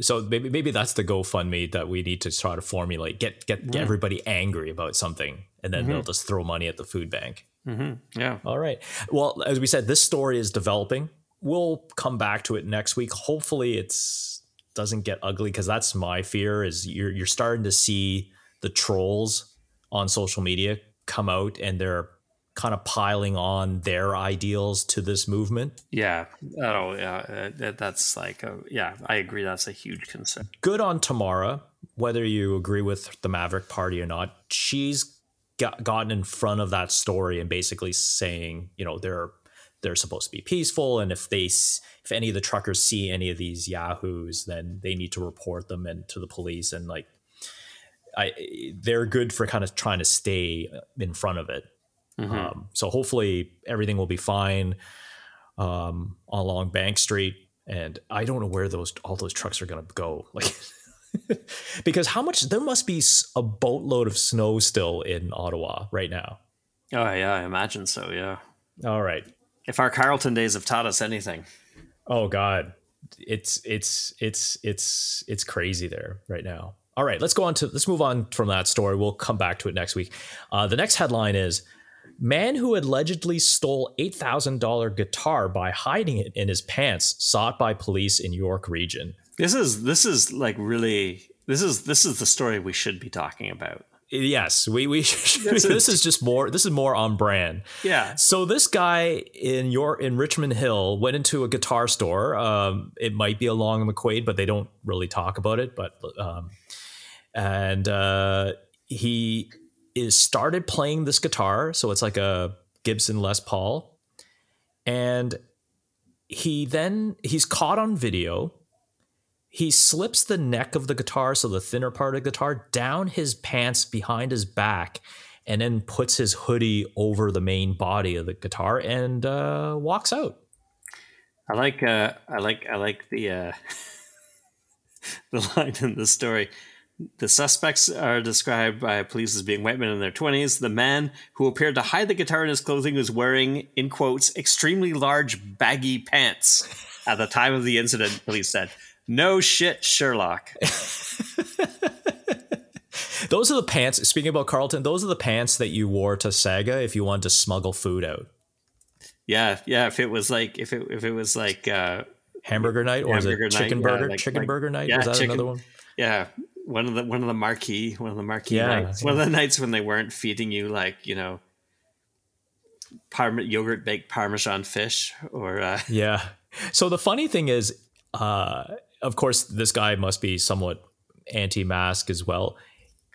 So 0.00 0.20
maybe 0.22 0.48
maybe 0.48 0.70
that's 0.70 0.92
the 0.92 1.02
GoFundMe 1.02 1.72
that 1.72 1.88
we 1.88 2.02
need 2.02 2.20
to 2.22 2.30
try 2.30 2.54
to 2.54 2.62
formulate. 2.62 3.18
Get 3.18 3.46
get, 3.46 3.70
get 3.70 3.82
everybody 3.82 4.24
angry 4.26 4.70
about 4.70 4.94
something, 4.94 5.44
and 5.62 5.72
then 5.72 5.86
they'll 5.86 6.02
just 6.02 6.26
throw 6.26 6.44
money 6.44 6.68
at 6.68 6.76
the 6.76 6.84
food 6.84 7.10
bank. 7.10 7.46
Mm-hmm. 7.66 8.20
Yeah. 8.20 8.38
All 8.44 8.58
right. 8.58 8.82
Well, 9.10 9.42
as 9.44 9.60
we 9.60 9.66
said, 9.66 9.86
this 9.86 10.02
story 10.02 10.38
is 10.38 10.50
developing. 10.50 11.10
We'll 11.40 11.88
come 11.96 12.18
back 12.18 12.44
to 12.44 12.56
it 12.56 12.64
next 12.64 12.96
week. 12.96 13.12
Hopefully, 13.12 13.76
it's 13.76 14.42
doesn't 14.74 15.02
get 15.02 15.18
ugly 15.22 15.50
because 15.50 15.66
that's 15.66 15.94
my 15.94 16.22
fear. 16.22 16.62
Is 16.64 16.86
you're 16.86 17.10
you're 17.10 17.26
starting 17.26 17.64
to 17.64 17.72
see 17.72 18.30
the 18.60 18.68
trolls 18.68 19.56
on 19.90 20.08
social 20.08 20.42
media 20.42 20.78
come 21.06 21.28
out 21.28 21.58
and 21.58 21.80
they're 21.80 22.08
kind 22.54 22.74
of 22.74 22.84
piling 22.84 23.36
on 23.36 23.80
their 23.80 24.14
ideals 24.14 24.84
to 24.84 25.00
this 25.00 25.26
movement. 25.26 25.80
Yeah. 25.90 26.26
Oh, 26.62 26.92
yeah. 26.92 27.50
That's 27.56 28.16
like, 28.16 28.42
a, 28.42 28.58
yeah, 28.70 28.94
I 29.06 29.16
agree. 29.16 29.42
That's 29.42 29.66
a 29.66 29.72
huge 29.72 30.08
concern. 30.08 30.48
Good 30.60 30.80
on 30.80 31.00
Tamara, 31.00 31.62
whether 31.94 32.24
you 32.24 32.56
agree 32.56 32.82
with 32.82 33.20
the 33.22 33.28
Maverick 33.30 33.68
Party 33.70 34.02
or 34.02 34.06
not. 34.06 34.36
She's 34.48 35.18
got, 35.58 35.82
gotten 35.82 36.10
in 36.10 36.24
front 36.24 36.60
of 36.60 36.70
that 36.70 36.92
story 36.92 37.40
and 37.40 37.48
basically 37.48 37.92
saying, 37.92 38.70
you 38.76 38.84
know, 38.84 38.98
they're 38.98 39.30
they're 39.80 39.96
supposed 39.96 40.30
to 40.30 40.36
be 40.36 40.42
peaceful, 40.42 41.00
and 41.00 41.10
if 41.10 41.28
they 41.28 41.46
if 41.46 42.12
any 42.12 42.28
of 42.28 42.34
the 42.34 42.40
truckers 42.40 42.80
see 42.80 43.10
any 43.10 43.30
of 43.30 43.38
these 43.38 43.66
yahoos, 43.66 44.44
then 44.44 44.78
they 44.80 44.94
need 44.94 45.10
to 45.12 45.24
report 45.24 45.66
them 45.66 45.86
and 45.86 46.06
to 46.08 46.20
the 46.20 46.26
police 46.28 46.72
and 46.72 46.86
like. 46.86 47.06
I, 48.14 48.32
they're 48.74 49.06
good 49.06 49.32
for 49.32 49.46
kind 49.46 49.64
of 49.64 49.74
trying 49.74 49.98
to 49.98 50.04
stay 50.04 50.68
in 51.00 51.14
front 51.14 51.38
of 51.38 51.48
it. 51.48 51.64
Mm-hmm. 52.20 52.32
Um, 52.32 52.68
so 52.72 52.90
hopefully 52.90 53.52
everything 53.66 53.96
will 53.96 54.06
be 54.06 54.16
fine 54.16 54.76
um, 55.58 56.16
along 56.28 56.70
Bank 56.70 56.98
Street. 56.98 57.34
And 57.66 57.98
I 58.10 58.24
don't 58.24 58.40
know 58.40 58.46
where 58.46 58.68
those 58.68 58.92
all 59.04 59.16
those 59.16 59.32
trucks 59.32 59.62
are 59.62 59.66
going 59.66 59.84
to 59.84 59.94
go. 59.94 60.26
Like, 60.34 60.54
because 61.84 62.06
how 62.06 62.22
much 62.22 62.40
there 62.48 62.58
must 62.58 62.86
be 62.86 63.02
a 63.36 63.42
boatload 63.42 64.06
of 64.06 64.16
snow 64.16 64.58
still 64.58 65.02
in 65.02 65.30
Ottawa 65.34 65.86
right 65.92 66.08
now. 66.08 66.38
Oh, 66.94 67.12
yeah. 67.12 67.34
I 67.34 67.44
imagine 67.44 67.86
so. 67.86 68.10
Yeah. 68.10 68.38
All 68.82 69.02
right. 69.02 69.22
If 69.66 69.78
our 69.78 69.90
Carleton 69.90 70.32
days 70.32 70.54
have 70.54 70.64
taught 70.64 70.86
us 70.86 71.02
anything. 71.02 71.44
Oh 72.06 72.28
God, 72.28 72.72
it's 73.18 73.60
it's 73.64 74.12
it's 74.20 74.58
it's 74.62 75.24
it's 75.28 75.44
crazy 75.44 75.88
there 75.88 76.20
right 76.28 76.44
now. 76.44 76.74
All 76.96 77.04
right, 77.04 77.20
let's 77.20 77.34
go 77.34 77.44
on 77.44 77.54
to 77.54 77.66
let's 77.66 77.88
move 77.88 78.02
on 78.02 78.26
from 78.26 78.48
that 78.48 78.66
story. 78.66 78.96
We'll 78.96 79.14
come 79.14 79.38
back 79.38 79.60
to 79.60 79.68
it 79.68 79.74
next 79.74 79.94
week. 79.94 80.12
Uh, 80.50 80.66
the 80.66 80.76
next 80.76 80.96
headline 80.96 81.36
is 81.36 81.62
man 82.20 82.56
who 82.56 82.76
allegedly 82.76 83.38
stole 83.38 83.94
eight 83.98 84.14
thousand 84.14 84.60
dollar 84.60 84.90
guitar 84.90 85.48
by 85.48 85.70
hiding 85.70 86.18
it 86.18 86.32
in 86.34 86.48
his 86.48 86.62
pants 86.62 87.14
sought 87.18 87.58
by 87.58 87.74
police 87.74 88.20
in 88.20 88.32
York 88.32 88.68
region. 88.68 89.14
This 89.38 89.54
is 89.54 89.82
this 89.84 90.04
is 90.04 90.32
like 90.32 90.56
really 90.58 91.22
this 91.46 91.62
is 91.62 91.84
this 91.84 92.04
is 92.04 92.18
the 92.18 92.26
story 92.26 92.58
we 92.58 92.72
should 92.72 93.00
be 93.00 93.10
talking 93.10 93.50
about. 93.50 93.84
Yes, 94.10 94.68
we 94.68 94.86
we 94.86 95.00
This 95.02 95.62
this 95.62 95.88
is- 95.88 96.02
just 96.02 96.22
more 96.22 96.50
this 96.50 96.66
is 96.66 96.70
more 96.70 96.94
on 96.94 97.16
brand. 97.16 97.62
Yeah. 97.82 98.14
So 98.16 98.44
this 98.44 98.66
guy 98.66 99.22
in 99.34 99.70
your 99.72 99.98
in 100.00 100.18
Richmond 100.18 100.52
Hill 100.52 100.98
went 101.00 101.16
into 101.16 101.44
a 101.44 101.48
guitar 101.48 101.88
store. 101.88 102.36
Um, 102.36 102.92
it 103.00 103.14
might 103.14 103.38
be 103.38 103.46
along 103.46 103.88
McQuaid, 103.90 104.26
but 104.26 104.36
they 104.36 104.44
don't 104.44 104.68
really 104.84 105.08
talk 105.08 105.38
about 105.38 105.58
it. 105.60 105.74
But 105.74 105.92
um, 106.18 106.50
and 107.34 107.88
uh, 107.88 108.52
he 108.86 109.50
is 109.94 110.18
started 110.18 110.66
playing 110.66 111.04
this 111.04 111.18
guitar. 111.18 111.72
So 111.72 111.90
it's 111.90 112.02
like 112.02 112.16
a 112.16 112.56
Gibson 112.84 113.20
Les 113.20 113.40
Paul, 113.40 113.98
and 114.86 115.34
he 116.28 116.66
then 116.66 117.16
he's 117.22 117.44
caught 117.44 117.78
on 117.78 117.96
video. 117.96 118.54
He 119.48 119.70
slips 119.70 120.24
the 120.24 120.38
neck 120.38 120.74
of 120.74 120.86
the 120.86 120.94
guitar, 120.94 121.34
so 121.34 121.46
the 121.46 121.60
thinner 121.60 121.90
part 121.90 122.14
of 122.14 122.24
the 122.24 122.30
guitar, 122.30 122.68
down 122.72 123.08
his 123.08 123.34
pants 123.34 123.84
behind 123.84 124.30
his 124.30 124.46
back, 124.46 125.00
and 125.46 125.60
then 125.60 125.82
puts 125.82 126.16
his 126.16 126.32
hoodie 126.32 126.86
over 126.96 127.30
the 127.30 127.40
main 127.42 127.74
body 127.76 128.16
of 128.16 128.24
the 128.24 128.32
guitar 128.32 128.78
and 128.78 129.26
uh, 129.26 129.76
walks 129.78 130.12
out. 130.12 130.38
I 131.50 131.54
like 131.54 131.82
uh 131.82 132.14
I 132.28 132.38
like 132.38 132.66
I 132.70 132.76
like 132.76 133.04
the 133.10 133.30
uh 133.30 133.52
the 135.32 135.52
line 135.56 135.74
in 135.80 135.96
the 135.96 136.06
story. 136.06 136.48
The 137.18 137.28
suspects 137.28 137.88
are 137.88 138.20
described 138.20 138.80
by 138.80 139.02
police 139.02 139.34
as 139.34 139.42
being 139.42 139.62
white 139.62 139.78
men 139.78 139.88
in 139.90 140.00
their 140.00 140.10
20s. 140.12 140.60
The 140.60 140.68
man 140.68 141.12
who 141.34 141.46
appeared 141.46 141.74
to 141.76 141.82
hide 141.82 142.08
the 142.08 142.14
guitar 142.14 142.42
in 142.42 142.48
his 142.48 142.60
clothing 142.60 142.94
was 142.94 143.10
wearing, 143.10 143.68
in 143.76 143.88
quotes, 143.90 144.36
extremely 144.36 144.92
large 144.92 145.40
baggy 145.58 146.00
pants 146.00 146.68
at 147.06 147.18
the 147.18 147.26
time 147.26 147.54
of 147.54 147.64
the 147.64 147.78
incident, 147.78 148.20
police 148.24 148.48
said. 148.48 148.70
No 149.08 149.40
shit, 149.40 149.84
Sherlock. 149.84 150.50
Those 153.28 153.50
are 153.50 153.54
the 153.54 153.62
pants. 153.66 154.06
Speaking 154.08 154.28
about 154.28 154.46
Carleton, 154.46 154.82
those 154.82 155.02
are 155.02 155.06
the 155.06 155.16
pants 155.16 155.56
that 155.56 155.68
you 155.68 155.88
wore 155.88 156.16
to 156.18 156.30
Saga 156.30 156.82
if 156.82 156.94
you 156.94 157.04
wanted 157.04 157.22
to 157.22 157.30
smuggle 157.30 157.72
food 157.72 158.04
out. 158.04 158.26
Yeah, 159.26 159.58
yeah. 159.64 159.86
If 159.86 160.00
it 160.00 160.10
was 160.10 160.28
like, 160.28 160.58
if 160.58 160.72
it 160.74 160.86
if 160.90 161.02
it 161.04 161.12
was 161.12 161.34
like, 161.34 161.66
uh, 161.68 162.04
Hamburger 162.42 162.84
night, 162.84 163.04
or 163.04 163.14
Hamburger 163.14 163.46
is 163.46 163.54
it 163.54 163.58
night, 163.58 163.64
chicken 163.64 163.78
yeah, 163.80 163.88
burger? 163.88 164.08
like- 164.10 164.18
chicken 164.18 164.38
like- 164.40 164.46
burger 164.46 164.68
night? 164.70 164.88
yeah, 164.88 164.96
was 164.98 165.06
that 165.06 165.14
chicken- 165.14 165.30
another 165.30 165.46
one? 165.46 165.60
yeah, 165.96 166.26
one 166.66 166.86
of 166.86 166.94
the 166.94 167.04
one 167.04 167.20
of 167.22 167.26
the 167.26 167.34
marquee 167.34 167.94
one 167.94 168.10
of 168.10 168.16
the 168.16 168.22
marquee 168.22 168.56
Yeah, 168.56 168.66
nights. 168.82 169.02
One 169.04 169.12
of 169.12 169.18
the 169.18 169.30
nights 169.30 169.58
when 169.60 169.70
they 169.72 169.80
weren't 169.80 170.12
feeding 170.12 170.52
you 170.52 170.68
like 170.68 170.96
you 171.06 171.14
know, 171.14 171.40
parm- 173.10 173.48
yogurt 173.48 173.84
baked 173.84 174.08
parmesan 174.10 174.64
fish 174.64 175.12
or 175.32 175.60
uh, 175.60 175.80
Yeah. 175.88 176.22
So 176.72 176.88
the 176.88 176.98
funny 176.98 177.28
thing 177.28 177.48
is, 177.48 177.76
uh, 178.14 178.64
of 179.00 179.16
course, 179.16 179.44
this 179.44 179.72
guy 179.72 179.94
must 179.96 180.20
be 180.20 180.38
somewhat 180.38 180.82
anti-mask 181.32 182.10
as 182.10 182.26
well. 182.26 182.56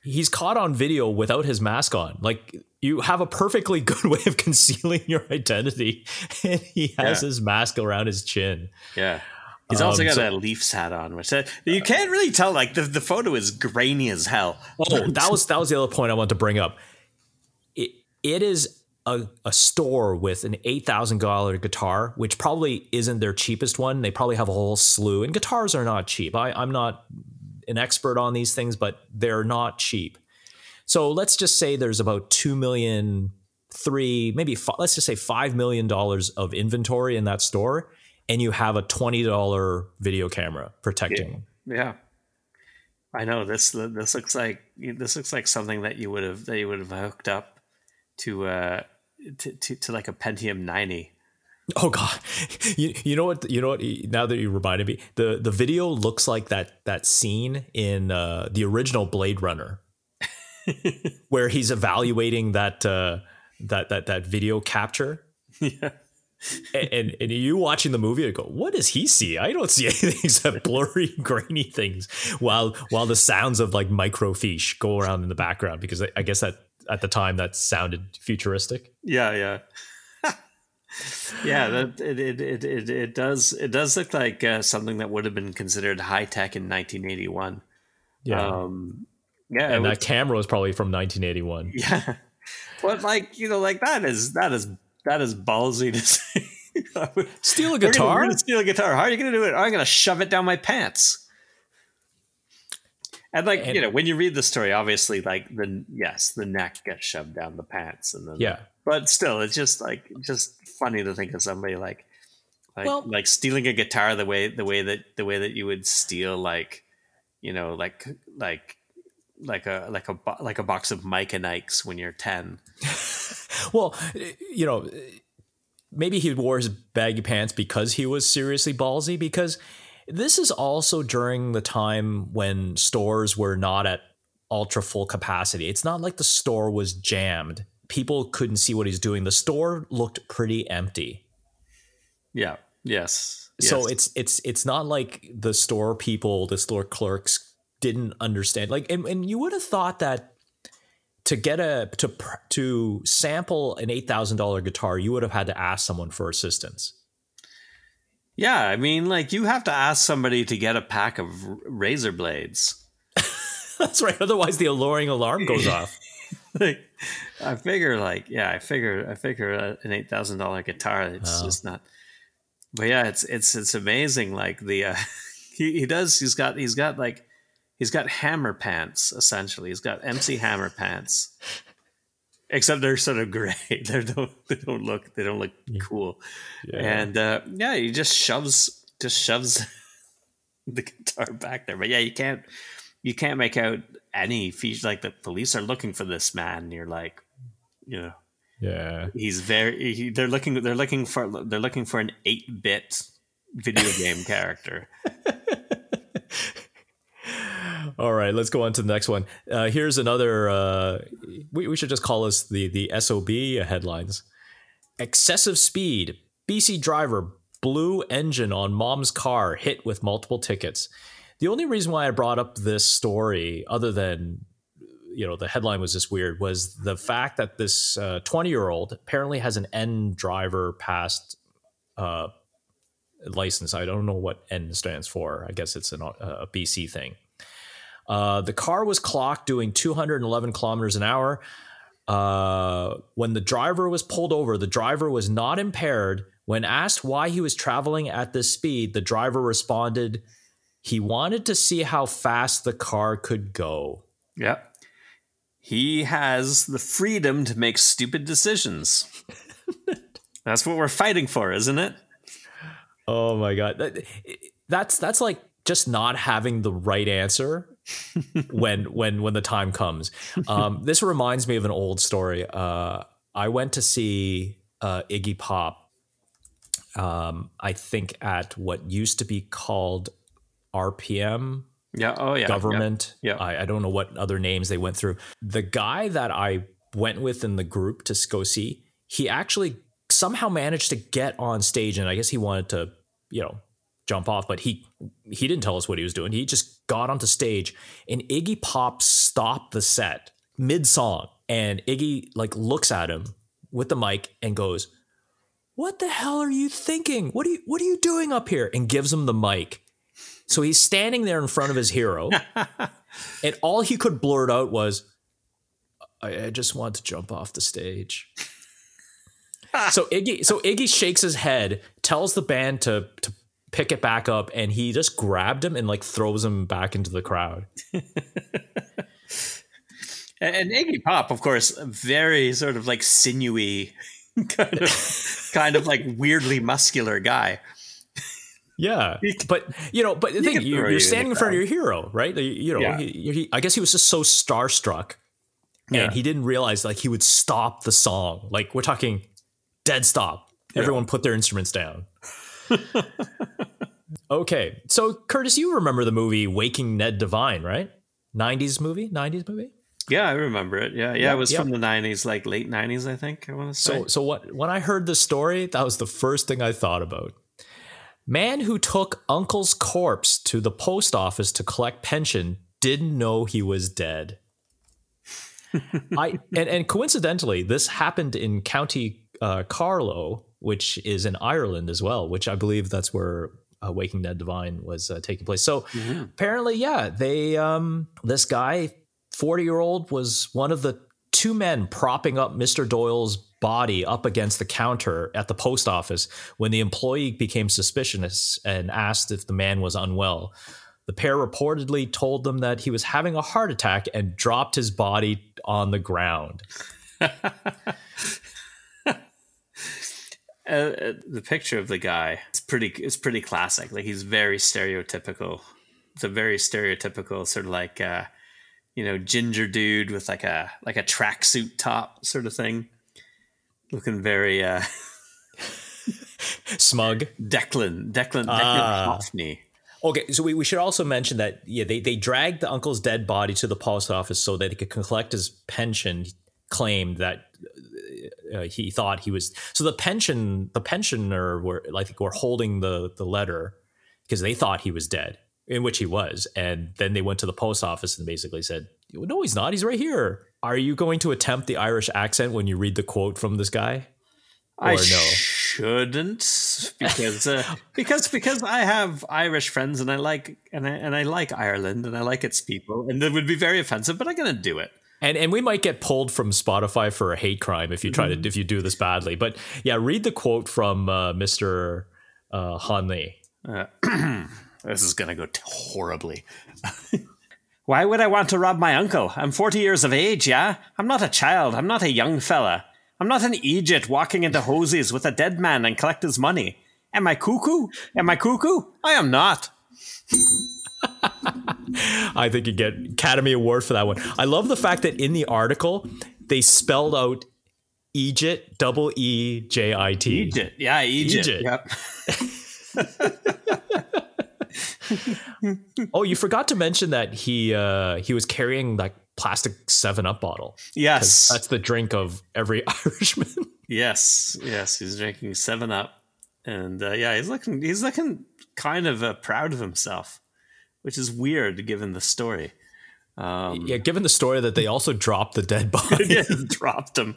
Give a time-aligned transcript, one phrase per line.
[0.04, 2.18] He's caught on video without his mask on.
[2.22, 6.06] Like you have a perfectly good way of concealing your identity,
[6.44, 7.28] and he has Yeah.
[7.28, 8.70] his mask around his chin.
[8.96, 9.22] yeah.
[9.70, 12.54] He's also Um, got so- a Leafs hat on, which uh, you can't really tell.
[12.54, 14.58] Like the, the photo is grainy as hell.
[14.80, 16.78] Oh, that was that was the other point I wanted to bring up.
[17.76, 17.92] It
[18.24, 23.34] it is a, a store with an eight thousand dollar guitar, which probably isn't their
[23.34, 24.02] cheapest one.
[24.02, 26.36] They probably have a whole slew, and guitars are not cheap.
[26.36, 27.06] I, I'm not
[27.68, 30.18] an expert on these things, but they're not cheap.
[30.86, 33.34] So let's just say there's about two million,
[33.74, 37.90] three, maybe fi- let's just say five million dollars of inventory in that store,
[38.30, 41.46] and you have a twenty dollar video camera protecting.
[41.66, 41.94] Yeah,
[43.14, 43.72] I know this.
[43.72, 46.92] This looks like this looks like something that you would have that you would have
[46.92, 47.60] hooked up
[48.20, 48.84] to uh
[49.40, 51.14] to, to, to like a Pentium ninety.
[51.76, 52.20] Oh God,
[52.78, 53.50] you, you know what?
[53.50, 53.82] You know what?
[53.82, 58.48] Now that you reminded me, the the video looks like that that scene in uh,
[58.52, 59.82] the original Blade Runner,
[61.30, 63.20] where he's evaluating that uh,
[63.60, 65.24] that that that video capture.
[65.60, 65.90] Yeah.
[66.74, 69.38] And, and and you watching the movie, I go, what does he see?
[69.38, 72.08] I don't see anything except blurry, grainy things.
[72.40, 76.22] While while the sounds of like microfiche go around in the background, because I, I
[76.22, 76.56] guess that
[76.90, 78.94] at the time that sounded futuristic.
[79.04, 79.32] Yeah,
[80.24, 80.32] yeah.
[81.44, 85.10] yeah, that it, it, it, it, it does it does look like uh, something that
[85.10, 87.62] would have been considered high tech in 1981.
[88.24, 89.08] Yeah, Um,
[89.50, 91.72] yeah, and was- that camera was probably from 1981.
[91.76, 92.16] yeah.
[92.82, 94.68] But like you know, like that is that is
[95.06, 96.48] that is ballsy to say.
[97.42, 98.16] Steal a We're gonna- guitar?
[98.16, 98.94] We're gonna steal a guitar.
[98.96, 99.54] How are you gonna do it?
[99.54, 101.26] I'm gonna shove it down my pants.
[103.34, 106.46] And like And- you know, when you read the story, obviously, like the yes, the
[106.46, 108.60] neck gets shoved down the pants, and then Yeah.
[108.86, 112.06] But still, it's just like just funny to think of somebody like
[112.76, 115.66] like Well- like stealing a guitar the way the way that the way that you
[115.66, 116.84] would steal like
[117.42, 118.06] you know like
[118.38, 118.78] like
[119.42, 122.60] like a like a like a box of Mike and Ike's when you're ten.
[123.74, 123.96] Well,
[124.52, 124.88] you know,
[125.92, 129.18] maybe he wore his baggy pants because he was seriously ballsy.
[129.18, 129.58] Because
[130.08, 134.02] this is also during the time when stores were not at
[134.52, 135.68] ultra full capacity.
[135.70, 137.66] It's not like the store was jammed.
[137.90, 139.24] People couldn't see what he's doing.
[139.24, 141.26] The store looked pretty empty.
[142.34, 142.58] Yeah.
[142.84, 143.50] Yes.
[143.60, 143.92] So Yes.
[143.92, 148.72] it's it's it's not like the store people, the store clerks didn't understand.
[148.72, 150.34] Like, and, and you would have thought that
[151.26, 152.12] to get a to
[152.50, 156.30] to sample an eight thousand dollar guitar, you would have had to ask someone for
[156.30, 156.94] assistance.
[158.36, 158.68] yeah.
[158.68, 161.28] I mean, like you have to ask somebody to get a pack of
[161.66, 162.84] razor blades.
[163.78, 164.20] That's right.
[164.22, 166.00] Otherwise, the alluring alarm goes off.
[166.60, 166.80] like
[167.44, 171.04] I figure like yeah, I figure I figure uh, an eight thousand dollar guitar.
[171.04, 171.46] It's Wow.
[171.46, 171.82] just not.
[172.74, 174.34] But yeah, it's it's it's amazing.
[174.34, 174.96] Like the uh,
[175.58, 176.20] he he does.
[176.20, 177.26] He's got he's got like
[177.78, 179.70] he's got hammer pants essentially.
[179.70, 181.38] He's got MC Hammer pants.
[182.50, 183.56] Except they're sort of gray.
[183.70, 185.52] They don't they don't look they don't look
[185.82, 186.20] cool.
[186.74, 189.66] And uh, yeah, he just shoves just shoves
[190.68, 191.78] the guitar back there.
[191.78, 192.44] But yeah, you can't
[193.04, 193.80] you can't make out
[194.14, 196.64] any feature like the police are looking for this man.
[196.64, 197.22] And you're like,
[197.86, 198.14] you know,
[198.62, 199.08] yeah.
[199.14, 199.94] he's very.
[199.94, 200.62] He, they're looking.
[200.62, 201.44] They're looking for.
[201.44, 203.02] They're looking for an eight bit
[203.54, 204.90] video game character.
[208.00, 209.26] All right, let's go on to the next one.
[209.50, 210.50] Uh, here's another.
[210.50, 211.00] Uh,
[211.52, 213.30] we, we should just call this the the SOB
[213.68, 214.24] headlines.
[215.00, 216.18] Excessive speed.
[216.48, 220.90] BC driver blew engine on mom's car, hit with multiple tickets.
[221.40, 224.46] The only reason why I brought up this story, other than
[225.14, 228.94] you know the headline was just weird, was the fact that this twenty year old
[228.94, 231.36] apparently has an N driver past
[231.98, 232.28] uh,
[233.26, 233.74] license.
[233.74, 235.46] I don't know what N stands for.
[235.50, 237.16] I guess it's an, uh, a BC thing.
[238.08, 241.40] Uh, the car was clocked doing 211 kilometers an hour.
[242.08, 246.26] Uh, when the driver was pulled over, the driver was not impaired.
[246.46, 250.24] When asked why he was traveling at this speed, the driver responded,
[250.82, 254.04] he wanted to see how fast the car could go.
[254.38, 254.60] yeah,
[255.60, 259.12] he has the freedom to make stupid decisions.
[260.46, 261.94] That's what we're fighting for, isn't it?
[263.06, 264.06] Oh my god, That-
[264.70, 267.68] that's that's like just not having the right answer
[268.52, 270.12] when when when the time comes.
[270.48, 272.46] Um, this reminds me of an old story.
[272.48, 275.84] Uh, I went to see uh, Iggy Pop.
[276.96, 280.10] Um, I think at what used to be called
[280.74, 281.64] RPM
[281.94, 282.16] Yeah.
[282.18, 282.48] Oh yeah.
[282.48, 283.16] Guvernment.
[283.22, 283.36] Yeah.
[283.36, 285.18] I, I don't know what other names they went through.
[285.42, 286.66] The guy that I
[286.96, 289.78] went with in the group to go see, he actually
[290.10, 292.92] somehow managed to get on stage, and I guess he wanted to,
[293.30, 293.60] you know,
[294.08, 294.86] jump off, but he
[295.30, 296.32] he didn't tell us what he was doing.
[296.32, 297.76] He just got onto stage,
[298.10, 303.26] and Iggy Pop stopped the set mid song, and Iggy like looks at him
[303.72, 304.88] with the mic and goes.
[305.76, 307.30] What the hell are you thinking?
[307.30, 308.72] What are you what are you doing up here?
[308.74, 309.84] And gives him the mic.
[310.48, 312.30] So he's standing there in front of his hero,
[313.44, 315.04] and all he could blurt out was,
[316.22, 318.28] I, I just want to jump off the stage.
[319.92, 323.34] so Iggy so Iggy shakes his head, tells the band to to
[323.78, 327.12] pick it back up, and he just grabbed him and like throws him back into
[327.12, 327.68] the crowd.
[330.40, 333.94] And, Iggy Pop, of course, very sort of like sinewy,
[334.50, 337.60] kind of, kind of like weirdly muscular guy.
[338.78, 339.18] Yeah,
[339.48, 342.12] but you know, but the thing you, you're you standing in front of your hero,
[342.14, 342.38] right?
[342.38, 342.98] You, know, Yeah.
[343.00, 345.14] he, he, I guess he was just so starstruck,
[345.90, 346.04] Yeah.
[346.04, 348.48] and he didn't realize like he would stop the song.
[348.52, 349.24] Like we're talking
[349.86, 350.50] dead stop.
[350.76, 352.06] Everyone put their instruments down.
[354.32, 357.92] okay, so Curtis, you remember the movie Waking Ned Devine, right?
[358.36, 359.70] '90s movie, '90s movie.
[360.10, 360.94] Yeah, I remember it.
[360.94, 361.60] Yeah, yeah, Yeah, it was yeah.
[361.60, 363.50] from the '90s, like late '90s, I think.
[363.50, 363.94] I want to say.
[364.00, 364.54] So, so what?
[364.54, 367.34] When I heard this story, that was the first thing I thought about.
[368.26, 373.62] Man who took uncle's corpse to the post office to collect pension didn't know he
[373.62, 374.40] was dead.
[376.18, 382.02] I and, and coincidentally, this happened in County uh, Carlow, which is in Ireland as
[382.02, 382.28] well.
[382.28, 383.52] Which I believe that's where
[383.86, 385.62] uh, Waking Dead Devine was uh, taking place.
[385.62, 385.86] So
[386.22, 388.94] apparently, yeah, they um, this guy,
[389.36, 391.00] forty year old, was one of the
[391.32, 392.88] two men propping up Mr.
[392.88, 396.28] Doyle's body up against the counter at the post office
[396.58, 400.54] when the employee became suspicious and asked if the man was unwell.
[401.08, 404.92] The pair reportedly told them that he was having a heart attack and dropped his
[404.92, 406.64] body on the ground.
[410.68, 415.62] Uh, the picture of the guy it's pretty it's pretty classic like he's very stereotypical
[416.14, 418.24] it's a very stereotypical sort of like uh
[418.96, 422.90] you know ginger dude with like a like a tracksuit top sort of thing
[423.92, 424.82] looking very uh
[426.78, 427.26] Smug.
[427.42, 429.08] Declan Declan Declan.
[429.08, 429.60] Haughney
[430.04, 433.26] Okay, so we, we should also mention that yeah, they, they dragged the uncle's dead
[433.26, 436.26] body to the post office so that he could collect his pension.
[436.70, 437.46] claim that
[438.54, 442.80] uh, he thought he was so the pension the pensioner were I think were holding
[442.80, 443.74] the the letter
[444.24, 445.38] because they thought he was dead,
[445.68, 448.88] in which he was, and then they went to the post office and basically said,
[449.14, 449.74] "No, he's not.
[449.74, 453.04] He's right here." Are you going to attempt the Irish accent when you read the
[453.04, 454.08] quote from this guy?
[454.80, 455.02] I Or no?
[455.02, 457.64] shouldn't because uh,
[457.96, 462.06] because because I have Irish friends and I like and I and I like Ireland
[462.06, 464.80] and I like its people and it would be very offensive, but I'm gonna do
[464.80, 464.92] it.
[465.22, 468.30] And and we might get pulled from Spotify for a hate crime if you try
[468.30, 468.42] Mm-hmm.
[468.44, 469.36] to if you do this badly.
[469.36, 472.06] But yeah, read the quote from uh, Mr.
[472.52, 473.36] Uh, Hanley.
[474.84, 476.46] This is gonna go t- horribly.
[477.86, 479.34] Why would I want to rob my uncle?
[479.36, 480.76] I'm 40 years of age, yeah?
[480.98, 481.74] I'm not a child.
[481.76, 482.86] I'm not a young fella.
[483.20, 486.78] I'm not an Egypt walking into hosies with a dead man and collect his money.
[487.14, 487.88] Am I cuckoo?
[488.18, 488.82] Am I cuckoo?
[489.04, 489.72] I am not.
[492.36, 494.18] I think you get Academy Award for that one.
[494.38, 496.08] I love the fact that in the article
[496.46, 497.46] they spelled out
[498.14, 500.42] Egypt, double E J I T.
[500.42, 500.76] Egypt.
[500.78, 501.48] Yeah, Egypt.
[501.48, 501.64] Egypt.
[501.64, 501.92] Yep.
[506.14, 510.42] Oh, you forgot to mention that he uh, he was carrying like plastic Seven Up
[510.42, 510.78] bottle.
[510.96, 511.48] Yes.
[511.50, 513.48] That's the drink of every Irishman.
[513.88, 516.22] Yes, yes, he's drinking Seven Up,
[516.66, 518.46] and uh, yeah, he's looking he's looking
[518.76, 520.42] kind of uh, proud of himself,
[521.08, 522.74] which is weird given the story.
[523.38, 526.26] Um, yeah, given the story that they also dropped the dead body.
[526.28, 527.36] yeah, dropped him.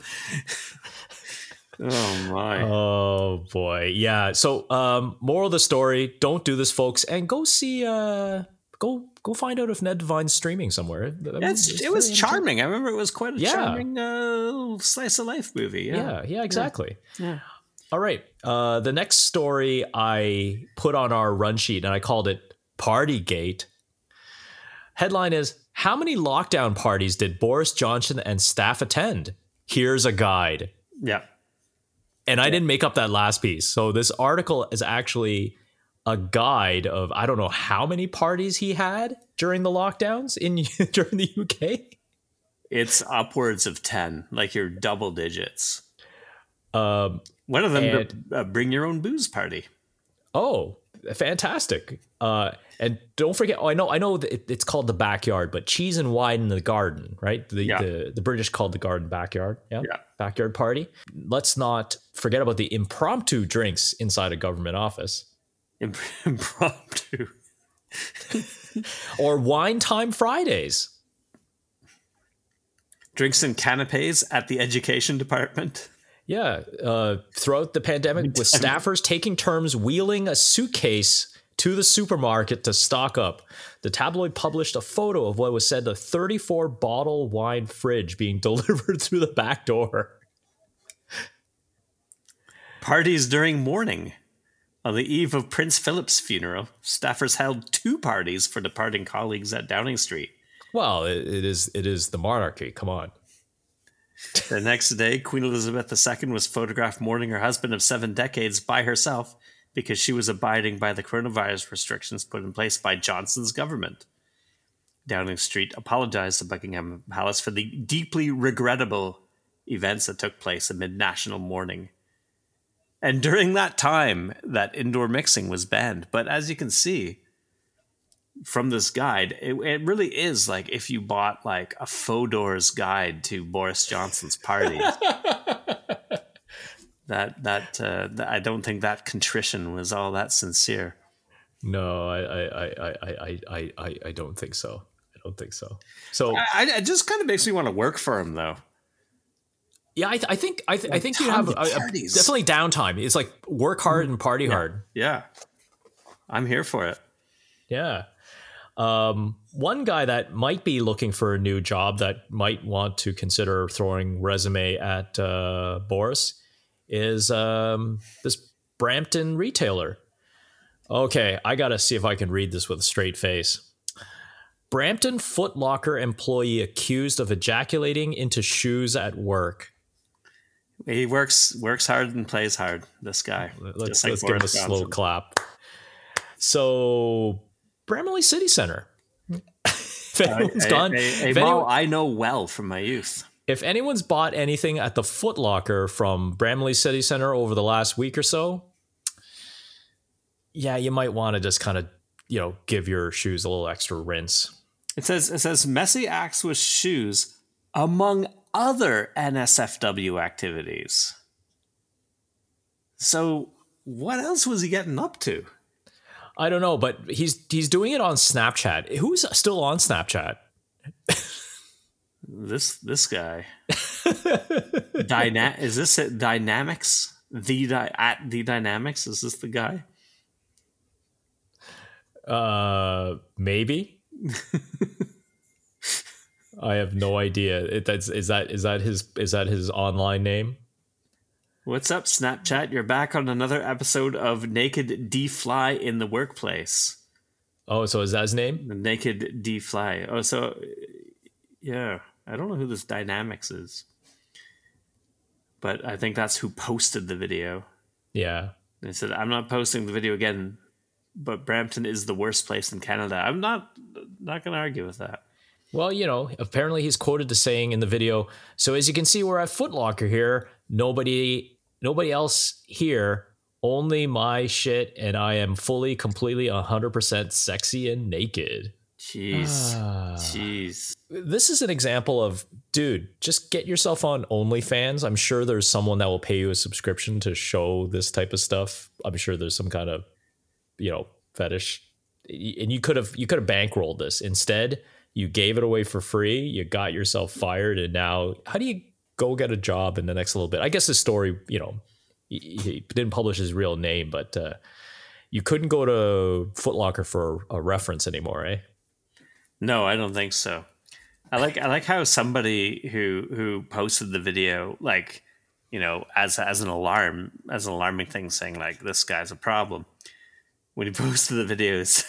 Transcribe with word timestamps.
oh 1.78 2.28
my! 2.32 2.62
Oh 2.62 3.44
boy, 3.52 3.92
yeah. 3.94 4.32
So, 4.32 4.68
um, 4.70 5.16
moral 5.20 5.46
of 5.46 5.52
the 5.52 5.60
story: 5.60 6.16
don't 6.20 6.44
do 6.44 6.56
this, 6.56 6.72
folks, 6.72 7.04
and 7.04 7.28
go 7.28 7.44
see. 7.44 7.86
Uh, 7.86 8.42
go 8.80 9.04
go 9.22 9.34
find 9.34 9.60
out 9.60 9.70
if 9.70 9.82
Ned 9.82 9.98
Devine's 9.98 10.32
streaming 10.32 10.72
somewhere. 10.72 11.04
I 11.06 11.50
It's, 11.50 11.68
it's 11.70 11.80
it 11.82 11.92
was 11.92 12.10
charming. 12.10 12.60
I 12.60 12.64
remember 12.64 12.90
it 12.90 12.96
was 12.96 13.12
quite 13.12 13.34
a 13.34 13.38
Yeah. 13.38 13.52
charming 13.54 13.96
uh, 13.96 14.78
slice 14.78 15.18
of 15.20 15.26
life 15.26 15.54
movie. 15.54 15.82
Yeah. 15.84 15.94
Yeah, 15.96 16.22
yeah, 16.26 16.42
exactly. 16.42 16.96
Yeah. 17.20 17.38
All 17.92 17.98
right. 18.00 18.24
Uh, 18.42 18.80
the 18.80 18.92
next 18.92 19.18
story 19.18 19.84
I 19.94 20.64
put 20.76 20.94
on 20.94 21.12
our 21.12 21.32
run 21.32 21.56
sheet, 21.56 21.84
and 21.84 21.92
I 21.94 22.00
called 22.00 22.26
it 22.28 22.49
"Partygate." 22.80 23.66
Headline 24.94 25.32
is: 25.32 25.54
How 25.72 25.96
many 25.96 26.16
lockdown 26.16 26.74
parties 26.74 27.16
did 27.16 27.38
Boris 27.38 27.72
Johnson 27.72 28.18
and 28.20 28.40
staff 28.40 28.82
attend? 28.82 29.34
Here's 29.66 30.04
a 30.06 30.12
guide. 30.12 30.70
yeah. 31.00 31.22
And 32.26 32.40
I 32.40 32.48
didn't 32.50 32.66
make 32.68 32.84
up 32.84 32.94
that 32.94 33.10
last 33.10 33.42
piece. 33.42 33.66
So 33.66 33.90
this 33.92 34.10
article 34.12 34.68
is 34.70 34.82
actually 34.82 35.56
a 36.06 36.16
guide 36.16 36.86
of 36.86 37.10
I 37.12 37.26
don't 37.26 37.38
know 37.38 37.48
how 37.48 37.86
many 37.86 38.06
parties 38.06 38.58
he 38.58 38.74
had 38.74 39.16
during 39.36 39.62
the 39.64 39.70
lockdowns 39.70 40.36
in 40.36 40.56
during 40.92 41.16
the 41.16 41.30
UK. 41.36 41.96
It's 42.70 43.02
upwards 43.10 43.66
of 43.66 43.82
ten, 43.82 44.26
like 44.30 44.54
your 44.54 44.68
double 44.68 45.10
digits. 45.10 45.82
Um, 46.72 47.20
One 47.46 47.64
of 47.64 47.72
them, 47.72 47.84
And- 47.84 48.24
uh, 48.32 48.44
bring 48.44 48.70
your 48.70 48.84
own 48.84 49.00
booze 49.00 49.26
party. 49.26 49.64
oh, 50.34 50.76
fantastic! 51.14 52.00
Uh, 52.20 52.52
and 52.78 52.98
don't 53.16 53.36
forget. 53.36 53.58
Oh, 53.60 53.68
I 53.68 53.74
know, 53.74 53.90
I 53.90 53.98
know 53.98 54.16
that 54.16 54.32
it, 54.32 54.50
it's 54.50 54.64
called 54.64 54.86
the 54.86 54.94
backyard, 54.94 55.50
but 55.50 55.66
cheese 55.66 55.96
and 55.98 56.12
wine 56.12 56.40
in 56.42 56.48
the 56.48 56.60
garden, 56.60 57.16
right? 57.20 57.48
The 57.48 57.64
Yeah. 57.64 57.82
the, 57.82 58.12
the 58.14 58.20
British 58.22 58.48
called 58.48 58.72
the 58.72 58.78
garden 58.78 59.08
backyard. 59.08 59.58
Yeah? 59.70 59.82
Yeah. 59.88 59.96
backyard 60.18 60.54
party. 60.54 60.88
Let's 61.14 61.56
not 61.56 61.96
forget 62.14 62.40
about 62.42 62.56
the 62.56 62.72
impromptu 62.72 63.44
drinks 63.46 63.92
inside 63.94 64.32
a 64.32 64.36
government 64.36 64.76
office 64.76 65.24
Imp- 65.80 65.96
impromptu. 66.24 67.26
or 69.18 69.36
wine 69.38 69.78
time 69.78 70.12
Fridays. 70.12 70.88
Drinks 73.14 73.42
and 73.42 73.56
canapes 73.56 74.24
at 74.30 74.48
the 74.48 74.60
education 74.60 75.18
department. 75.18 75.88
Yeah, 76.30 76.60
uh, 76.80 77.16
throughout 77.34 77.74
the 77.74 77.80
pandemic, 77.80 78.26
with 78.26 78.34
staffers 78.46 79.02
taking 79.02 79.34
turns 79.34 79.74
wheeling 79.74 80.28
a 80.28 80.36
suitcase 80.36 81.36
to 81.56 81.74
the 81.74 81.82
supermarket 81.82 82.62
to 82.62 82.72
stock 82.72 83.18
up. 83.18 83.42
The 83.82 83.90
tabloid 83.90 84.36
published 84.36 84.76
a 84.76 84.80
photo 84.80 85.26
of 85.26 85.40
what 85.40 85.52
was 85.52 85.68
said 85.68 85.88
a 85.88 85.94
34 85.96 86.68
bottle 86.68 87.28
wine 87.28 87.66
fridge 87.66 88.16
being 88.16 88.38
delivered 88.40 89.02
through 89.02 89.18
the 89.18 89.26
back 89.26 89.66
door. 89.66 90.12
Parties 92.80 93.26
during 93.26 93.58
mourning. 93.58 94.12
On 94.84 94.94
the 94.94 95.12
eve 95.12 95.34
of 95.34 95.50
Prince 95.50 95.80
Philip's 95.80 96.20
funeral, 96.20 96.68
staffers 96.80 97.38
held 97.38 97.72
two 97.72 97.98
parties 97.98 98.46
for 98.46 98.60
departing 98.60 99.04
colleagues 99.04 99.52
at 99.52 99.66
Downing 99.66 99.96
Street. 99.96 100.30
Well, 100.72 101.06
it, 101.06 101.26
it 101.26 101.44
is 101.44 101.72
it 101.74 101.88
is 101.88 102.10
the 102.10 102.18
monarchy. 102.18 102.70
Come 102.70 102.88
on. 102.88 103.10
The 104.48 104.60
next 104.60 104.90
day, 104.90 105.18
Queen 105.18 105.44
Elizabeth 105.44 105.90
II 105.90 106.30
was 106.30 106.46
photographed 106.46 107.00
mourning 107.00 107.30
her 107.30 107.40
husband 107.40 107.72
of 107.72 107.82
seven 107.82 108.14
decades 108.14 108.60
by 108.60 108.82
herself 108.82 109.36
because 109.74 109.98
she 109.98 110.12
was 110.12 110.28
abiding 110.28 110.78
by 110.78 110.92
the 110.92 111.02
coronavirus 111.02 111.70
restrictions 111.70 112.24
put 112.24 112.42
in 112.42 112.52
place 112.52 112.76
by 112.76 112.96
Johnson's 112.96 113.52
government. 113.52 114.06
Downing 115.06 115.36
Street 115.36 115.72
apologized 115.76 116.38
to 116.38 116.44
Buckingham 116.44 117.04
Palace 117.10 117.40
for 117.40 117.50
the 117.50 117.64
deeply 117.64 118.30
regrettable 118.30 119.20
events 119.66 120.06
that 120.06 120.18
took 120.18 120.38
place 120.38 120.70
amid 120.70 120.96
national 120.96 121.38
mourning. 121.38 121.88
And 123.02 123.22
during 123.22 123.54
that 123.54 123.78
time, 123.78 124.34
that 124.42 124.74
indoor 124.74 125.08
mixing 125.08 125.48
was 125.48 125.64
banned. 125.64 126.08
But 126.10 126.28
as 126.28 126.50
you 126.50 126.56
can 126.56 126.70
see 126.70 127.20
from 128.44 128.70
this 128.70 128.90
guide, 128.90 129.36
it, 129.40 129.54
it 129.54 129.84
really 129.84 130.08
is 130.08 130.48
like 130.48 130.68
if 130.70 130.88
you 130.90 131.00
bought 131.00 131.44
like 131.44 131.74
a 131.80 131.86
Fodor's 131.86 132.70
guide 132.70 133.22
to 133.24 133.44
Boris 133.44 133.86
Johnson's 133.86 134.36
party. 134.36 134.78
that 137.08 137.42
that 137.42 137.80
uh, 137.80 138.08
th- 138.08 138.20
I 138.28 138.38
don't 138.38 138.62
think 138.62 138.82
that 138.82 139.04
contrition 139.04 139.74
was 139.74 139.92
all 139.92 140.12
that 140.12 140.32
sincere. 140.32 140.96
No, 141.62 142.08
I 142.08 142.20
I 142.20 142.42
I 142.48 142.66
I 142.82 142.94
I 143.02 143.38
I 143.50 143.72
I, 143.78 143.94
I 144.06 144.12
don't 144.12 144.38
think 144.38 144.54
so. 144.54 144.82
I 145.14 145.18
don't 145.24 145.36
think 145.36 145.52
so. 145.52 145.78
So 146.12 146.36
I, 146.36 146.46
I- 146.54 146.76
it 146.78 146.86
just 146.86 147.06
kind 147.06 147.20
of 147.20 147.26
makes 147.26 147.46
me 147.46 147.52
want 147.52 147.66
to 147.66 147.72
work 147.72 147.98
for 147.98 148.20
him, 148.20 148.34
though. 148.34 148.56
yeah, 149.96 150.08
I, 150.08 150.12
th- 150.16 150.26
I 150.28 150.36
think 150.36 150.62
I, 150.68 150.76
th- 150.78 150.92
I 150.94 150.98
think 151.00 151.20
you 151.20 151.28
have 151.30 151.48
a, 151.48 151.52
a- 151.52 151.64
definitely 151.64 152.44
downtime. 152.44 153.02
It's 153.04 153.14
like 153.14 153.30
work 153.46 153.80
hard 153.80 154.08
and 154.08 154.18
party 154.18 154.46
hard. 154.46 154.84
Yeah, 154.94 155.24
I'm 156.28 156.46
here 156.46 156.64
for 156.64 156.86
it. 156.86 156.98
Yeah. 157.68 158.04
Um, 158.80 159.36
one 159.52 159.84
guy 159.84 160.06
that 160.06 160.32
might 160.32 160.64
be 160.64 160.80
looking 160.80 161.12
for 161.12 161.34
a 161.34 161.38
new 161.38 161.60
job 161.60 161.98
that 161.98 162.30
might 162.30 162.64
want 162.64 162.96
to 162.98 163.12
consider 163.12 163.68
throwing 163.68 164.22
resume 164.22 164.78
at 164.78 165.18
uh, 165.18 165.80
Boris 165.86 166.40
is 166.88 167.30
um, 167.30 167.98
this 168.24 168.50
Brampton 168.78 169.36
retailer. 169.36 169.98
Okay, 170.90 171.38
I 171.44 171.56
gotta 171.56 171.78
see 171.78 171.94
if 171.94 172.06
I 172.06 172.14
can 172.14 172.30
read 172.30 172.52
this 172.52 172.70
with 172.70 172.78
a 172.78 172.82
straight 172.82 173.18
face. 173.18 173.70
Brampton 174.70 175.18
Foot 175.18 175.58
Locker 175.58 175.98
employee 175.98 176.62
accused 176.62 177.20
of 177.20 177.30
ejaculating 177.30 178.14
into 178.14 178.40
shoes 178.40 178.96
at 178.96 179.14
work. 179.14 179.72
He 180.86 181.04
works 181.04 181.54
works 181.60 181.86
hard 181.86 182.14
and 182.14 182.26
plays 182.26 182.56
hard. 182.56 182.84
This 183.02 183.20
guy. 183.20 183.52
Let's, 183.60 184.02
like 184.04 184.12
let's 184.12 184.22
give 184.22 184.36
him 184.36 184.42
a 184.42 184.48
slow 184.48 184.86
clap. 184.86 185.38
So, 186.38 187.42
Bramalea 187.90 188.22
City 188.22 188.48
Center. 188.48 188.86
if 189.64 190.20
anyone's 190.20 190.64
A- 190.64 190.70
gone, 190.70 190.94
a- 190.94 190.98
a 190.98 191.26
anyone- 191.28 191.64
I 191.68 191.86
know 191.86 192.04
well 192.06 192.46
from 192.46 192.68
my 192.68 192.78
youth. 192.78 193.24
if 193.46 193.62
anyone's 193.62 194.02
bought 194.02 194.32
anything 194.34 194.78
at 194.78 194.94
the 194.94 195.02
Foot 195.02 195.36
Locker 195.38 195.88
from 195.88 196.34
Bramalea 196.36 196.76
City 196.76 197.02
Center 197.02 197.34
over 197.34 197.54
the 197.54 197.62
last 197.62 197.98
week 197.98 198.16
or 198.16 198.22
so, 198.22 198.62
yeah, 200.52 200.76
you 200.76 200.90
might 200.90 201.12
want 201.12 201.34
to 201.34 201.40
just 201.40 201.60
kind 201.60 201.78
of, 201.78 201.86
you 202.28 202.38
know, 202.40 202.56
give 202.66 202.88
your 202.88 203.10
shoes 203.10 203.44
a 203.44 203.48
little 203.48 203.68
extra 203.68 203.96
rinse. 203.96 204.54
It 204.96 205.04
says 205.04 205.30
it 205.30 205.38
says 205.38 205.66
messy 205.66 206.06
acts 206.08 206.42
with 206.44 206.56
shoes 206.58 207.36
among 207.74 208.26
other 208.52 209.10
NSFW 209.16 210.20
activities. 210.20 211.14
So 212.96 213.52
what 213.84 214.18
else 214.18 214.46
was 214.46 214.62
he 214.62 214.68
getting 214.68 214.98
up 214.98 215.18
to? 215.20 215.44
I 216.40 216.48
don't 216.48 216.62
know, 216.62 216.78
but 216.78 216.98
he's 217.10 217.44
he's 217.50 217.68
doing 217.68 217.92
it 217.92 218.00
on 218.00 218.14
Snapchat. 218.14 218.96
Who's 218.96 219.26
still 219.36 219.62
on 219.62 219.76
Snapchat? 219.76 220.36
This 222.26 222.78
this 222.78 223.06
guy. 223.06 223.44
Dyna- 225.06 225.56
is 225.58 225.76
this 225.76 225.98
it? 225.98 226.16
Dynamics? 226.16 227.12
The 227.30 227.66
di- 227.66 227.94
at 227.98 228.30
the 228.30 228.42
Dynamics? 228.42 229.06
Is 229.06 229.20
this 229.20 229.36
the 229.36 229.48
guy? 229.48 229.84
Uh, 232.26 233.16
maybe. 233.36 234.00
I 236.62 236.76
have 236.76 236.94
no 236.94 237.18
idea. 237.18 237.64
It, 237.64 237.84
that's 237.84 238.08
is 238.08 238.28
that 238.28 238.50
is 238.50 238.62
that 238.62 238.80
his 238.80 239.04
is 239.16 239.32
that 239.32 239.46
his 239.46 239.68
online 239.68 240.22
name? 240.22 240.56
What's 241.64 241.90
up, 241.90 242.04
Snapchat? 242.04 242.72
You're 242.72 242.82
back 242.82 243.14
on 243.14 243.28
another 243.28 243.62
episode 243.62 244.16
of 244.16 244.48
Naked 244.48 245.10
D 245.10 245.28
Fly 245.28 245.72
in 245.72 245.98
the 245.98 246.06
Workplace. 246.06 246.96
Oh, 247.68 247.84
so 247.84 248.00
is 248.00 248.12
that 248.12 248.22
his 248.22 248.32
name? 248.32 248.66
The 248.66 248.74
Naked 248.74 249.42
D 249.42 249.58
Fly. 249.58 250.06
Oh, 250.08 250.22
so 250.22 250.58
yeah, 251.60 251.98
I 252.26 252.36
don't 252.36 252.48
know 252.48 252.54
who 252.54 252.66
this 252.66 252.84
Dynamics 252.84 253.50
is, 253.50 253.84
but 255.60 255.84
I 255.84 255.98
think 255.98 256.16
that's 256.16 256.38
who 256.38 256.48
posted 256.48 257.08
the 257.08 257.14
video. 257.14 257.66
Yeah. 258.14 258.50
They 258.80 258.92
said, 258.92 259.12
"I'm 259.12 259.28
not 259.28 259.50
posting 259.50 259.84
the 259.84 259.92
video 259.92 260.14
again, 260.14 260.56
but 261.14 261.44
Brampton 261.44 261.84
is 261.84 262.06
the 262.06 262.14
worst 262.14 262.46
place 262.46 262.72
in 262.72 262.80
Canada." 262.80 263.16
I'm 263.16 263.40
not 263.40 263.70
not 264.18 264.44
going 264.44 264.54
to 264.54 264.58
argue 264.58 264.86
with 264.86 264.96
that. 264.96 265.24
Well, 265.72 265.92
you 265.92 266.06
know, 266.06 266.30
apparently 266.38 266.82
he's 266.82 266.96
quoted 266.96 267.28
to 267.28 267.34
saying 267.34 267.72
in 267.72 267.80
the 267.80 267.86
video, 267.86 268.28
so 268.56 268.72
as 268.72 268.88
you 268.88 268.94
can 268.94 269.04
see, 269.04 269.22
we're 269.22 269.38
at 269.38 269.50
Foot 269.50 269.72
Locker 269.72 270.06
here. 270.06 270.48
Nobody 270.70 271.58
nobody 271.82 272.12
else 272.12 272.62
here, 272.66 273.26
only 273.62 274.06
my 274.06 274.46
shit, 274.46 274.94
and 274.96 275.16
I 275.16 275.34
am 275.34 275.56
fully, 275.56 275.96
completely, 275.96 276.48
hundred 276.48 276.90
percent 276.90 277.32
sexy 277.32 277.90
and 277.90 278.08
naked. 278.08 278.72
Jeez, 278.98 279.74
Ah. 279.76 280.14
jeez. 280.16 280.94
This 281.08 281.48
is 281.48 281.62
an 281.62 281.70
example 281.70 282.22
of, 282.22 282.44
dude, 282.70 283.08
just 283.20 283.50
get 283.50 283.66
yourself 283.66 284.04
on 284.04 284.24
OnlyFans. 284.26 285.02
I'm 285.02 285.16
sure 285.16 285.44
there's 285.46 285.66
someone 285.66 285.98
that 285.98 286.06
will 286.06 286.18
pay 286.20 286.38
you 286.38 286.50
a 286.50 286.54
subscription 286.54 287.18
to 287.20 287.34
show 287.34 287.86
this 287.86 288.10
type 288.10 288.32
of 288.34 288.40
stuff. 288.40 288.90
I'm 289.04 289.16
sure 289.16 289.36
there's 289.38 289.56
some 289.56 289.70
kind 289.70 289.88
of, 289.88 290.04
you 290.78 290.90
know, 290.90 291.06
fetish. 291.34 291.82
And 292.28 292.70
you 292.70 292.78
could 292.78 292.96
have 292.96 293.16
you 293.16 293.26
could 293.26 293.38
have 293.38 293.48
bankrolled 293.48 293.98
this. 293.98 294.20
Instead, 294.20 294.82
you 295.14 295.26
gave 295.28 295.56
it 295.56 295.64
away 295.64 295.82
for 295.82 296.00
free. 296.02 296.40
You 296.40 296.64
got 296.64 296.92
yourself 296.92 297.32
fired, 297.32 297.78
and 297.78 297.92
now 297.92 298.34
how 298.46 298.58
do 298.58 298.66
you 298.66 298.82
go 299.20 299.36
get 299.36 299.52
a 299.52 299.56
job 299.56 299.98
in 299.98 300.06
the 300.06 300.14
next 300.14 300.34
little 300.34 300.48
bit? 300.48 300.60
I 300.62 300.70
guess 300.70 300.86
the 300.86 300.94
story, 300.94 301.38
you 301.46 301.58
know, 301.58 301.74
he, 302.28 302.58
he 302.62 302.86
didn't 302.88 303.10
publish 303.10 303.36
his 303.36 303.52
real 303.52 303.76
name, 303.76 304.08
but 304.08 304.34
uh, 304.34 304.54
you 305.30 305.42
couldn't 305.42 305.68
go 305.68 305.84
to 305.84 306.50
Foot 306.54 306.74
Locker 306.74 307.04
for 307.04 307.46
a 307.50 307.60
reference 307.60 308.06
anymore, 308.06 308.46
eh? 308.46 308.56
No, 309.60 309.86
I 309.86 309.94
don't 309.94 310.14
think 310.14 310.32
so. 310.32 310.64
I 311.30 311.36
like 311.38 311.58
I 311.58 311.68
like 311.68 311.84
how 311.84 312.02
somebody 312.02 312.88
who 312.90 313.26
who 313.30 313.62
posted 313.62 314.10
the 314.10 314.18
video 314.18 314.76
like 314.80 315.22
you 315.70 315.78
know 315.78 316.06
as 316.16 316.40
as 316.40 316.60
an 316.60 316.68
alarm 316.68 317.30
as 317.48 317.68
an 317.68 317.74
alarming 317.74 318.06
thing 318.06 318.30
saying 318.30 318.58
like 318.58 318.80
this 318.80 319.04
guy's 319.04 319.30
a 319.30 319.36
problem. 319.36 319.84
When 320.74 320.88
he 320.88 320.92
posted 321.04 321.46
the 321.46 321.54
videos 321.54 322.04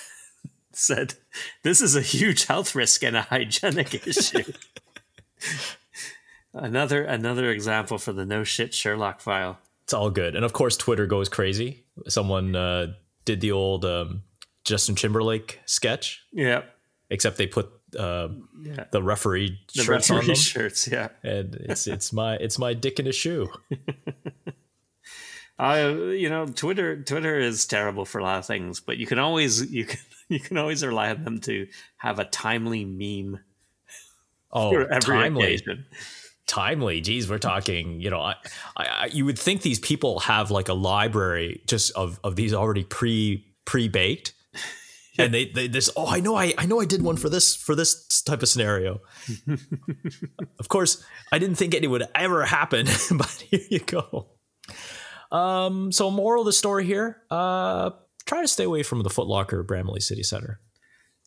said 0.72 1.16
this 1.62 1.82
is 1.82 1.96
a 1.96 2.02
huge 2.02 2.46
health 2.46 2.74
risk 2.74 3.04
and 3.04 3.16
a 3.16 3.24
hygienic 3.24 4.08
issue. 4.08 4.54
another 6.54 7.04
another 7.04 7.50
example 7.52 7.98
for 7.98 8.14
the 8.14 8.26
no 8.26 8.44
shit 8.44 8.74
Sherlock 8.74 9.20
file. 9.22 9.60
it's 9.84 9.94
all 9.94 10.10
good. 10.10 10.36
And 10.36 10.46
of 10.46 10.54
course, 10.54 10.78
Twitter 10.78 11.06
goes 11.08 11.30
crazy. 11.30 11.84
Someone 12.08 12.56
uh, 12.56 12.94
did 13.26 13.42
the 13.42 13.52
old 13.52 13.86
um, 13.86 14.24
Justin 14.64 14.96
Timberlake 14.96 15.60
sketch, 15.66 16.24
Yeah. 16.32 16.64
except 17.10 17.38
they 17.38 17.48
put 17.48 17.70
uh, 17.98 18.30
Yeah. 18.62 18.86
the 18.92 19.02
referee 19.04 19.60
The 19.76 19.84
shirts 19.84 20.10
on 20.10 20.18
referee 20.18 20.28
them, 20.34 20.36
shirts, 20.36 20.88
yeah. 20.88 21.10
and 21.24 21.56
it's 21.56 21.88
it's 21.88 22.14
my 22.14 22.36
it's 22.36 22.58
my 22.60 22.74
dick 22.74 23.00
in 23.00 23.08
a 23.08 23.12
shoe. 23.12 23.50
I, 25.60 25.88
you 25.90 26.28
know, 26.30 26.48
Twitter. 26.48 27.04
Twitter 27.04 27.38
is 27.38 27.66
terrible 27.68 28.04
for 28.06 28.18
a 28.20 28.24
lot 28.24 28.40
of 28.40 28.46
things, 28.48 28.80
but 28.80 28.98
you 28.98 29.06
can 29.06 29.20
always 29.20 29.72
you 29.72 29.86
can 29.86 30.00
you 30.30 30.40
can 30.40 30.58
always 30.58 30.84
rely 30.86 31.10
on 31.12 31.24
them 31.24 31.40
to 31.42 31.68
have 31.98 32.18
a 32.20 32.26
timely 32.26 32.84
meme 32.86 33.40
Oh, 34.54 34.84
timely, 35.00 35.44
occasion. 35.44 35.86
Timely. 36.52 37.00
Geez, 37.00 37.30
we're 37.30 37.38
talking. 37.38 38.02
You 38.02 38.10
know, 38.10 38.20
I, 38.20 38.36
I, 38.76 39.10
you 39.14 39.24
would 39.24 39.40
think 39.40 39.62
these 39.62 39.80
people 39.80 40.20
have 40.20 40.52
like 40.52 40.68
a 40.68 40.74
library 40.74 41.62
just 41.66 41.96
of 41.96 42.20
of 42.26 42.36
these 42.36 42.54
already 42.54 42.84
pre 42.84 43.46
pre 43.66 43.88
baked. 43.88 44.34
And 45.20 45.34
they, 45.34 45.46
they 45.46 45.68
this 45.68 45.90
oh 45.98 46.08
I 46.08 46.22
know 46.22 46.36
I 46.36 46.54
I 46.58 46.66
know 46.66 46.80
I 46.80 46.86
did 46.86 47.04
one 47.04 47.18
for 47.18 47.28
this 47.28 47.54
for 47.54 47.76
this 47.76 48.22
type 48.24 48.42
of 48.42 48.48
scenario. 48.48 49.02
of 50.60 50.70
course, 50.70 51.04
I 51.34 51.38
didn't 51.38 51.58
think 51.58 51.74
it 51.74 51.86
would 51.86 52.08
ever 52.16 52.46
happen, 52.46 52.88
but 53.12 53.46
here 53.50 53.60
you 53.70 53.80
go. 53.80 54.30
Um, 55.30 55.92
so 55.92 56.10
moral 56.10 56.44
of 56.44 56.46
the 56.46 56.54
story 56.54 56.86
here: 56.86 57.18
uh, 57.30 57.92
try 58.26 58.42
to 58.42 58.48
stay 58.48 58.64
away 58.64 58.84
from 58.84 59.04
the 59.04 59.10
Footlocker 59.10 59.66
Bramalea 59.66 60.02
City 60.02 60.24
Center. 60.24 60.62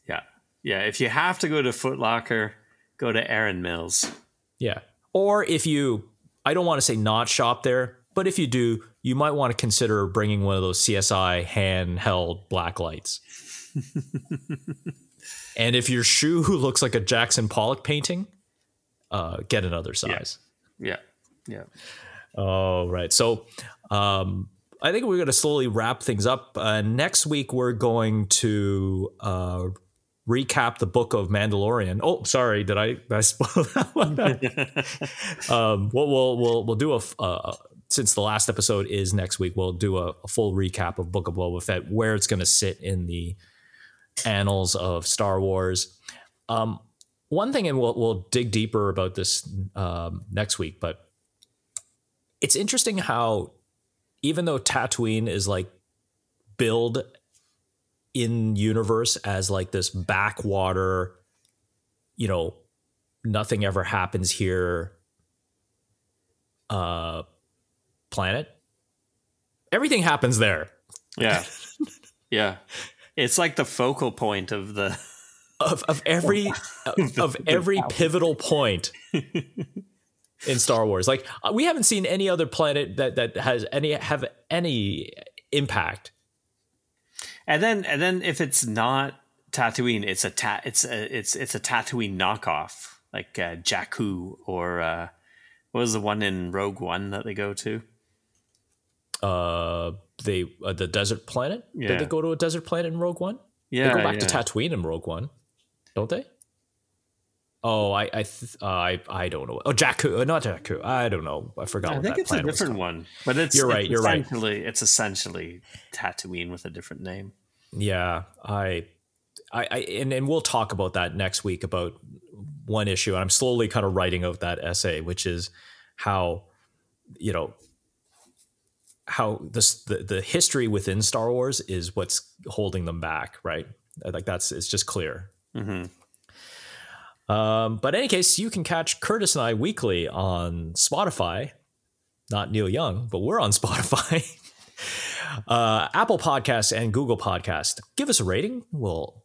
Yeah, 0.09 0.23
yeah. 0.63 0.81
If 0.81 0.99
you 0.99 1.11
have 1.11 1.39
to 1.41 1.49
go 1.49 1.61
to 1.61 1.69
Footlocker, 1.69 2.53
go 2.97 3.13
to 3.13 3.31
Erin 3.31 3.61
Mills. 3.61 4.11
Yeah. 4.59 4.81
Or 5.15 5.45
if 5.45 5.67
you, 5.67 6.11
I 6.45 6.53
don't 6.53 6.67
want 6.67 6.79
to 6.79 6.83
say 6.83 6.97
not 6.97 7.29
shop 7.29 7.63
there, 7.63 7.99
but 8.15 8.27
if 8.27 8.39
you 8.39 8.47
do, 8.47 8.83
you 9.03 9.15
might 9.15 9.31
want 9.31 9.53
to 9.53 9.57
consider 9.57 10.07
bringing 10.07 10.43
one 10.43 10.57
of 10.57 10.63
those 10.63 10.81
CSI 10.85 11.45
handheld 11.47 12.49
black 12.49 12.79
lights. 12.81 13.21
and 15.57 15.75
if 15.75 15.89
your 15.89 16.05
shoe 16.05 16.43
looks 16.49 16.83
like 16.83 16.95
a 16.95 17.01
Jackson 17.01 17.49
Pollock 17.49 17.85
painting, 17.85 18.27
uh, 19.11 19.39
get 19.49 19.65
another 19.65 19.95
size. 19.95 20.39
Yeah, 20.79 20.97
yeah. 21.47 21.65
Oh, 22.37 22.89
right. 22.89 23.13
So 23.13 23.47
um, 23.91 24.49
I 24.83 24.93
think 24.93 25.07
we're 25.07 25.17
going 25.17 25.27
to 25.27 25.33
slowly 25.33 25.67
wrap 25.67 26.03
things 26.03 26.27
up. 26.27 26.59
Uh, 26.59 26.83
next 26.83 27.27
week, 27.27 27.53
we're 27.53 27.73
going 27.73 28.27
to 28.29 29.13
uh, 29.21 29.69
recap 30.29 30.79
the 30.79 30.87
book 30.87 31.13
of 31.13 31.29
Mandalorian. 31.29 32.01
Oh, 32.03 32.23
sorry, 32.25 32.65
did 32.65 32.79
I, 32.79 32.95
did 32.95 33.13
I 33.13 33.21
spoil 33.21 33.65
that 33.75 33.91
one? 33.95 34.19
um, 35.51 35.91
we'll, 35.93 36.09
we'll, 36.09 36.39
we'll, 36.39 36.65
we'll 36.67 36.77
do 36.77 36.93
a, 36.93 36.97
f- 36.97 37.15
uh, 37.19 37.55
since 37.89 38.15
the 38.15 38.23
last 38.23 38.49
episode 38.49 38.87
is 38.87 39.13
next 39.13 39.39
week, 39.39 39.55
we'll 39.57 39.73
do 39.73 39.99
a, 39.99 40.15
a 40.25 40.29
full 40.29 40.55
recap 40.55 40.99
of 40.99 41.13
Book 41.13 41.29
of 41.29 41.35
Boba 41.35 41.63
Fett, 41.63 41.91
where 41.91 42.15
it's 42.15 42.27
going 42.27 42.41
to 42.41 42.47
sit 42.47 42.81
in 42.81 43.07
the 43.07 43.37
annals 44.25 44.75
of 44.75 45.07
Star 45.07 45.41
Wars. 45.41 45.99
Um, 46.49 46.81
one 47.29 47.53
thing, 47.53 47.69
and 47.69 47.79
we'll, 47.79 47.95
we'll 47.95 48.27
dig 48.31 48.51
deeper 48.51 48.89
about 48.89 49.15
this 49.15 49.49
um, 49.75 50.25
next 50.31 50.59
week, 50.59 50.81
but 50.81 51.11
it's 52.41 52.57
interesting 52.57 52.99
how 52.99 53.53
even 54.23 54.45
though 54.45 54.59
Tatooine 54.59 55.29
is 55.29 55.47
like 55.47 55.71
billed 56.57 57.03
in 58.15 58.57
universe 58.57 59.17
as 59.17 59.51
like 59.51 59.73
this 59.73 59.91
backwater, 59.91 61.17
you 62.17 62.29
know, 62.29 62.55
nothing 63.25 63.65
ever 63.65 63.85
happens 63.85 64.31
here 64.31 64.93
uh 66.71 67.23
planet. 68.11 68.49
Everything 69.73 70.03
happens 70.03 70.39
there. 70.39 70.71
Yeah, 71.19 71.45
yeah. 72.31 72.57
It's 73.17 73.39
like 73.39 73.57
the 73.57 73.65
focal 73.65 74.13
point 74.13 74.53
of 74.53 74.75
the. 74.75 74.99
Of 75.61 75.83
of 75.85 76.03
every 76.05 76.53
of, 76.87 77.19
of 77.19 77.37
every 77.47 77.81
pivotal 77.89 78.35
point 78.35 78.93
in 79.13 80.59
Star 80.59 80.85
Wars. 80.87 81.07
Like 81.07 81.27
uh, 81.43 81.53
we 81.53 81.65
haven't 81.65 81.85
seen 81.85 82.07
any 82.07 82.29
other 82.29 82.47
planet 82.47 82.97
that 82.97 83.17
that 83.17 83.37
has 83.37 83.65
any 83.73 83.93
have 83.93 84.25
any 84.51 85.13
impact 85.53 86.11
And 87.47 87.63
then 87.63 87.85
and 87.85 88.01
then 88.01 88.23
if 88.23 88.41
it's 88.41 88.67
not 88.67 89.15
Tatooine, 89.53 90.05
it's 90.05 90.25
a 90.25 90.31
ta- 90.31 90.61
it's 90.65 90.85
a 90.85 91.17
it's 91.17 91.37
it's 91.37 91.55
a 91.55 91.61
Tatooine 91.61 92.17
knockoff 92.17 92.95
like 93.13 93.39
uh, 93.39 93.57
Jakku 93.57 94.39
or 94.47 94.81
uh, 94.81 95.09
what 95.71 95.81
was 95.81 95.93
the 95.93 96.01
one 96.01 96.23
in 96.23 96.51
Rogue 96.51 96.81
One 96.81 97.11
that 97.11 97.25
they 97.25 97.35
go 97.35 97.55
to? 97.55 97.83
Uh, 99.23 99.93
they 100.25 100.45
uh, 100.65 100.73
the 100.73 100.87
desert 100.87 101.27
planet. 101.27 101.65
Yeah. 101.75 101.89
Did 101.89 102.01
they 102.01 102.07
go 102.07 102.21
to 102.21 102.33
a 102.33 102.37
desert 102.37 102.63
planet 102.63 102.93
in 102.93 102.99
Rogue 102.99 103.21
One? 103.21 103.39
Yeah, 103.71 103.89
they 103.89 103.95
go 103.95 104.05
back 104.05 104.19
to 104.19 104.27
yeah. 104.27 104.43
Tatooine 104.43 104.73
in 104.73 104.83
Rogue 104.83 105.07
One, 105.07 105.31
don't 105.95 106.11
they? 106.11 106.27
Oh, 107.67 107.93
I 107.93 108.03
I 108.13 108.23
th- 108.25 108.57
uh, 108.61 108.67
I 108.67 109.01
I 109.09 109.29
don't 109.31 109.49
know. 109.49 109.59
Oh, 109.65 109.73
Jakku, 109.73 110.21
uh, 110.21 110.25
not 110.25 110.43
Jakku. 110.43 110.85
I 110.85 111.09
don't 111.09 111.25
know. 111.25 111.53
I 111.59 111.65
forgot. 111.65 111.95
I 111.97 112.01
think 112.03 112.19
it's 112.19 112.31
a 112.31 112.43
different 112.43 112.77
one, 112.77 113.07
but 113.25 113.39
it's 113.39 113.57
You're 113.57 113.67
right, 113.67 113.81
it's 113.85 113.91
you're 113.91 114.03
right. 114.03 114.21
essentially- 114.21 114.65
It's 114.65 114.83
essentially 114.83 115.63
Tatooine 115.93 116.51
with 116.51 116.67
a 116.67 116.71
different 116.71 117.03
name. 117.03 117.33
Yeah, 117.73 118.25
I, 118.45 118.85
I, 119.51 119.67
I 119.71 119.79
and, 119.79 120.13
and 120.13 120.29
we'll 120.29 120.43
talk 120.43 120.73
about 120.73 120.93
that 120.93 121.17
next 121.17 121.43
week 121.43 121.65
about 121.65 121.95
one 122.67 122.87
issue. 122.87 123.15
And 123.15 123.21
I'm 123.23 123.31
slowly 123.31 123.67
kind 123.69 123.87
of 123.87 123.95
writing 123.95 124.25
out 124.25 124.41
that 124.41 124.63
essay, 124.63 125.01
which 125.01 125.25
is 125.27 125.49
how, 125.97 126.45
you 127.19 127.33
know, 127.33 127.55
how 129.07 129.41
this 129.51 129.85
the, 129.85 129.99
the 129.99 130.21
history 130.21 130.69
within 130.69 131.03
Star 131.03 131.31
Wars 131.33 131.61
is 131.63 131.97
what's 131.97 132.31
holding 132.47 132.85
them 132.85 133.01
back, 133.01 133.39
right? 133.43 133.67
Like 134.05 134.25
that's 134.27 134.53
it's 134.53 134.69
just 134.69 134.87
clear. 134.87 135.31
Mhm. 135.57 135.91
Um, 137.29 137.79
but 137.79 137.95
in 137.95 138.01
any 138.01 138.09
case, 138.09 138.39
you 138.39 138.51
can 138.51 138.65
catch 138.65 139.01
Curtis 139.01 139.35
and 139.37 139.45
I 139.45 139.55
weekly 139.55 140.09
on 140.09 140.73
Spotify. 140.75 141.53
Not 142.31 142.51
Neil 142.51 142.69
Young, 142.69 143.09
but 143.11 143.21
we're 143.21 143.41
on 143.41 143.51
Spotify. 143.53 144.25
uh, 145.49 145.89
Apple 145.95 146.19
Podcasts 146.19 146.77
and 146.77 146.93
Google 146.93 147.19
Podcast. 147.19 147.81
Give 147.97 148.09
us 148.09 148.21
a 148.21 148.25
rating. 148.25 148.65
We'll 148.73 149.23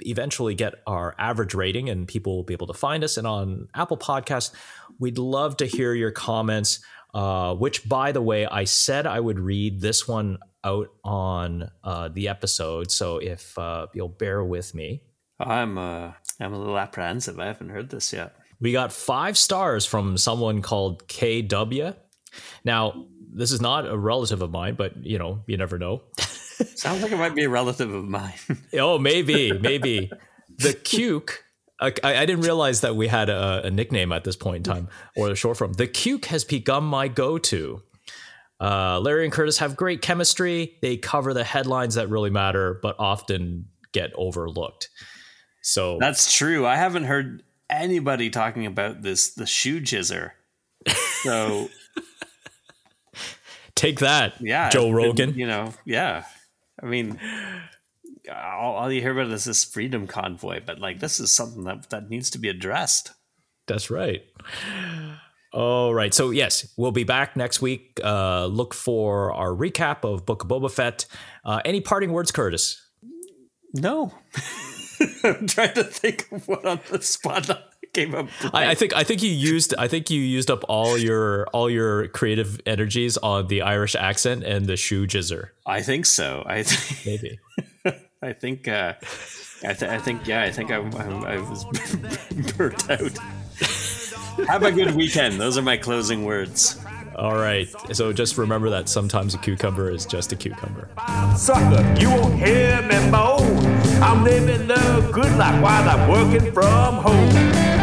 eventually 0.00 0.54
get 0.54 0.74
our 0.86 1.14
average 1.18 1.54
rating 1.54 1.88
and 1.88 2.06
people 2.06 2.36
will 2.36 2.44
be 2.44 2.54
able 2.54 2.68
to 2.68 2.74
find 2.74 3.02
us. 3.02 3.16
And 3.16 3.26
on 3.26 3.68
Apple 3.74 3.96
Podcast, 3.98 4.52
we'd 4.98 5.18
love 5.18 5.56
to 5.58 5.66
hear 5.66 5.94
your 5.94 6.10
comments. 6.10 6.80
Uh, 7.14 7.54
which, 7.54 7.88
by 7.88 8.12
the 8.12 8.20
way, 8.20 8.44
I 8.44 8.64
said 8.64 9.06
I 9.06 9.18
would 9.18 9.40
read 9.40 9.80
this 9.80 10.06
one 10.06 10.36
out 10.62 10.88
on 11.02 11.70
uh, 11.82 12.08
the 12.08 12.28
episode. 12.28 12.90
So 12.90 13.16
if 13.16 13.56
uh, 13.58 13.86
you'll 13.94 14.10
bear 14.10 14.44
with 14.44 14.74
me. 14.74 15.02
I'm 15.40 15.78
uh, 15.78 16.12
I'm 16.40 16.52
a 16.52 16.58
little 16.58 16.78
apprehensive. 16.78 17.38
I 17.38 17.46
haven't 17.46 17.70
heard 17.70 17.90
this 17.90 18.12
yet. 18.12 18.34
We 18.60 18.72
got 18.72 18.92
five 18.92 19.36
stars 19.38 19.86
from 19.86 20.16
someone 20.18 20.62
called 20.62 21.06
KW. 21.08 21.94
Now, 22.64 23.06
this 23.32 23.52
is 23.52 23.60
not 23.60 23.86
a 23.86 23.96
relative 23.96 24.42
of 24.42 24.50
mine, 24.50 24.74
but 24.74 25.04
you 25.04 25.18
know, 25.18 25.42
you 25.46 25.56
never 25.56 25.78
know. 25.78 26.02
Sounds 26.18 27.02
like 27.02 27.12
it 27.12 27.18
might 27.18 27.34
be 27.34 27.44
a 27.44 27.48
relative 27.48 27.92
of 27.92 28.04
mine. 28.04 28.34
oh, 28.74 28.98
maybe, 28.98 29.52
maybe. 29.52 30.10
The 30.58 30.74
Cuke. 30.74 31.30
I, 31.80 31.92
I 32.02 32.26
didn't 32.26 32.40
realize 32.40 32.80
that 32.80 32.96
we 32.96 33.06
had 33.06 33.28
a, 33.28 33.66
a 33.66 33.70
nickname 33.70 34.10
at 34.10 34.24
this 34.24 34.34
point 34.34 34.66
in 34.66 34.72
time, 34.72 34.88
or 35.16 35.30
a 35.30 35.36
short 35.36 35.56
form. 35.56 35.74
The 35.74 35.86
Cuke 35.86 36.24
has 36.24 36.44
become 36.44 36.84
my 36.84 37.06
go-to. 37.06 37.82
Uh, 38.60 38.98
Larry 38.98 39.22
and 39.22 39.32
Curtis 39.32 39.58
have 39.58 39.76
great 39.76 40.02
chemistry. 40.02 40.76
They 40.82 40.96
cover 40.96 41.32
the 41.32 41.44
headlines 41.44 41.94
that 41.94 42.08
really 42.08 42.30
matter, 42.30 42.80
but 42.82 42.96
often 42.98 43.66
get 43.92 44.10
overlooked. 44.16 44.88
So 45.68 45.98
That's 46.00 46.34
true. 46.34 46.64
I 46.64 46.76
haven't 46.76 47.04
heard 47.04 47.42
anybody 47.68 48.30
talking 48.30 48.64
about 48.64 49.02
this 49.02 49.34
the 49.34 49.44
shoe 49.44 49.82
jizzer. 49.82 50.30
So 51.22 51.68
take 53.74 53.98
that, 53.98 54.40
yeah, 54.40 54.70
Joe 54.70 54.84
it's 54.84 54.86
been, 54.86 54.94
Rogan. 54.94 55.34
You 55.34 55.46
know, 55.46 55.74
yeah. 55.84 56.24
I 56.82 56.86
mean, 56.86 57.20
all, 58.34 58.76
all 58.76 58.90
you 58.90 59.02
hear 59.02 59.12
about 59.12 59.30
is 59.30 59.44
this 59.44 59.62
freedom 59.62 60.06
convoy, 60.06 60.62
but 60.64 60.78
like 60.78 61.00
this 61.00 61.20
is 61.20 61.34
something 61.34 61.64
that 61.64 61.90
that 61.90 62.08
needs 62.08 62.30
to 62.30 62.38
be 62.38 62.48
addressed. 62.48 63.12
That's 63.66 63.90
right. 63.90 64.22
All 65.52 65.92
right. 65.92 66.14
So, 66.14 66.30
yes, 66.30 66.72
we'll 66.78 66.92
be 66.92 67.04
back 67.04 67.36
next 67.36 67.60
week. 67.60 68.00
Uh, 68.02 68.46
look 68.46 68.72
for 68.72 69.34
our 69.34 69.50
recap 69.50 70.02
of 70.02 70.24
Book 70.24 70.44
of 70.44 70.48
Boba 70.48 70.70
Fett. 70.70 71.04
Uh, 71.44 71.60
any 71.66 71.82
parting 71.82 72.12
words, 72.12 72.30
Curtis? 72.30 72.82
No, 73.74 74.14
I'm 75.24 75.46
trying 75.46 75.74
to 75.74 75.84
think 75.84 76.28
of 76.32 76.48
what 76.48 76.64
on 76.64 76.80
the 76.90 77.02
spot 77.02 77.44
that 77.44 77.64
came 77.92 78.14
up. 78.14 78.28
I, 78.52 78.70
I 78.70 78.74
think 78.74 78.94
I 78.94 79.04
think 79.04 79.22
you 79.22 79.30
used 79.30 79.74
I 79.78 79.88
think 79.88 80.10
you 80.10 80.20
used 80.20 80.50
up 80.50 80.64
all 80.68 80.98
your 80.98 81.46
all 81.48 81.70
your 81.70 82.08
creative 82.08 82.60
energies 82.66 83.16
on 83.18 83.46
the 83.48 83.62
Irish 83.62 83.94
accent 83.94 84.44
and 84.44 84.66
the 84.66 84.76
shoe 84.76 85.06
jizzer. 85.06 85.50
I 85.66 85.82
think 85.82 86.06
so. 86.06 86.42
I 86.46 86.62
think. 86.62 87.06
Maybe. 87.06 87.38
I 88.22 88.32
think. 88.32 88.68
Uh, 88.68 88.94
I, 89.64 89.72
th- 89.72 89.90
I 89.90 89.98
think. 89.98 90.26
Yeah. 90.26 90.42
I 90.42 90.50
think 90.50 90.70
I, 90.70 90.76
I, 90.76 91.34
I 91.34 91.38
was 91.38 91.64
burnt 92.56 92.90
out. 92.90 93.18
Have 94.46 94.62
a 94.62 94.70
good 94.72 94.94
weekend. 94.94 95.40
Those 95.40 95.58
are 95.58 95.62
my 95.62 95.76
closing 95.76 96.24
words. 96.24 96.78
All 97.18 97.34
right. 97.34 97.68
So 97.92 98.12
just 98.12 98.38
remember 98.38 98.70
that 98.70 98.88
sometimes 98.88 99.34
a 99.34 99.38
cucumber 99.38 99.90
is 99.90 100.06
just 100.06 100.32
a 100.32 100.36
cucumber. 100.36 100.88
Sucker, 101.36 101.82
you 101.98 102.10
won't 102.10 102.38
hear 102.38 102.80
me 102.82 103.10
moan. 103.10 103.42
I'm 104.00 104.22
living 104.22 104.68
the 104.68 105.10
good 105.12 105.36
life 105.36 105.60
while 105.60 105.88
I'm 105.88 106.08
working 106.08 106.52
from 106.52 106.94
home. 106.94 107.77